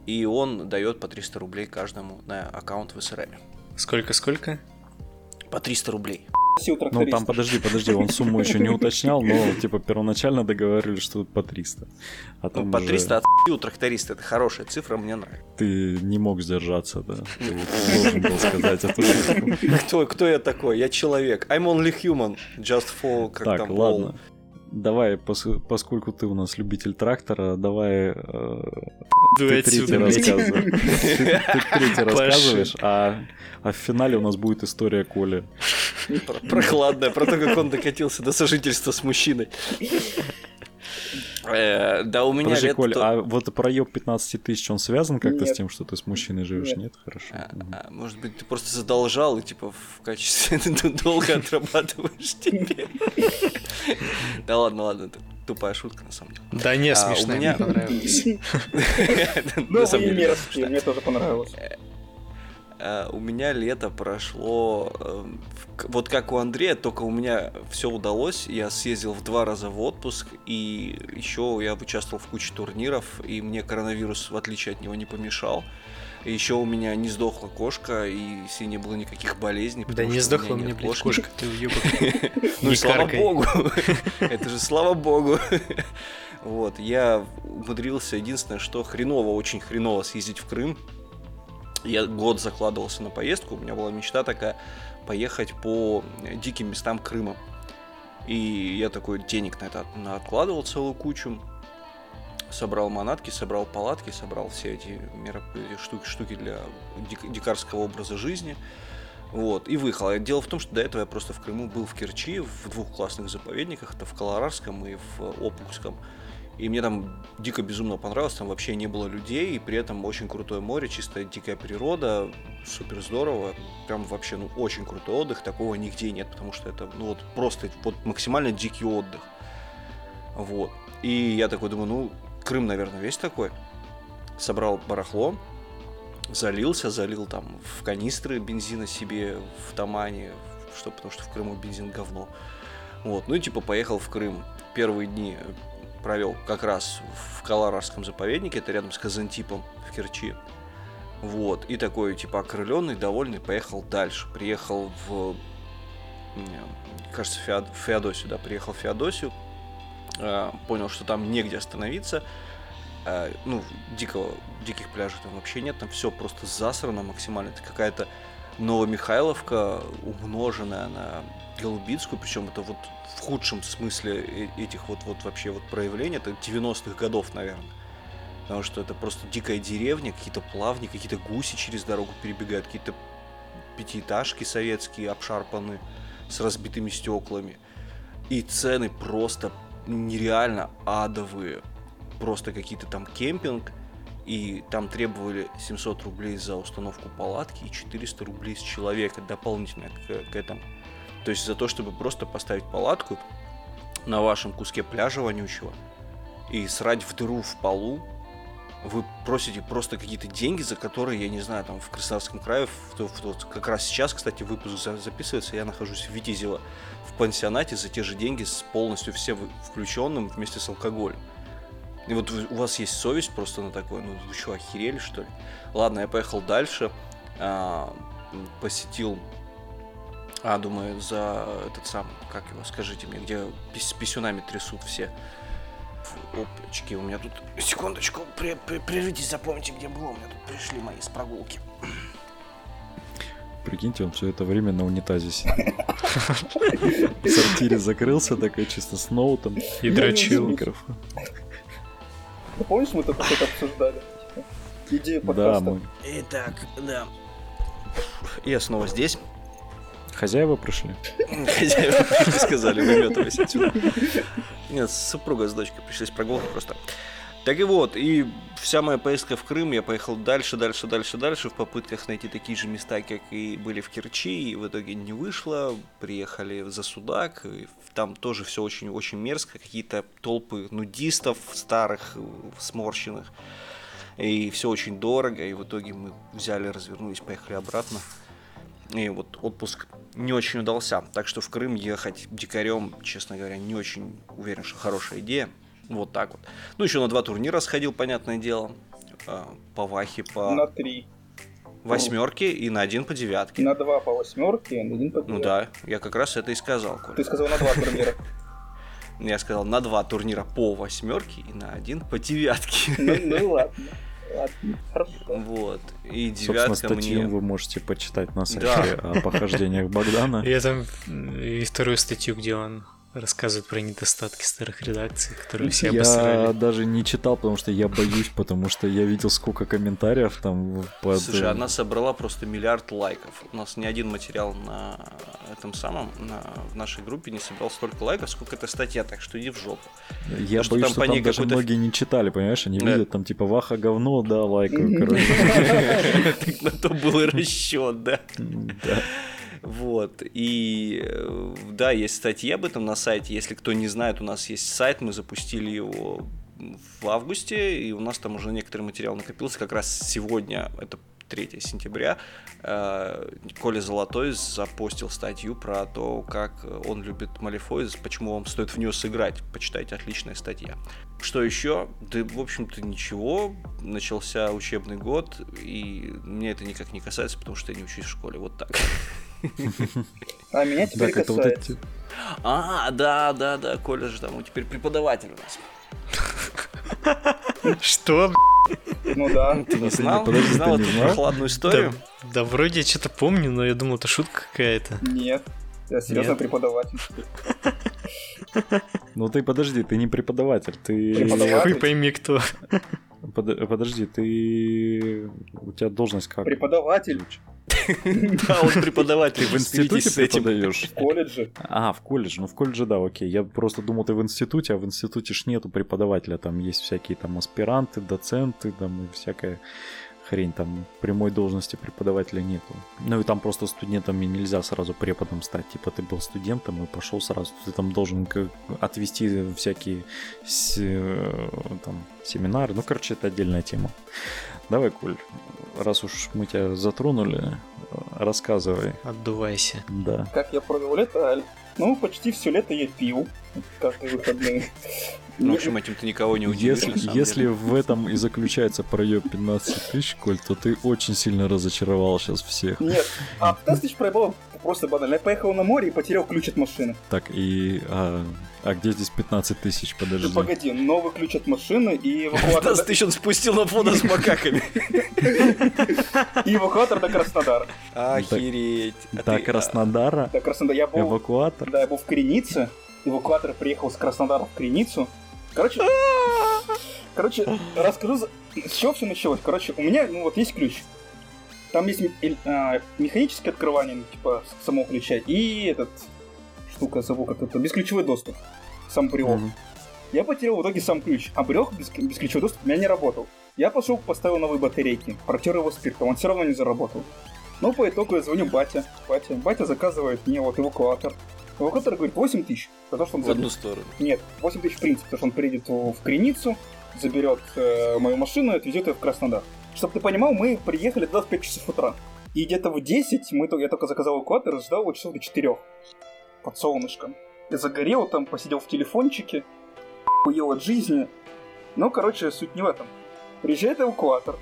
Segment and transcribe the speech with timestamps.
[0.06, 3.30] и он дает по 300 рублей каждому на аккаунт в СРМ.
[3.76, 4.60] Сколько-сколько?
[5.52, 6.28] По 300 рублей.
[6.92, 11.42] Ну, там, подожди, подожди, он сумму еще не уточнял, но, типа, первоначально договаривались, что по
[11.42, 11.88] 300.
[12.42, 15.44] А Ну, по уже 300 от у тракториста, это хорошая цифра, мне нравится.
[15.58, 17.16] ты не мог сдержаться, да.
[17.40, 17.56] Ты
[17.94, 19.02] должен был сказать эту.
[19.86, 20.78] Кто, кто я такой?
[20.78, 21.48] Я человек.
[21.50, 22.38] I'm only human.
[22.58, 24.08] Just for как Так, там ладно.
[24.08, 24.16] Пол.
[24.72, 28.14] Давай, пос- поскольку ты у нас любитель трактора, давай...
[28.16, 28.62] э,
[29.38, 30.80] Ты третий рассказываешь.
[31.18, 33.20] Ты третий рассказываешь, а
[33.64, 35.44] а в финале у нас будет история Коли.
[36.26, 39.48] Про- Прохладная, про то, как он докатился до сожительства с мужчиной.
[41.54, 42.76] Э, Да, у меня Подожди, лет...
[42.76, 46.44] Коль, а вот проеб 15 тысяч, он связан как-то с тем, что ты с мужчиной
[46.46, 46.70] живешь?
[46.70, 46.78] Нет.
[46.78, 46.94] Нет?
[47.04, 47.26] Хорошо.
[47.34, 47.74] А, Мгм.
[47.74, 50.60] а, Может быть, ты просто задолжал и типа в качестве
[51.04, 52.88] долго отрабатываешь теперь.
[54.48, 56.46] Да ладно, ладно, это тупая шутка на самом деле.
[56.52, 58.26] Да не, А, меня- мне понравилось.
[59.70, 61.52] Ну, мне тоже понравилось.
[62.80, 65.26] А, У меня лето прошло э,
[65.76, 68.48] к- вот как у Андрея, только у меня все удалось.
[68.48, 73.42] Я съездил в два раза в отпуск, и еще я участвовал в куче турниров, и
[73.42, 75.64] мне коронавирус, в отличие от него, не помешал.
[76.26, 79.86] И еще у меня не сдохла кошка, и ней не было никаких болезней.
[79.88, 81.78] Да не сдохла у меня, блядь, кошка, ты уебок.
[82.62, 83.46] Ну, слава богу.
[84.20, 85.40] Это же слава богу.
[86.44, 90.78] Вот, я умудрился, единственное, что хреново, очень хреново съездить в Крым.
[91.84, 94.58] Я год закладывался на поездку, у меня была мечта такая,
[95.08, 96.04] поехать по
[96.36, 97.36] диким местам Крыма.
[98.28, 98.36] И
[98.78, 101.40] я такой денег на это на- откладывал целую кучу.
[102.52, 106.60] Собрал манатки, собрал палатки, собрал все эти мероп- штуки, штуки для
[107.10, 108.56] дик- дикарского образа жизни.
[109.32, 110.18] Вот, и выехал.
[110.18, 112.92] Дело в том, что до этого я просто в Крыму был в Керчи, в двух
[112.92, 115.96] классных заповедниках, это в Колорарском и в Опухском.
[116.60, 120.28] И мне там дико безумно понравилось, там вообще не было людей, и при этом очень
[120.28, 122.30] крутое море, чистая дикая природа,
[122.66, 123.54] супер здорово,
[123.88, 127.70] прям вообще, ну, очень крутой отдых, такого нигде нет, потому что это, ну, вот просто
[127.86, 129.22] вот максимально дикий отдых.
[130.36, 130.70] Вот.
[131.02, 132.12] И я такой думаю, ну,
[132.44, 133.52] Крым, наверное, весь такой.
[134.38, 135.36] Собрал барахло,
[136.30, 139.38] залился, залил там в канистры бензина себе
[139.70, 140.32] в Тамане,
[140.78, 142.28] что, потому что в Крыму бензин говно.
[143.06, 144.44] Вот, ну и типа поехал в Крым.
[144.76, 145.38] Первые дни
[146.02, 150.34] провел как раз в Каларарском заповеднике, это рядом с Казантипом в Керчи.
[151.22, 154.28] Вот, и такой, типа, окрыленный, довольный, поехал дальше.
[154.34, 155.36] Приехал в,
[157.12, 159.34] кажется, Феод- Феодосию, да, приехал в Феодосию,
[160.20, 162.24] а, понял, что там негде остановиться,
[163.06, 163.64] а, ну,
[163.98, 164.32] дикого,
[164.66, 167.50] диких пляжей там вообще нет, там все просто засрано максимально.
[167.50, 168.08] Это какая-то
[168.58, 171.24] Новомихайловка, умноженная на
[171.62, 172.78] Голубицкую, причем это вот
[173.20, 177.72] в худшем смысле э- этих вот, вот вообще вот проявлений, это 90-х годов, наверное.
[178.44, 182.94] Потому что это просто дикая деревня, какие-то плавни, какие-то гуси через дорогу перебегают, какие-то
[183.78, 185.80] пятиэтажки советские обшарпаны
[186.30, 187.58] с разбитыми стеклами.
[188.30, 189.52] И цены просто
[189.86, 191.62] нереально адовые.
[192.20, 193.72] Просто какие-то там кемпинг,
[194.26, 200.32] и там требовали 700 рублей за установку палатки и 400 рублей с человека дополнительно к,
[200.32, 200.62] к этому.
[201.30, 203.16] То есть за то, чтобы просто поставить палатку
[204.08, 205.72] на вашем куске пляжа вонючего
[206.50, 208.00] и срать в дыру в полу,
[208.84, 213.00] вы просите просто какие-то деньги, за которые, я не знаю, там в Краснодарском крае, в,
[213.00, 216.62] в- в- как раз сейчас, кстати, выпуск за- записывается, я нахожусь в Витязево
[217.06, 219.38] в пансионате за те же деньги с полностью все
[219.68, 221.20] включенным вместе с алкоголем.
[222.08, 225.28] И вот у вас есть совесть просто на такое, ну вы что, охерели что ли?
[225.76, 226.90] Ладно, я поехал дальше,
[227.38, 227.94] а,
[228.62, 229.20] посетил,
[230.44, 233.36] а, думаю, за этот самый, как его, скажите мне, где
[233.74, 235.10] пис- с писюнами трясут все.
[236.34, 240.80] Опачки, у меня тут, секундочку, при, при- прервитесь, запомните, где было, у меня тут пришли
[240.80, 241.60] мои с прогулки.
[243.66, 245.54] Прикиньте, он все это время на унитазе сидел.
[247.24, 249.58] В сортире закрылся, такой чисто с ноутом.
[249.82, 250.48] И дрочил.
[250.48, 250.98] микрофоном.
[252.58, 254.02] Ты помнишь, мы только это обсуждали?
[254.90, 255.64] Идею Да, подкаста.
[255.66, 255.82] мы.
[256.04, 257.06] Итак, да.
[258.46, 259.20] Я снова здесь.
[260.20, 260.94] Хозяева пришли.
[261.28, 263.72] Хозяева пришли, сказали, выметывайся отсюда.
[264.70, 266.76] Нет, супруга с дочкой пришли с прогулки просто.
[267.46, 268.26] Так и вот, и
[268.62, 272.58] вся моя поездка в Крым, я поехал дальше, дальше, дальше, дальше, в попытках найти такие
[272.58, 277.46] же места, как и были в Керчи, и в итоге не вышло, приехали за Судак,
[277.46, 282.18] и там тоже все очень-очень мерзко, какие-то толпы нудистов старых,
[282.60, 283.32] сморщенных,
[284.18, 288.02] и все очень дорого, и в итоге мы взяли, развернулись, поехали обратно.
[288.94, 291.04] И вот отпуск не очень удался.
[291.14, 295.50] Так что в Крым ехать дикарем, честно говоря, не очень уверен, что хорошая идея.
[295.90, 296.40] Вот так вот.
[296.78, 298.72] Ну, еще на два турнира сходил, понятное дело.
[299.28, 301.08] А, По Вахе, по На три.
[301.84, 303.62] восьмерке и на один по девятке.
[303.64, 305.44] На два по восьмерке, на один по Ну девятке.
[305.44, 307.16] да, я как раз это и сказал, Коля.
[307.16, 308.14] Ты сказал на два турнира.
[309.20, 312.94] Я сказал на два турнира по восьмерке и на один по девятке.
[312.98, 313.74] Ну, ну ладно.
[315.28, 315.82] Вот.
[316.04, 317.28] И Собственно, девятка статью мне...
[317.28, 318.66] вы можете почитать на сайте
[319.02, 319.12] Да.
[319.12, 320.44] о похождениях Богдана.
[320.46, 325.88] Я там м, и вторую статью, где он рассказывает про недостатки старых редакций, которые все
[325.88, 326.54] я обосрали.
[326.58, 331.20] даже не читал, потому что я боюсь, потому что я видел сколько комментариев там под...
[331.20, 333.44] Слушай, она собрала просто миллиард лайков.
[333.52, 335.00] У нас ни один материал на
[335.52, 336.42] этом самом, на,
[336.72, 339.90] в нашей группе не собрал столько лайков, сколько эта статья, так что иди в жопу.
[340.38, 342.68] Я что боюсь, там что там даже многие не читали, понимаешь?
[342.68, 342.94] Они Да.
[342.94, 346.56] видят там типа Ваха говно, да, лайкаю, короче.
[346.62, 348.20] На то был и расчет, да.
[349.62, 350.24] Вот.
[350.34, 353.34] И э, да, есть статьи об этом на сайте.
[353.34, 356.28] Если кто не знает, у нас есть сайт, мы запустили его
[357.02, 359.60] в августе, и у нас там уже некоторый материал накопился.
[359.60, 361.00] Как раз сегодня, это
[361.30, 362.18] 3 сентября,
[362.64, 363.30] э,
[363.62, 368.92] Коля Золотой запостил статью про то, как он любит Малифой, почему вам стоит в нее
[368.92, 369.42] сыграть.
[369.54, 370.76] Почитайте, отличная статья.
[371.22, 371.90] Что еще?
[372.02, 373.56] Да, в общем-то, ничего.
[373.82, 378.10] Начался учебный год, и меня это никак не касается, потому что я не учусь в
[378.10, 378.40] школе.
[378.40, 378.72] Вот так.
[380.52, 381.74] А меня теперь Так, это вот касается.
[381.74, 381.80] эти...
[382.44, 385.60] А, да, да, да, Коля же там, теперь преподаватель у нас.
[387.82, 388.34] Что?
[389.04, 389.64] Ну да.
[389.64, 390.24] Ты не ты знал?
[390.24, 391.06] подожди, не знал ты эту знал?
[391.06, 391.94] прохладную историю?
[392.34, 394.98] Да, вроде я что-то помню, но я думал, это шутка какая-то.
[395.02, 395.44] Нет.
[395.90, 397.00] Я серьезно преподаватель.
[399.16, 401.16] Ну ты подожди, ты не преподаватель, ты...
[401.16, 401.62] Преподаватель.
[401.62, 402.40] Хуй пойми кто.
[403.34, 405.30] Под- Подожди, ты...
[405.54, 406.46] У тебя должность как?
[406.46, 407.22] Преподаватель
[408.48, 409.46] Да, он преподаватель.
[409.46, 410.44] Ты в институте смиритесь с этим.
[410.44, 410.84] преподаешь?
[410.84, 411.52] в колледже.
[411.58, 412.42] А, в колледже.
[412.42, 413.30] Ну, в колледже, да, окей.
[413.30, 416.38] Я просто думал, ты в институте, а в институте ж нету преподавателя.
[416.38, 419.60] Там есть всякие там аспиранты, доценты, там и всякая
[420.30, 420.52] хрень.
[420.52, 422.74] Там прямой должности преподавателя нету.
[423.00, 425.68] Ну и там просто студентами нельзя сразу преподом стать.
[425.70, 427.52] Типа ты был студентом и пошел сразу.
[427.66, 428.28] Ты там должен
[428.80, 430.04] отвести всякие
[430.46, 431.50] с- э,
[431.84, 432.74] там, семинары.
[432.74, 433.90] Ну, короче, это отдельная тема.
[434.70, 435.18] Давай, Коль,
[435.80, 437.58] раз уж мы тебя затронули,
[438.16, 438.94] рассказывай.
[439.04, 439.84] Отдувайся.
[439.90, 440.28] Да.
[440.34, 441.44] Как я провел лето?
[441.80, 443.28] Ну, почти все лето я пил.
[443.80, 444.66] Каждые выходные.
[445.40, 446.80] Ну, в общем, этим ты никого не удивишь.
[446.80, 447.50] Если, на самом если деле.
[447.50, 452.82] в этом и заключается проеб 15 тысяч, Коль, то ты очень сильно разочаровал сейчас всех.
[452.82, 453.06] Нет,
[453.40, 455.14] а 15 тысяч проебал просто банально.
[455.14, 456.96] Я поехал на море и потерял ключ от машины.
[457.10, 457.82] Так, и...
[457.88, 458.26] А,
[458.64, 460.34] а где здесь 15 тысяч, Ну, подожди?
[460.34, 464.62] погоди, новый ключ от машины и эвакуатор, 15 тысяч он спустил на фото с макаками.
[466.46, 467.68] и эвакуатор до Краснодара.
[467.94, 468.96] Охереть.
[469.14, 470.30] А До ты- Краснодара?
[470.34, 470.78] До Краснодара.
[470.78, 471.70] Я был, Эвакуатор?
[471.70, 472.70] да, я был в Кренице.
[473.06, 475.08] Эвакуатор приехал с Краснодара в Креницу.
[475.54, 475.82] Короче,
[477.16, 477.46] короче,
[477.76, 478.28] расскажу,
[478.68, 479.40] с чего все началось.
[479.44, 480.84] Короче, у меня, ну вот есть ключ.
[481.72, 482.02] Там есть
[482.46, 485.90] а, механическое открывание, ну, типа, самого ключа, и этот,
[486.80, 488.36] штука, забыл как это, бесключевой доступ.
[488.90, 489.38] Сам брелок.
[489.40, 489.52] Мгм.
[490.14, 493.28] Я потерял в итоге сам ключ, а брелок без, бесключевой доступ у меня не работал.
[493.58, 497.04] Я пошел, поставил новые батарейки, протер его спиртом, он все равно не заработал.
[497.62, 498.86] Ну, по итогу я звоню батя.
[499.10, 501.14] Батя, батя заказывает мне вот эвакуатор.
[501.60, 503.84] Эвакуатор говорит 8 тысяч, за то, что он В одну сторону.
[504.00, 506.56] Нет, 8 тысяч в принципе, потому что он приедет в Креницу,
[507.02, 509.44] заберет э, мою машину и отвезет ее в Краснодар.
[509.76, 511.96] Чтобы ты понимал, мы приехали туда в 5 часов утра.
[512.34, 515.20] И где-то в 10 мы, то- я только заказал эвакуатор и ждал его часов до
[515.20, 515.58] 4.
[516.44, 517.16] Под солнышком.
[517.50, 519.44] Я загорел там, посидел в телефончике,
[520.26, 521.08] уел от жизни.
[521.76, 522.88] Ну, короче, суть не в этом.
[523.42, 524.38] Приезжает эвакуатор.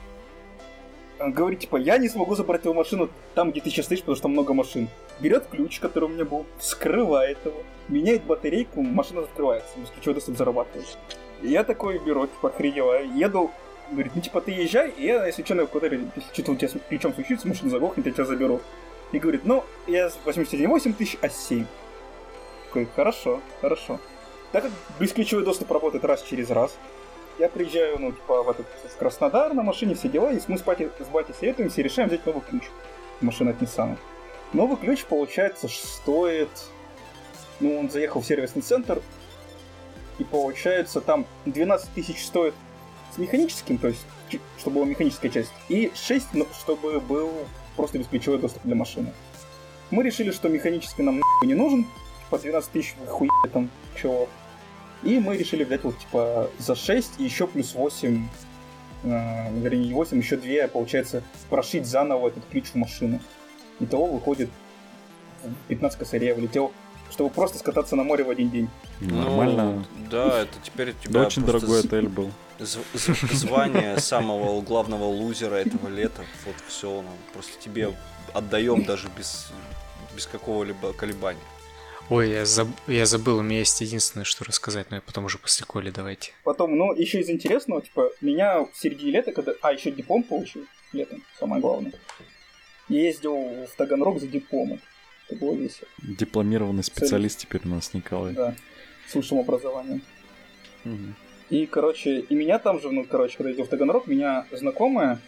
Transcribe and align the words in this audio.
Он 1.20 1.32
говорит, 1.32 1.62
типа, 1.62 1.78
я 1.78 1.98
не 1.98 2.10
смогу 2.10 2.36
забрать 2.36 2.64
его 2.64 2.74
машину 2.74 3.10
там, 3.34 3.52
где 3.52 3.62
ты 3.62 3.70
сейчас 3.70 3.86
стоишь, 3.86 4.02
потому 4.02 4.18
что 4.18 4.28
много 4.28 4.54
машин. 4.54 4.88
Берет 5.20 5.48
ключ, 5.48 5.80
который 5.80 6.06
у 6.06 6.10
меня 6.10 6.26
был, 6.26 6.46
вскрывает 6.60 7.40
его, 7.44 7.64
меняет 7.88 8.24
батарейку, 8.24 8.82
машина 8.82 9.22
открывается, 9.22 9.80
бесключевой 9.80 10.16
доступ 10.16 10.38
зарабатывает. 10.38 10.86
И 11.42 11.48
я 11.48 11.64
такой 11.64 11.98
беру, 11.98 12.28
типа, 12.28 12.50
охреневаю, 12.50 13.12
еду, 13.16 13.50
говорит, 13.92 14.12
ну, 14.16 14.22
типа, 14.22 14.42
ты 14.42 14.52
езжай, 14.52 14.92
и 14.92 15.06
я, 15.06 15.26
если 15.26 15.44
что, 15.44 15.56
на 15.56 15.62
эвакуаторе, 15.62 16.02
если 16.16 16.34
что-то 16.34 16.52
у 16.52 16.56
тебя 16.56 16.70
с 16.70 16.76
ключом 16.88 17.14
случится, 17.14 17.48
машина 17.48 17.72
заглохнет, 17.72 18.06
я 18.06 18.12
тебя 18.12 18.26
заберу. 18.26 18.62
И 19.12 19.20
говорит, 19.20 19.42
ну, 19.46 19.64
я 19.88 20.10
с 20.10 20.20
81 20.24 20.94
тысяч, 20.94 21.18
а 21.22 21.30
7. 21.30 21.66
Такой, 22.68 22.88
хорошо, 22.96 23.42
хорошо. 23.62 24.00
Так 24.52 24.64
как 24.64 24.72
бесключевой 25.00 25.44
доступ 25.44 25.72
работает 25.72 26.06
раз 26.06 26.24
через 26.24 26.50
раз, 26.50 26.76
я 27.40 27.50
приезжаю, 27.50 28.00
ну, 28.00 28.12
типа, 28.12 28.44
в 28.44 28.50
этот 28.50 28.66
в 28.66 28.98
Краснодар 28.98 29.54
на 29.54 29.64
машине, 29.64 29.96
все 29.96 30.10
дела, 30.10 30.32
и 30.32 30.40
мы 30.48 30.58
с, 30.58 30.62
батей, 30.62 30.90
с 31.00 31.08
батей 31.08 31.36
советуемся 31.38 31.82
и 31.82 31.84
решаем 31.84 32.10
взять 32.10 32.26
новый 32.26 32.42
ключ. 32.42 32.64
Машина 33.22 33.52
от 33.52 33.62
Nissan. 33.62 33.98
Новый 34.54 34.78
ключ, 34.78 35.06
получается, 35.06 35.68
стоит... 35.68 36.50
Ну, 37.60 37.80
он 37.80 37.90
заехал 37.90 38.22
в 38.22 38.26
сервисный 38.26 38.62
центр, 38.62 39.02
и 40.20 40.24
получается, 40.24 41.02
там 41.02 41.26
12 41.46 41.92
тысяч 41.94 42.24
стоит 42.24 42.54
с 43.14 43.18
механическим, 43.18 43.78
то 43.78 43.88
есть, 43.88 44.06
чтобы 44.60 44.76
была 44.76 44.86
механическая 44.86 45.32
часть, 45.32 45.52
и 45.70 45.92
6, 45.96 46.28
ну, 46.34 46.48
чтобы 46.60 47.00
был 47.00 47.32
просто 47.76 47.98
бесключевой 47.98 48.38
доступ 48.40 48.62
для 48.64 48.76
машины. 48.76 49.12
Мы 49.90 50.04
решили, 50.04 50.32
что 50.32 50.50
механический 50.50 51.02
нам 51.02 51.22
не 51.44 51.56
нужен, 51.56 51.88
по 52.30 52.38
12 52.38 52.72
тысяч 52.72 52.96
хуй 53.08 53.30
там, 53.54 53.70
чего. 54.02 54.28
И 55.04 55.20
мы 55.20 55.38
решили 55.38 55.64
взять 55.64 55.84
вот, 55.84 55.98
типа, 56.00 56.50
за 56.60 56.76
6 56.76 57.20
и 57.20 57.24
еще 57.24 57.48
плюс 57.48 57.76
8, 57.76 58.28
э, 59.04 59.60
вернее, 59.60 59.86
не 59.88 59.94
8, 59.94 60.18
еще 60.18 60.38
2, 60.38 60.68
получается, 60.70 61.24
прошить 61.50 61.86
заново 61.86 62.30
этот 62.30 62.46
ключ 62.46 62.66
в 62.72 62.76
машину. 62.76 63.20
Итого 63.80 64.08
выходит 64.08 64.50
15 65.68 66.00
косарей 66.00 66.30
я 66.30 66.36
влетел, 66.36 66.72
чтобы 67.12 67.30
просто 67.30 67.60
скататься 67.60 67.96
на 67.96 68.04
море 68.04 68.24
в 68.24 68.30
один 68.30 68.50
день. 68.50 68.70
Нормально. 69.00 69.64
Ну, 69.96 70.08
да, 70.10 70.42
это 70.42 70.54
теперь 70.64 70.90
у 70.92 70.94
тебя 70.94 71.22
Да, 71.22 71.28
очень 71.28 71.44
дорогой 71.46 71.80
отель 71.82 72.08
был. 72.10 72.32
зв- 72.60 72.80
зв- 72.96 73.34
звание 73.34 74.00
самого 74.00 74.60
главного 74.62 75.06
лузера 75.06 75.56
этого 75.56 75.90
лета. 75.90 76.24
Вот 76.46 76.56
все, 76.68 77.04
просто 77.34 77.52
тебе 77.60 77.94
отдаем 78.34 78.84
даже 78.84 79.10
без, 79.16 79.52
без 80.16 80.26
какого-либо 80.26 80.92
колебания. 80.94 81.40
Ой, 82.10 82.30
я, 82.30 82.44
заб- 82.44 82.80
я 82.88 83.06
забыл, 83.06 83.40
у 83.40 83.42
меня 83.42 83.60
есть 83.60 83.82
единственное, 83.82 84.24
что 84.24 84.46
рассказать, 84.46 84.90
но 84.92 84.96
я 84.96 85.02
потом 85.02 85.26
уже 85.26 85.38
после 85.38 85.66
Коли 85.66 85.90
давайте. 85.92 86.32
Потом, 86.46 86.78
ну, 86.78 86.94
еще 86.94 87.20
из 87.20 87.30
интересного, 87.30 87.82
типа, 87.82 88.12
меня 88.22 88.62
в 88.62 88.70
середине 88.74 89.12
лета, 89.12 89.34
когда... 89.34 89.54
А, 89.62 89.74
еще 89.74 89.92
диплом 89.92 90.24
получил 90.24 90.66
летом, 90.94 91.22
самое 91.38 91.62
главное. 91.62 91.92
Я 92.88 93.02
ездил 93.02 93.36
в 93.66 93.76
Таганрог 93.76 94.22
за 94.22 94.28
дипломом. 94.28 94.80
Это 95.28 95.38
было 95.38 95.54
весело. 95.54 95.90
Дипломированный 96.02 96.84
специалист 96.84 97.40
теперь 97.40 97.62
у 97.66 97.70
нас 97.70 97.94
Николай. 97.94 98.34
Да, 98.34 98.56
с 99.10 99.14
высшим 99.14 99.40
образованием. 99.40 100.02
Мгм. 100.86 101.14
И, 101.50 101.66
короче, 101.66 102.20
и 102.22 102.36
меня 102.36 102.60
там 102.60 102.80
же, 102.80 102.90
ну, 102.90 103.04
короче, 103.04 103.36
когда 103.36 103.50
я 103.50 103.56
идел 103.56 103.66
в 103.66 103.70
Таганрог, 103.70 104.08
меня 104.08 104.48
знакомая, 104.52 105.20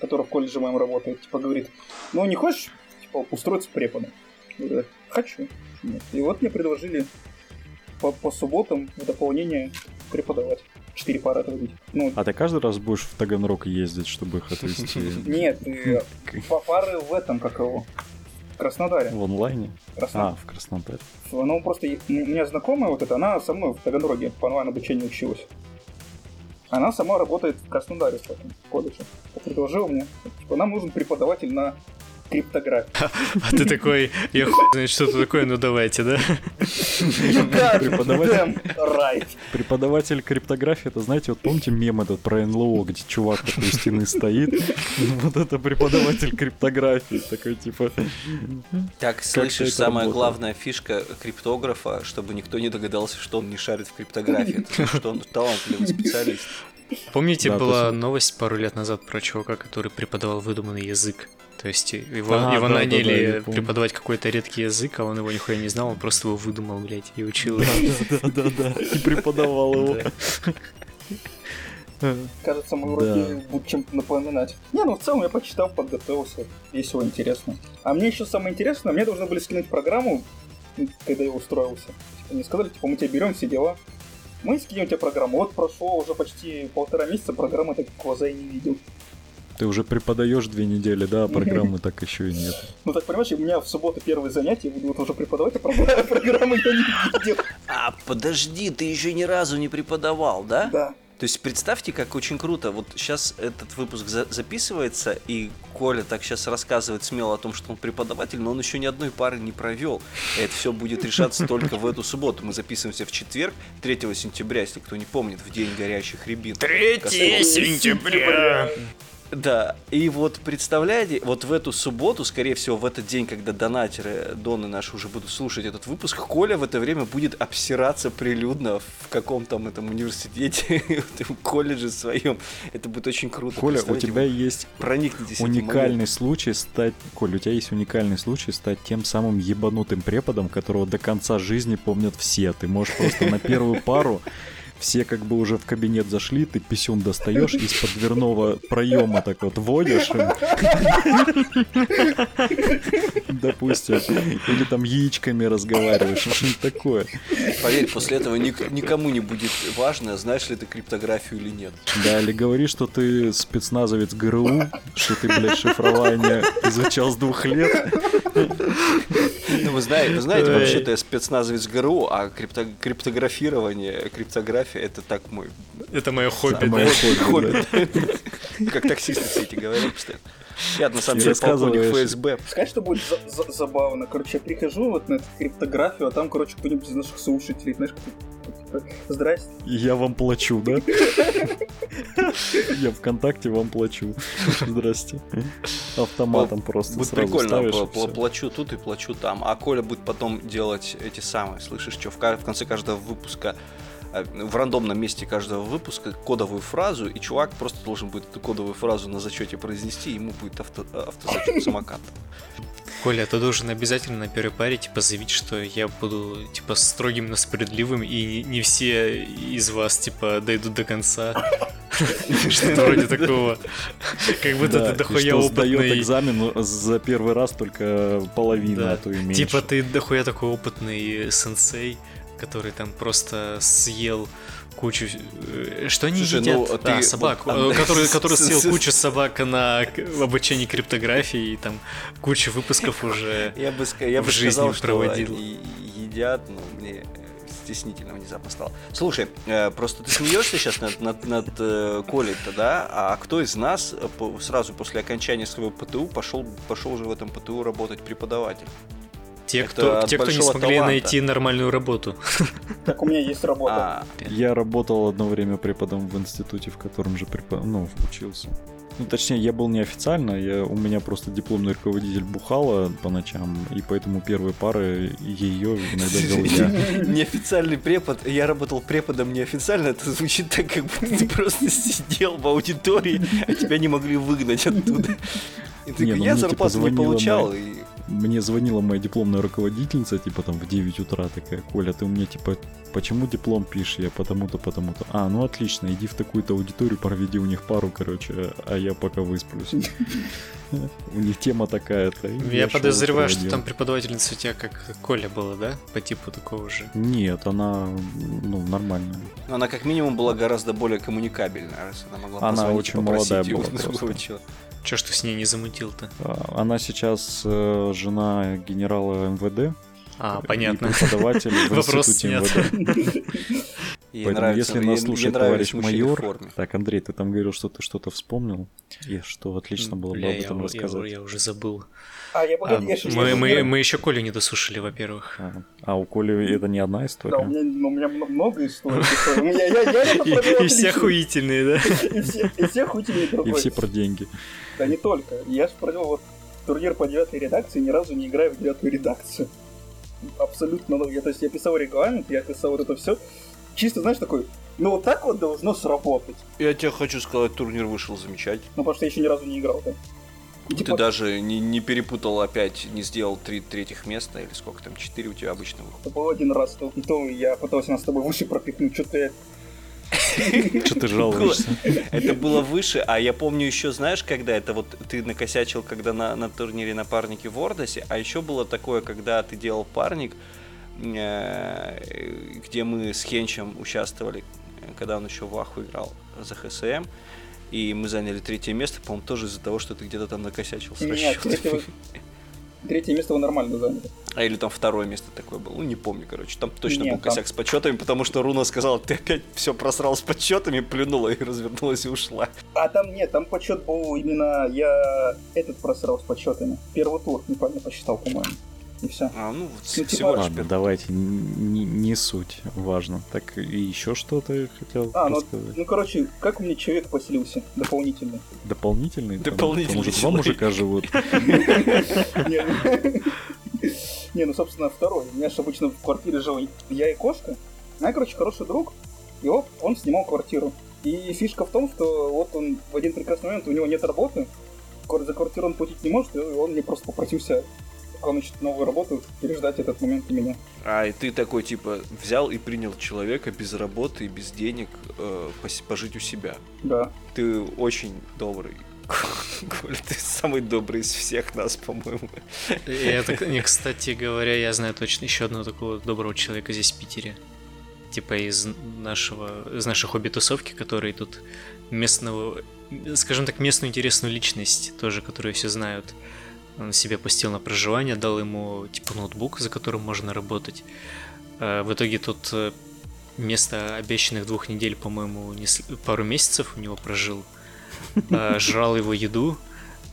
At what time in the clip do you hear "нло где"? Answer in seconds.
42.46-43.02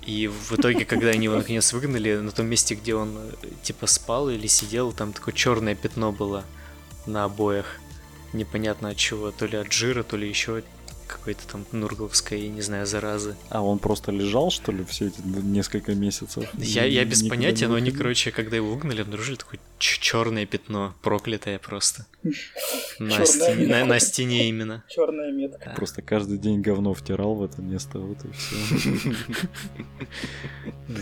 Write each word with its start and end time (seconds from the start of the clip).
и 0.05 0.27
в 0.27 0.53
итоге, 0.53 0.85
когда 0.85 1.09
они 1.09 1.25
его 1.25 1.35
наконец 1.35 1.73
выгнали, 1.73 2.15
на 2.17 2.31
том 2.31 2.45
месте, 2.45 2.75
где 2.75 2.95
он 2.95 3.17
типа 3.63 3.87
спал 3.87 4.29
или 4.29 4.47
сидел, 4.47 4.93
там 4.93 5.13
такое 5.13 5.33
черное 5.33 5.75
пятно 5.75 6.11
было 6.11 6.45
на 7.05 7.25
обоях. 7.25 7.79
Непонятно 8.33 8.89
от 8.89 8.97
чего, 8.97 9.31
то 9.31 9.45
ли 9.45 9.57
от 9.57 9.71
жира, 9.71 10.03
то 10.03 10.17
ли 10.17 10.27
еще 10.27 10.63
какой-то 11.07 11.47
там 11.47 11.65
нургловской, 11.71 12.41
я 12.41 12.49
не 12.49 12.61
знаю, 12.61 12.85
заразы. 12.85 13.35
А 13.49 13.61
он 13.61 13.79
просто 13.79 14.11
лежал, 14.11 14.51
что 14.51 14.71
ли, 14.71 14.83
все 14.85 15.07
эти 15.07 15.21
несколько 15.21 15.95
месяцев? 15.95 16.47
Я, 16.55 16.85
я 16.85 17.05
без 17.05 17.23
понятия, 17.27 17.67
но 17.67 17.75
они, 17.75 17.91
короче, 17.91 18.31
когда 18.31 18.55
его 18.57 18.69
выгнали, 18.73 19.01
обнаружили 19.01 19.35
такое 19.35 19.59
черное 19.79 20.45
пятно, 20.45 20.95
проклятое 21.01 21.59
просто. 21.59 22.05
На 22.99 23.25
стене, 23.25 23.67
на, 23.67 23.85
на 23.85 23.99
стене 23.99 24.49
именно. 24.49 24.83
Черная 24.89 25.31
метка. 25.31 25.73
Просто 25.75 26.01
каждый 26.01 26.37
день 26.37 26.61
говно 26.61 26.93
втирал 26.93 27.35
в 27.35 27.43
это 27.43 27.61
место, 27.61 27.99
вот 27.99 28.17
и 28.25 28.31
все. 28.31 28.55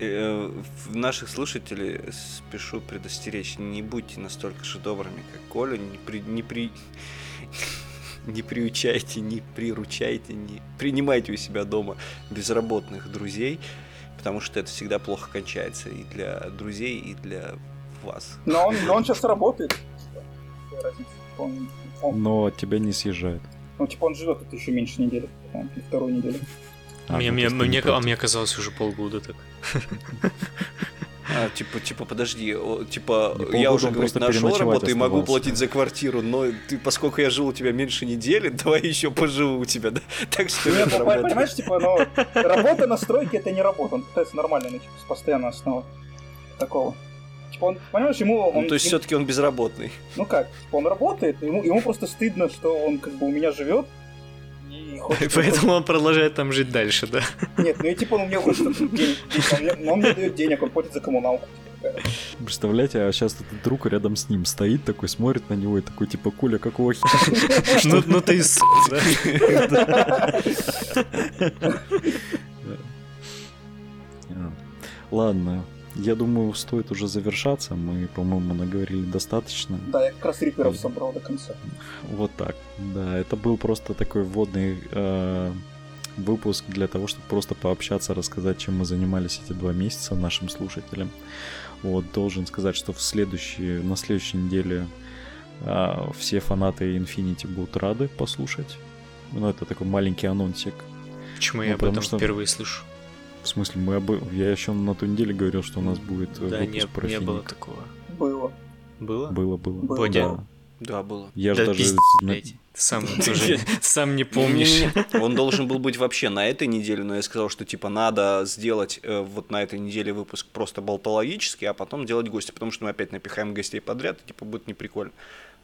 Э, 0.00 0.52
наших 0.90 1.28
слушателей 1.28 2.00
спешу 2.12 2.80
предостеречь, 2.80 3.58
не 3.58 3.82
будьте 3.82 4.20
настолько 4.20 4.62
же 4.64 4.78
добрыми, 4.78 5.24
как 5.32 5.42
Коля, 5.48 5.76
не 5.76 5.98
при, 5.98 6.20
не 6.20 6.44
при, 6.44 6.70
не 8.28 8.42
приучайте, 8.42 9.20
не 9.20 9.42
приручайте, 9.54 10.34
не 10.34 10.62
принимайте 10.78 11.32
у 11.32 11.36
себя 11.36 11.64
дома 11.64 11.96
безработных 12.30 13.10
друзей, 13.10 13.58
потому 14.16 14.40
что 14.40 14.60
это 14.60 14.68
всегда 14.68 14.98
плохо 14.98 15.30
кончается 15.30 15.88
и 15.88 16.04
для 16.04 16.40
друзей, 16.50 16.98
и 16.98 17.14
для 17.14 17.54
вас. 18.02 18.38
Но 18.46 18.68
он, 18.68 18.76
но 18.86 18.94
он 18.94 19.04
сейчас 19.04 19.24
работает. 19.24 19.76
Он, 21.38 21.68
он... 22.02 22.22
Но 22.22 22.50
тебя 22.50 22.78
не 22.78 22.92
съезжает. 22.92 23.42
Ну, 23.78 23.86
типа 23.86 24.06
он 24.06 24.14
живет 24.14 24.38
тут 24.40 24.52
еще 24.52 24.72
меньше 24.72 25.02
недели, 25.02 25.28
вторую 25.88 26.16
неделю. 26.16 26.38
А, 27.08 27.16
мне, 27.16 27.30
ну, 27.30 27.36
мне, 27.36 27.48
мне, 27.48 27.80
а 27.80 28.00
мне 28.00 28.16
казалось 28.16 28.58
уже 28.58 28.70
полгода 28.70 29.20
так. 29.20 29.36
А, 31.36 31.50
типа, 31.50 31.80
типа, 31.80 32.04
подожди, 32.04 32.54
о, 32.54 32.84
типа, 32.84 33.36
не 33.52 33.62
я 33.62 33.72
уже, 33.72 33.90
говорит, 33.90 34.14
нашел 34.14 34.56
работу 34.56 34.90
и 34.90 34.94
могу 34.94 35.22
платить 35.22 35.56
за 35.56 35.68
квартиру, 35.68 36.22
но 36.22 36.46
ты, 36.68 36.78
поскольку 36.78 37.20
я 37.20 37.30
жил 37.30 37.48
у 37.48 37.52
тебя 37.52 37.72
меньше 37.72 38.06
недели, 38.06 38.48
давай 38.64 38.80
еще 38.80 39.10
поживу 39.10 39.60
у 39.60 39.64
тебя, 39.64 39.90
да? 39.90 40.00
Так 40.30 40.48
что 40.48 40.70
Нет, 40.70 40.88
ну, 40.98 41.04
понимаешь, 41.04 41.54
типа, 41.54 41.78
ну, 41.78 41.98
работа 42.34 42.86
на 42.86 42.96
стройке 42.96 43.38
это 43.38 43.50
не 43.50 43.62
работа, 43.62 43.96
он 43.96 44.02
пытается 44.02 44.36
нормально, 44.36 44.68
ну, 44.70 44.78
типа, 44.78 44.92
с 45.04 45.08
постоянной 45.08 45.48
основы 45.48 45.84
такого. 46.58 46.94
Типа 47.52 47.64
он, 47.64 47.78
понимаешь, 47.92 48.16
ему... 48.16 48.38
Он, 48.38 48.62
ну, 48.62 48.68
то 48.68 48.74
есть 48.74 48.86
все-таки 48.86 49.14
он 49.14 49.24
безработный. 49.24 49.90
Ну 50.16 50.24
как, 50.24 50.48
типа 50.64 50.76
он 50.76 50.86
работает, 50.86 51.42
ему, 51.42 51.62
ему 51.62 51.80
просто 51.80 52.06
стыдно, 52.06 52.48
что 52.48 52.76
он 52.76 52.98
как 52.98 53.14
бы 53.14 53.26
у 53.26 53.30
меня 53.30 53.52
живет, 53.52 53.86
и 55.20 55.28
Поэтому 55.34 55.72
он 55.72 55.84
продолжает 55.84 56.34
там 56.34 56.52
жить 56.52 56.70
дальше, 56.70 57.06
да? 57.06 57.22
Нет, 57.56 57.76
ну 57.78 57.88
и 57.88 57.94
типа 57.94 58.14
он 58.14 58.26
мне 58.26 58.38
хочет 58.38 58.76
денег, 58.92 59.18
он 59.90 59.98
мне 60.00 60.12
дает 60.12 60.34
денег, 60.34 60.62
он 60.62 60.70
платит 60.70 60.92
за 60.92 61.00
коммуналку. 61.00 61.46
Представляете, 62.38 63.02
а 63.02 63.12
сейчас 63.12 63.34
этот 63.34 63.62
друг 63.62 63.86
рядом 63.86 64.16
с 64.16 64.28
ним 64.28 64.44
стоит, 64.44 64.84
такой 64.84 65.08
смотрит 65.08 65.48
на 65.48 65.54
него 65.54 65.78
и 65.78 65.80
такой, 65.80 66.08
типа, 66.08 66.30
Коля, 66.30 66.58
какого 66.58 66.92
хера? 66.94 67.08
Ну, 67.84 68.02
ну 68.06 68.20
ты 68.20 68.42
с... 68.42 68.60
Ладно, 75.10 75.64
я 75.98 76.14
думаю, 76.14 76.54
стоит 76.54 76.90
уже 76.90 77.06
завершаться. 77.08 77.74
Мы, 77.74 78.06
по-моему, 78.06 78.54
наговорили 78.54 79.02
достаточно. 79.04 79.78
Да, 79.88 80.04
я 80.06 80.12
как 80.12 80.24
раз 80.24 80.42
риперов 80.42 80.76
собрал 80.76 81.12
до 81.12 81.20
конца. 81.20 81.54
Вот 82.10 82.30
так. 82.36 82.56
Да, 82.94 83.18
это 83.18 83.36
был 83.36 83.56
просто 83.58 83.94
такой 83.94 84.22
вводный 84.22 84.78
э, 84.92 85.52
выпуск 86.16 86.64
для 86.68 86.86
того, 86.86 87.06
чтобы 87.08 87.26
просто 87.28 87.54
пообщаться, 87.54 88.14
рассказать, 88.14 88.58
чем 88.58 88.78
мы 88.78 88.84
занимались 88.84 89.40
эти 89.44 89.52
два 89.52 89.72
месяца 89.72 90.14
нашим 90.14 90.48
слушателям. 90.48 91.10
Вот, 91.82 92.04
должен 92.12 92.46
сказать, 92.46 92.76
что 92.76 92.92
в 92.92 93.00
следующей, 93.02 93.80
на 93.82 93.96
следующей 93.96 94.36
неделе 94.38 94.86
э, 95.64 96.10
все 96.16 96.40
фанаты 96.40 96.96
Infinity 96.96 97.46
будут 97.48 97.76
рады 97.76 98.08
послушать. 98.08 98.78
Ну, 99.32 99.48
это 99.48 99.64
такой 99.64 99.86
маленький 99.86 100.26
анонсик. 100.28 100.74
Почему 101.36 101.62
Ну, 101.62 101.68
я 101.68 101.74
об 101.74 101.84
этом 101.84 102.02
что- 102.02 102.16
впервые 102.18 102.46
слышу? 102.46 102.82
В 103.42 103.48
смысле, 103.48 103.80
мы 103.80 103.96
об... 103.96 104.10
я 104.32 104.50
еще 104.50 104.72
на 104.72 104.94
той 104.94 105.08
неделе 105.08 105.32
говорил, 105.32 105.62
что 105.62 105.78
у 105.80 105.82
нас 105.82 105.98
будет 105.98 106.30
э, 106.40 106.48
Да, 106.48 106.58
выпуск 106.58 106.74
не, 106.74 106.86
про 106.86 107.06
не 107.06 107.14
Финик. 107.14 107.26
было 107.26 107.42
такого. 107.42 107.78
Было. 108.18 108.52
Было? 109.00 109.30
Было, 109.30 109.56
было. 109.56 109.80
Было. 109.82 109.96
Бодя. 109.96 110.22
Да. 110.22 110.44
Да, 110.80 111.02
было. 111.02 111.30
Я 111.34 111.54
же 111.54 111.66
Да 111.66 111.72
даже... 111.72 111.96
блядь. 112.22 112.54
Ты 112.72 112.80
сам 112.80 113.04
уже 113.18 113.58
сам 113.80 114.14
не 114.16 114.22
помнишь. 114.24 114.84
Он 115.14 115.34
должен 115.34 115.66
был 115.66 115.78
быть 115.80 115.96
вообще 115.96 116.28
на 116.28 116.46
этой 116.48 116.68
неделе, 116.68 117.02
но 117.02 117.16
я 117.16 117.22
сказал, 117.22 117.48
что 117.48 117.64
типа 117.64 117.88
надо 117.88 118.42
сделать 118.44 119.00
э, 119.02 119.20
вот 119.22 119.50
на 119.50 119.62
этой 119.62 119.78
неделе 119.80 120.12
выпуск 120.12 120.46
просто 120.52 120.80
болтологический, 120.80 121.66
а 121.68 121.74
потом 121.74 122.06
делать 122.06 122.28
гости, 122.28 122.52
потому 122.52 122.70
что 122.70 122.84
мы 122.84 122.90
опять 122.90 123.10
напихаем 123.12 123.54
гостей 123.54 123.80
подряд, 123.80 124.20
и 124.24 124.28
типа 124.28 124.44
будет 124.44 124.66
неприкольно. 124.68 125.12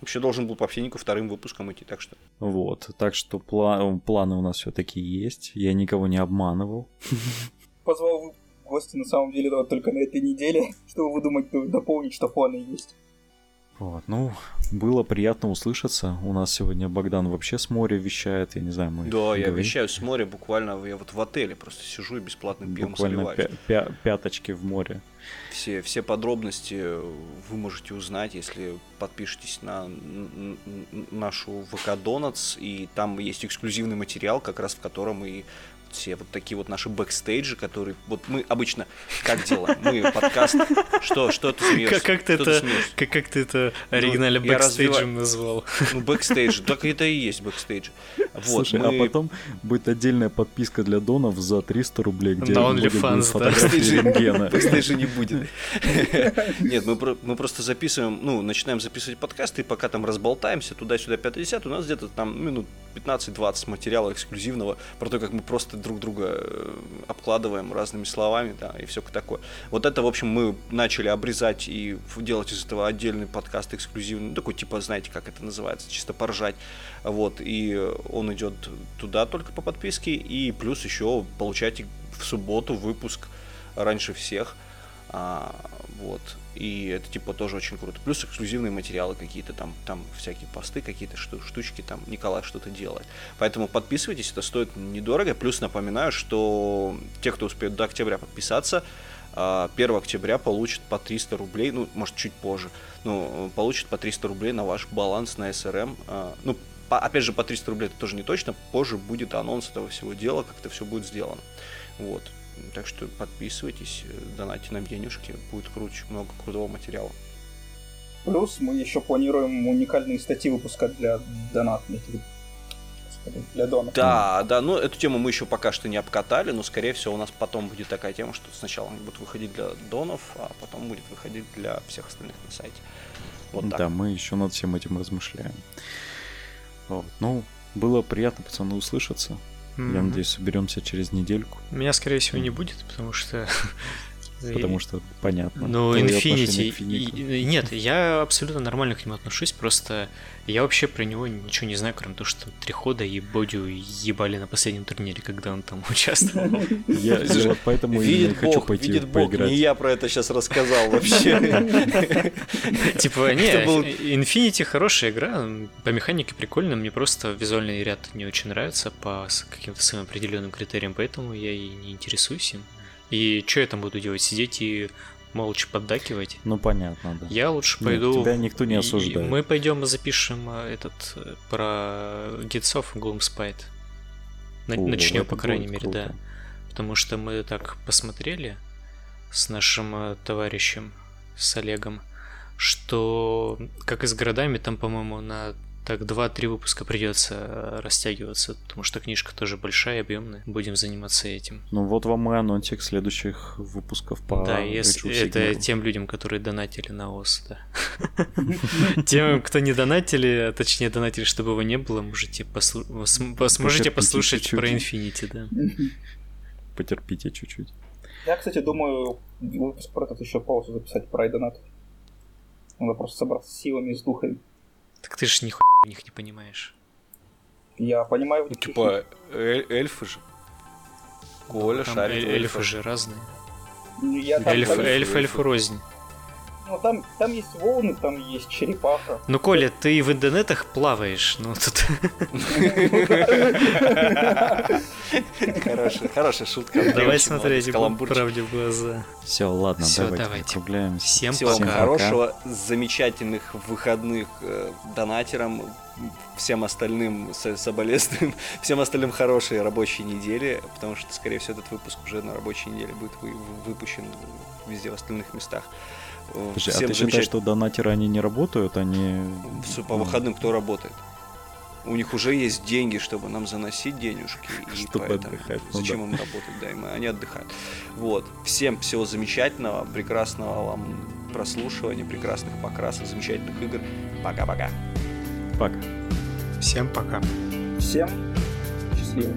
Вообще 0.01 0.18
должен 0.18 0.49
был 0.49 0.57
по 0.57 0.66
финику 0.66 0.99
вторым 0.99 1.29
выпуском 1.29 1.70
идти, 1.70 1.85
так 1.85 2.01
что. 2.01 2.16
Вот, 2.41 2.91
так 2.99 3.14
что 3.14 3.39
пла- 3.39 4.01
планы 4.01 4.35
у 4.35 4.43
нас 4.43 4.57
все-таки 4.57 5.01
есть. 5.01 5.53
Я 5.55 5.72
никого 5.72 6.09
не 6.09 6.16
обманывал. 6.16 6.89
Позвал 7.85 8.32
в 8.64 8.68
гости 8.68 8.97
на 8.97 9.05
самом 9.05 9.32
деле 9.32 9.51
вот 9.51 9.68
только 9.68 9.93
на 9.93 9.99
этой 9.99 10.20
неделе, 10.20 10.74
чтобы 10.89 11.12
выдумать, 11.12 11.53
ну, 11.53 11.66
дополнить, 11.68 12.14
что 12.14 12.28
планы 12.28 12.57
есть. 12.57 12.95
Вот, 13.80 14.05
ну, 14.07 14.30
было 14.70 15.03
приятно 15.03 15.51
услышаться. 15.51 16.16
У 16.24 16.32
нас 16.32 16.53
сегодня 16.53 16.89
Богдан 16.89 17.28
вообще 17.28 17.59
с 17.59 17.70
моря 17.70 17.97
вещает, 17.97 18.55
я 18.55 18.62
не 18.62 18.70
знаю, 18.70 18.93
мы 18.93 19.07
Да, 19.07 19.35
я 19.35 19.47
говорим. 19.47 19.57
вещаю 19.57 19.89
с 19.89 20.01
моря 20.01 20.24
буквально, 20.26 20.80
я 20.87 20.97
вот 20.97 21.12
в 21.12 21.20
отеле 21.20 21.57
просто 21.57 21.82
сижу 21.82 22.16
и 22.18 22.20
бесплатным 22.20 22.72
пьем 22.72 22.91
Буквально 22.91 23.16
сливаюсь. 23.35 23.39
пя- 23.41 23.51
пя- 23.66 23.93
пяточки 24.05 24.53
в 24.53 24.64
море. 24.64 25.01
Все, 25.51 25.82
все 25.82 26.03
подробности 26.05 26.85
вы 27.51 27.57
можете 27.57 27.95
узнать, 27.95 28.35
если 28.37 28.74
подпишетесь 29.01 29.59
на 29.62 29.89
нашу 31.11 31.64
ВК 31.72 31.97
Донатс, 32.03 32.57
и 32.61 32.89
там 32.95 33.18
есть 33.18 33.45
эксклюзивный 33.45 33.97
материал, 33.97 34.41
как 34.41 34.61
раз 34.61 34.74
в 34.76 34.80
котором 34.80 35.24
и 35.24 35.43
все 35.95 36.17
вот 36.17 36.29
такие 36.31 36.57
вот 36.57 36.69
наши 36.69 36.89
бэкстейджи, 36.89 37.57
которые... 37.57 37.95
Вот 38.07 38.21
мы 38.29 38.45
обычно 38.49 38.87
как 39.23 39.45
делаем? 39.45 39.79
Мы 39.83 40.11
подкаст... 40.13 40.57
Что, 41.03 41.31
что 41.31 41.53
ты 41.53 41.65
смеешься? 41.73 41.95
Как, 42.01 42.05
как 42.05 42.23
ты 42.25 42.35
Что 42.35 42.51
это, 42.51 42.61
смеешься? 42.61 42.91
как, 42.97 43.11
как 43.11 43.29
ты 43.29 43.41
это 43.41 43.73
оригинально 43.91 44.41
Ну, 44.41 44.47
я 44.47 44.59
бэкстейджем 44.59 45.15
назвал? 45.15 45.65
Ну, 45.93 46.01
бэкстейдж, 46.01 46.61
так 46.63 46.85
это 46.85 47.05
и 47.05 47.15
есть 47.15 47.41
бэкстейдж. 47.43 47.89
Вот, 48.35 48.45
Слушай, 48.69 48.81
мы- 48.81 48.97
а 48.97 49.07
потом 49.07 49.31
будет 49.63 49.89
отдельная 49.89 50.29
подписка 50.29 50.83
для 50.83 51.01
донов 51.01 51.39
за 51.39 51.63
300 51.63 52.03
рублей, 52.03 52.35
где 52.35 52.53
На 52.53 52.69
будет 52.73 52.93
OnlyFans, 52.93 53.17
да? 53.19 53.23
фотографии 53.23 53.79
Бэкстейджа- 53.79 54.03
рентгена. 54.03 54.49
Бэкстейджа 54.51 54.95
не 54.95 55.07
будет. 55.07 55.49
Нет, 56.61 56.87
мы, 56.87 56.97
про- 56.97 57.17
мы 57.23 57.37
просто 57.37 57.63
записываем, 57.63 58.19
ну, 58.23 58.43
начинаем 58.43 58.81
записывать 58.81 59.19
подкасты, 59.19 59.63
и 59.63 59.65
пока 59.65 59.89
там 59.89 60.05
разболтаемся 60.05 60.75
туда-сюда 60.75 61.17
50 61.17 61.67
у 61.67 61.71
нас 61.71 61.85
где-то 61.85 62.09
там 62.09 62.45
минут 62.45 62.67
15-20 62.95 63.71
материала 63.71 64.13
эксклюзивного 64.13 64.77
про 64.99 65.09
то, 65.09 65.19
как 65.19 65.33
мы 65.33 65.41
просто 65.43 65.77
друг 65.85 66.01
друга 66.01 66.35
э, 66.37 66.76
обкладываем 67.07 67.72
разными 67.72 68.05
словами, 68.05 68.57
да, 68.59 68.74
и 68.78 68.87
все 68.87 69.01
такое. 69.01 69.41
Вот 69.70 69.87
это, 69.87 70.03
в 70.03 70.07
общем, 70.07 70.28
мы 70.28 70.57
начали 70.70 71.09
обрезать 71.09 71.68
и 71.68 71.99
делать 72.16 72.53
из 72.53 72.64
этого 72.64 72.87
отдельный 72.87 73.26
подкаст 73.26 73.74
эксклюзивный, 73.74 74.30
ну, 74.30 74.35
такой, 74.35 74.55
типа, 74.55 74.80
знаете, 74.80 75.11
как 75.12 75.28
это 75.28 75.45
называется, 75.45 75.91
чисто 75.91 76.12
поржать. 76.12 76.57
Вот, 77.05 77.41
и 77.41 77.76
он 78.11 78.32
идет 78.32 78.55
туда 78.99 79.26
только 79.26 79.53
по 79.53 79.62
подписке, 79.62 80.14
и 80.14 80.51
плюс 80.53 80.85
еще 80.85 81.24
получаете 81.39 81.87
в 82.18 82.24
субботу 82.24 82.74
выпуск 82.74 83.28
раньше 83.76 84.14
всех. 84.14 84.57
А, 85.11 85.55
вот. 86.01 86.20
И 86.55 86.87
это 86.89 87.11
типа 87.11 87.33
тоже 87.35 87.57
очень 87.57 87.77
круто. 87.79 87.99
Плюс 88.05 88.25
эксклюзивные 88.25 88.71
материалы 88.71 89.15
какие-то 89.15 89.53
там, 89.53 89.75
там 89.87 90.05
всякие 90.17 90.49
посты, 90.53 90.81
какие-то 90.81 91.17
шту- 91.17 91.41
штучки, 91.41 91.83
там 91.83 92.01
Николай 92.07 92.43
что-то 92.43 92.71
делает. 92.71 93.07
Поэтому 93.39 93.67
подписывайтесь, 93.69 94.31
это 94.31 94.41
стоит 94.43 94.77
недорого. 94.77 95.35
Плюс 95.35 95.61
напоминаю, 95.61 96.13
что 96.13 96.97
те, 97.23 97.33
кто 97.33 97.47
успеет 97.47 97.75
до 97.75 97.85
октября 97.85 98.19
подписаться, 98.19 98.85
а, 99.33 99.69
1 99.75 99.97
октября 99.97 100.39
получат 100.39 100.81
по 100.89 100.99
300 100.99 101.37
рублей, 101.37 101.73
ну, 101.73 101.89
может, 101.95 102.15
чуть 102.15 102.33
позже, 102.33 102.71
ну, 103.03 103.51
получат 103.57 103.89
по 103.89 103.99
300 103.99 104.29
рублей 104.29 104.53
на 104.53 104.65
ваш 104.65 104.87
баланс 104.87 105.39
на 105.39 105.53
СРМ. 105.53 105.97
А, 106.07 106.35
Ну, 106.45 106.57
по- 106.89 106.99
опять 107.01 107.25
же, 107.25 107.33
по 107.33 107.43
300 107.43 107.71
рублей 107.73 107.87
это 107.87 107.97
тоже 107.99 108.15
не 108.15 108.23
точно, 108.23 108.55
позже 108.71 108.97
будет 108.97 109.35
анонс 109.35 109.71
этого 109.71 109.89
всего 109.89 110.13
дела, 110.15 110.43
как 110.45 110.57
это 110.61 110.69
все 110.69 110.85
будет 110.85 111.05
сделано. 111.07 111.41
Вот. 111.99 112.23
Так 112.75 112.87
что 112.87 113.07
подписывайтесь, 113.07 114.05
э, 114.09 114.37
донатьте 114.37 114.73
нам 114.73 114.87
денежки, 114.87 115.35
будет 115.51 115.69
круче, 115.69 116.05
много 116.11 116.31
крутого 116.45 116.69
материала. 116.69 117.11
Плюс 118.25 118.59
мы 118.61 118.75
еще 118.75 119.01
планируем 119.01 119.67
уникальные 119.67 120.19
статьи 120.19 120.51
выпускать 120.51 120.97
для 120.97 121.21
донатных, 121.53 122.01
для 123.55 123.67
донов. 123.67 123.95
Да, 123.95 124.43
да, 124.43 124.61
ну 124.61 124.77
эту 124.77 124.99
тему 124.99 125.19
мы 125.19 125.31
еще 125.31 125.47
пока 125.47 125.73
что 125.73 125.89
не 125.89 125.97
обкатали, 125.97 126.51
но 126.51 126.63
скорее 126.63 126.93
всего 126.93 127.15
у 127.15 127.17
нас 127.17 127.31
потом 127.31 127.69
будет 127.69 127.89
такая 127.89 128.13
тема, 128.13 128.35
что 128.35 128.47
сначала 128.53 128.89
они 128.89 128.99
будут 128.99 129.21
выходить 129.21 129.53
для 129.55 129.69
донов, 129.91 130.21
а 130.37 130.51
потом 130.61 130.89
будет 130.89 131.05
выходить 131.11 131.45
для 131.55 131.81
всех 131.87 132.09
остальных 132.09 132.37
на 132.47 132.53
сайте. 132.53 132.77
Вот 133.53 133.69
так. 133.71 133.79
Да, 133.79 133.89
мы 133.89 134.11
еще 134.11 134.37
над 134.37 134.53
всем 134.53 134.75
этим 134.75 134.99
размышляем. 134.99 135.55
Вот. 136.89 137.07
Ну, 137.21 137.43
было 137.75 138.03
приятно, 138.03 138.45
пацаны, 138.45 138.75
услышаться. 138.75 139.39
Я 139.77 139.83
Мгм. 139.85 140.09
надеюсь, 140.09 140.29
соберемся 140.29 140.81
через 140.81 141.11
недельку, 141.12 141.59
Меня, 141.70 141.93
скорее 141.93 142.18
всего, 142.20 142.39
не 142.39 142.51
будет, 142.51 142.77
потому 142.89 143.12
что... 143.12 143.49
потому 144.53 144.79
что 144.79 145.01
понятно. 145.21 145.67
Ну, 145.69 145.97
Infinity... 145.97 146.75
и- 146.79 147.41
и- 147.41 147.45
Нет, 147.45 147.73
я 147.73 148.21
абсолютно 148.21 148.61
нормально 148.61 148.95
к 148.95 149.05
нему 149.07 149.15
отношусь, 149.15 149.53
просто 149.53 150.09
я 150.47 150.63
вообще 150.63 150.87
про 150.87 151.05
него 151.05 151.27
ничего 151.27 151.67
не 151.67 151.77
знаю, 151.77 151.95
кроме 151.97 152.15
того, 152.15 152.27
что 152.27 152.49
три 152.61 152.73
хода 152.73 153.05
и 153.05 153.21
Бодю 153.21 153.65
ебали 153.67 154.37
на 154.37 154.47
последнем 154.47 154.85
турнире, 154.85 155.23
когда 155.23 155.53
он 155.53 155.63
там 155.63 155.83
участвовал. 155.91 156.61
Я, 156.87 157.21
вот 157.47 157.59
поэтому 157.65 158.03
и 158.03 158.35
хочу 158.35 158.61
пойти 158.61 159.01
поиграть. 159.01 159.51
не 159.51 159.57
я 159.57 159.75
про 159.75 159.93
это 159.93 160.09
сейчас 160.09 160.31
рассказал 160.31 160.91
вообще. 160.91 161.39
Типа, 162.99 163.33
не, 163.35 163.53
Infinity 164.17 164.65
хорошая 164.65 165.11
игра, 165.11 165.47
по 165.83 165.89
механике 165.91 166.35
прикольно, 166.35 166.77
мне 166.77 166.91
просто 166.91 167.33
визуальный 167.33 167.83
ряд 167.83 167.99
не 168.15 168.27
очень 168.27 168.51
нравится 168.51 168.91
по 168.91 169.27
каким-то 169.51 169.83
своим 169.83 170.05
определенным 170.05 170.51
критериям, 170.51 170.95
поэтому 170.95 171.33
я 171.33 171.53
и 171.53 171.69
не 171.69 171.93
интересуюсь 171.93 172.55
им. 172.55 172.63
И 173.11 173.45
что 173.47 173.61
я 173.61 173.67
там 173.67 173.81
буду 173.81 174.01
делать? 174.01 174.23
Сидеть 174.23 174.61
и 174.63 174.91
молча 175.33 175.67
поддакивать? 175.71 176.39
Ну, 176.45 176.59
понятно, 176.59 177.19
да. 177.21 177.27
Я 177.31 177.51
лучше 177.51 177.77
Нет, 177.81 177.85
пойду... 177.89 178.23
тебя 178.23 178.37
никто 178.37 178.65
не 178.65 178.75
и- 178.75 178.79
осуждает. 178.79 179.29
Мы 179.29 179.43
пойдем 179.43 179.83
и 179.83 179.87
запишем 179.87 180.49
э, 180.49 180.73
этот 180.75 180.93
э, 181.17 181.35
про 181.51 182.43
гитсов 182.45 182.95
Gloomspite. 182.97 183.65
На- 184.67 184.77
О, 184.77 184.87
Начнем, 184.87 185.25
по 185.27 185.37
крайней 185.37 185.67
мере, 185.67 185.89
да. 185.91 186.05
круто. 186.05 186.17
Потому 186.71 186.95
что 186.95 187.17
мы 187.17 187.43
так 187.43 187.77
посмотрели 187.87 188.57
с 189.31 189.49
нашим 189.49 189.95
э, 189.95 190.17
товарищем, 190.25 190.93
с 191.37 191.57
Олегом, 191.57 192.01
что 192.57 193.59
как 193.85 194.05
и 194.05 194.07
с 194.07 194.15
городами, 194.15 194.59
там, 194.59 194.77
по-моему, 194.77 195.21
на 195.21 195.55
так 195.85 196.01
2-3 196.01 196.49
выпуска 196.49 196.85
придется 196.85 197.35
э, 197.35 197.80
растягиваться, 197.80 198.55
потому 198.55 198.85
что 198.85 199.01
книжка 199.01 199.35
тоже 199.35 199.57
большая, 199.57 200.01
объемная. 200.01 200.43
Будем 200.47 200.76
заниматься 200.76 201.28
этим. 201.28 201.62
Ну, 201.70 201.85
вот 201.85 202.07
вам 202.07 202.32
и 202.32 202.37
анонсик 202.37 202.80
следующих 202.80 203.59
выпусков 203.59 204.20
по 204.22 204.45
да, 204.45 204.61
если 204.61 205.14
это 205.14 205.55
тем 205.55 205.82
людям, 205.82 206.07
которые 206.07 206.41
донатили 206.41 206.91
на 206.91 207.14
ОС, 207.14 207.47
да. 207.49 207.59
Тем, 209.07 209.43
кто 209.43 209.59
не 209.59 209.74
донатили, 209.74 210.49
а 210.49 210.53
точнее 210.53 210.91
донатили, 210.91 211.24
чтобы 211.24 211.51
его 211.51 211.62
не 211.62 211.76
было, 211.76 212.01
можете 212.01 212.47
сможете 213.07 213.91
послушать 213.91 214.51
про 214.51 214.68
Infinity, 214.68 215.30
да. 215.32 215.49
Потерпите 216.76 217.30
чуть-чуть. 217.30 217.68
Я, 218.26 218.37
кстати, 218.37 218.61
думаю, 218.61 219.18
выпуск 219.41 219.91
про 219.93 220.07
этот 220.07 220.20
еще 220.20 220.41
паузу 220.41 220.72
записать 220.72 221.09
про 221.09 221.28
донат. 221.28 221.61
Надо 222.78 222.95
просто 222.95 223.18
собраться 223.18 223.51
с 223.51 223.57
силами 223.57 223.91
и 223.91 223.95
с 223.95 224.03
духами. 224.03 224.39
Так 225.05 225.17
ты 225.19 225.27
ж 225.27 225.43
нихуя 225.43 225.61
в 225.85 225.87
них 225.89 226.03
не 226.05 226.11
понимаешь. 226.11 226.75
Я 227.77 228.05
понимаю... 228.05 228.47
Ну, 228.49 228.55
Типа 228.55 229.05
эль- 229.33 229.67
эльфы 229.69 230.07
же. 230.07 230.19
Коля 231.47 231.85
Там 231.85 231.95
шарит 231.95 232.25
эль- 232.25 232.31
эльфы 232.37 232.63
же 232.63 232.81
разные. 232.81 233.19
Ну, 234.01 234.17
я 234.17 234.37
Эльф, 234.39 234.47
эльфы, 234.47 234.73
эльф, 234.73 234.87
эльфы. 234.87 235.19
эльф 235.19 235.37
рознь. 235.39 235.79
Ну, 236.67 236.79
там, 236.83 237.05
там 237.19 237.33
есть 237.33 237.55
волны, 237.61 237.95
там 237.95 238.17
есть 238.19 238.49
черепаха. 238.49 239.21
Ну, 239.29 239.39
Коля, 239.39 239.71
ты 239.81 240.03
в 240.03 240.11
интернетах 240.11 240.65
плаваешь, 240.67 241.37
ну 241.39 241.55
тут... 241.55 241.85
Хорошая, 245.62 246.09
хорошая 246.15 246.47
шутка. 246.47 246.93
Давай 246.95 247.19
смотреть 247.19 247.71
правде 247.73 248.43
в 248.43 248.51
глаза. 248.51 249.05
Все, 249.25 249.45
ладно, 249.51 249.87
давайте, 249.97 250.23
давайте. 250.23 250.49
закругляемся. 250.49 251.07
Всем 251.07 251.35
пока. 251.39 251.71
хорошего, 251.71 252.37
замечательных 252.45 253.55
выходных 253.69 254.29
э, 254.43 254.73
донатерам, 254.97 255.62
всем 256.37 256.65
остальным 256.65 257.33
с- 257.33 257.57
соболезнуем, 257.57 258.35
всем 258.62 258.81
остальным 258.81 259.12
хорошей 259.12 259.62
рабочей 259.62 260.03
недели, 260.03 260.62
потому 260.75 260.97
что, 260.97 261.12
скорее 261.12 261.39
всего, 261.39 261.59
этот 261.59 261.71
выпуск 261.71 261.99
уже 262.05 262.23
на 262.23 262.35
рабочей 262.35 262.71
неделе 262.71 262.93
будет 262.95 263.12
вы- 263.23 263.35
выпущен 263.67 264.05
везде 264.67 264.91
в 264.91 264.95
остальных 264.95 265.33
местах. 265.35 265.65
Подожди, 266.33 266.70
а 266.70 266.75
всем 266.75 266.89
ты 266.89 266.95
считаешь, 266.95 267.25
что 267.25 267.41
донатеры, 267.41 267.91
они 267.91 268.09
не 268.09 268.20
работают, 268.20 268.77
они... 268.77 269.22
По 269.89 269.97
выходным 269.97 270.35
кто 270.35 270.53
работает? 270.53 270.95
У 271.87 271.97
них 271.97 272.14
уже 272.14 272.35
есть 272.35 272.64
деньги, 272.64 272.97
чтобы 272.97 273.29
нам 273.29 273.47
заносить 273.47 273.99
денежки, 273.99 274.49
и 274.72 274.77
Чтобы 274.77 275.05
поэтому 275.07 275.35
отдыхать, 275.35 275.61
ну 275.72 275.81
зачем 275.81 276.03
им 276.05 276.12
работать, 276.12 276.59
да, 276.61 276.70
и 276.70 276.75
мы- 276.75 276.91
они 276.91 277.07
отдыхают. 277.07 277.49
Вот. 277.97 278.25
Всем 278.45 278.79
всего 278.81 279.05
замечательного, 279.05 279.85
прекрасного 279.85 280.64
вам 280.64 281.07
прослушивания, 281.33 282.05
прекрасных 282.05 282.53
покрасок, 282.62 283.07
замечательных 283.07 283.61
игр. 283.61 283.81
Пока-пока. 284.22 284.70
Пока. 285.59 285.79
Всем 286.61 286.89
пока. 286.89 287.20
Всем 287.79 288.09
счастливо. 288.97 289.35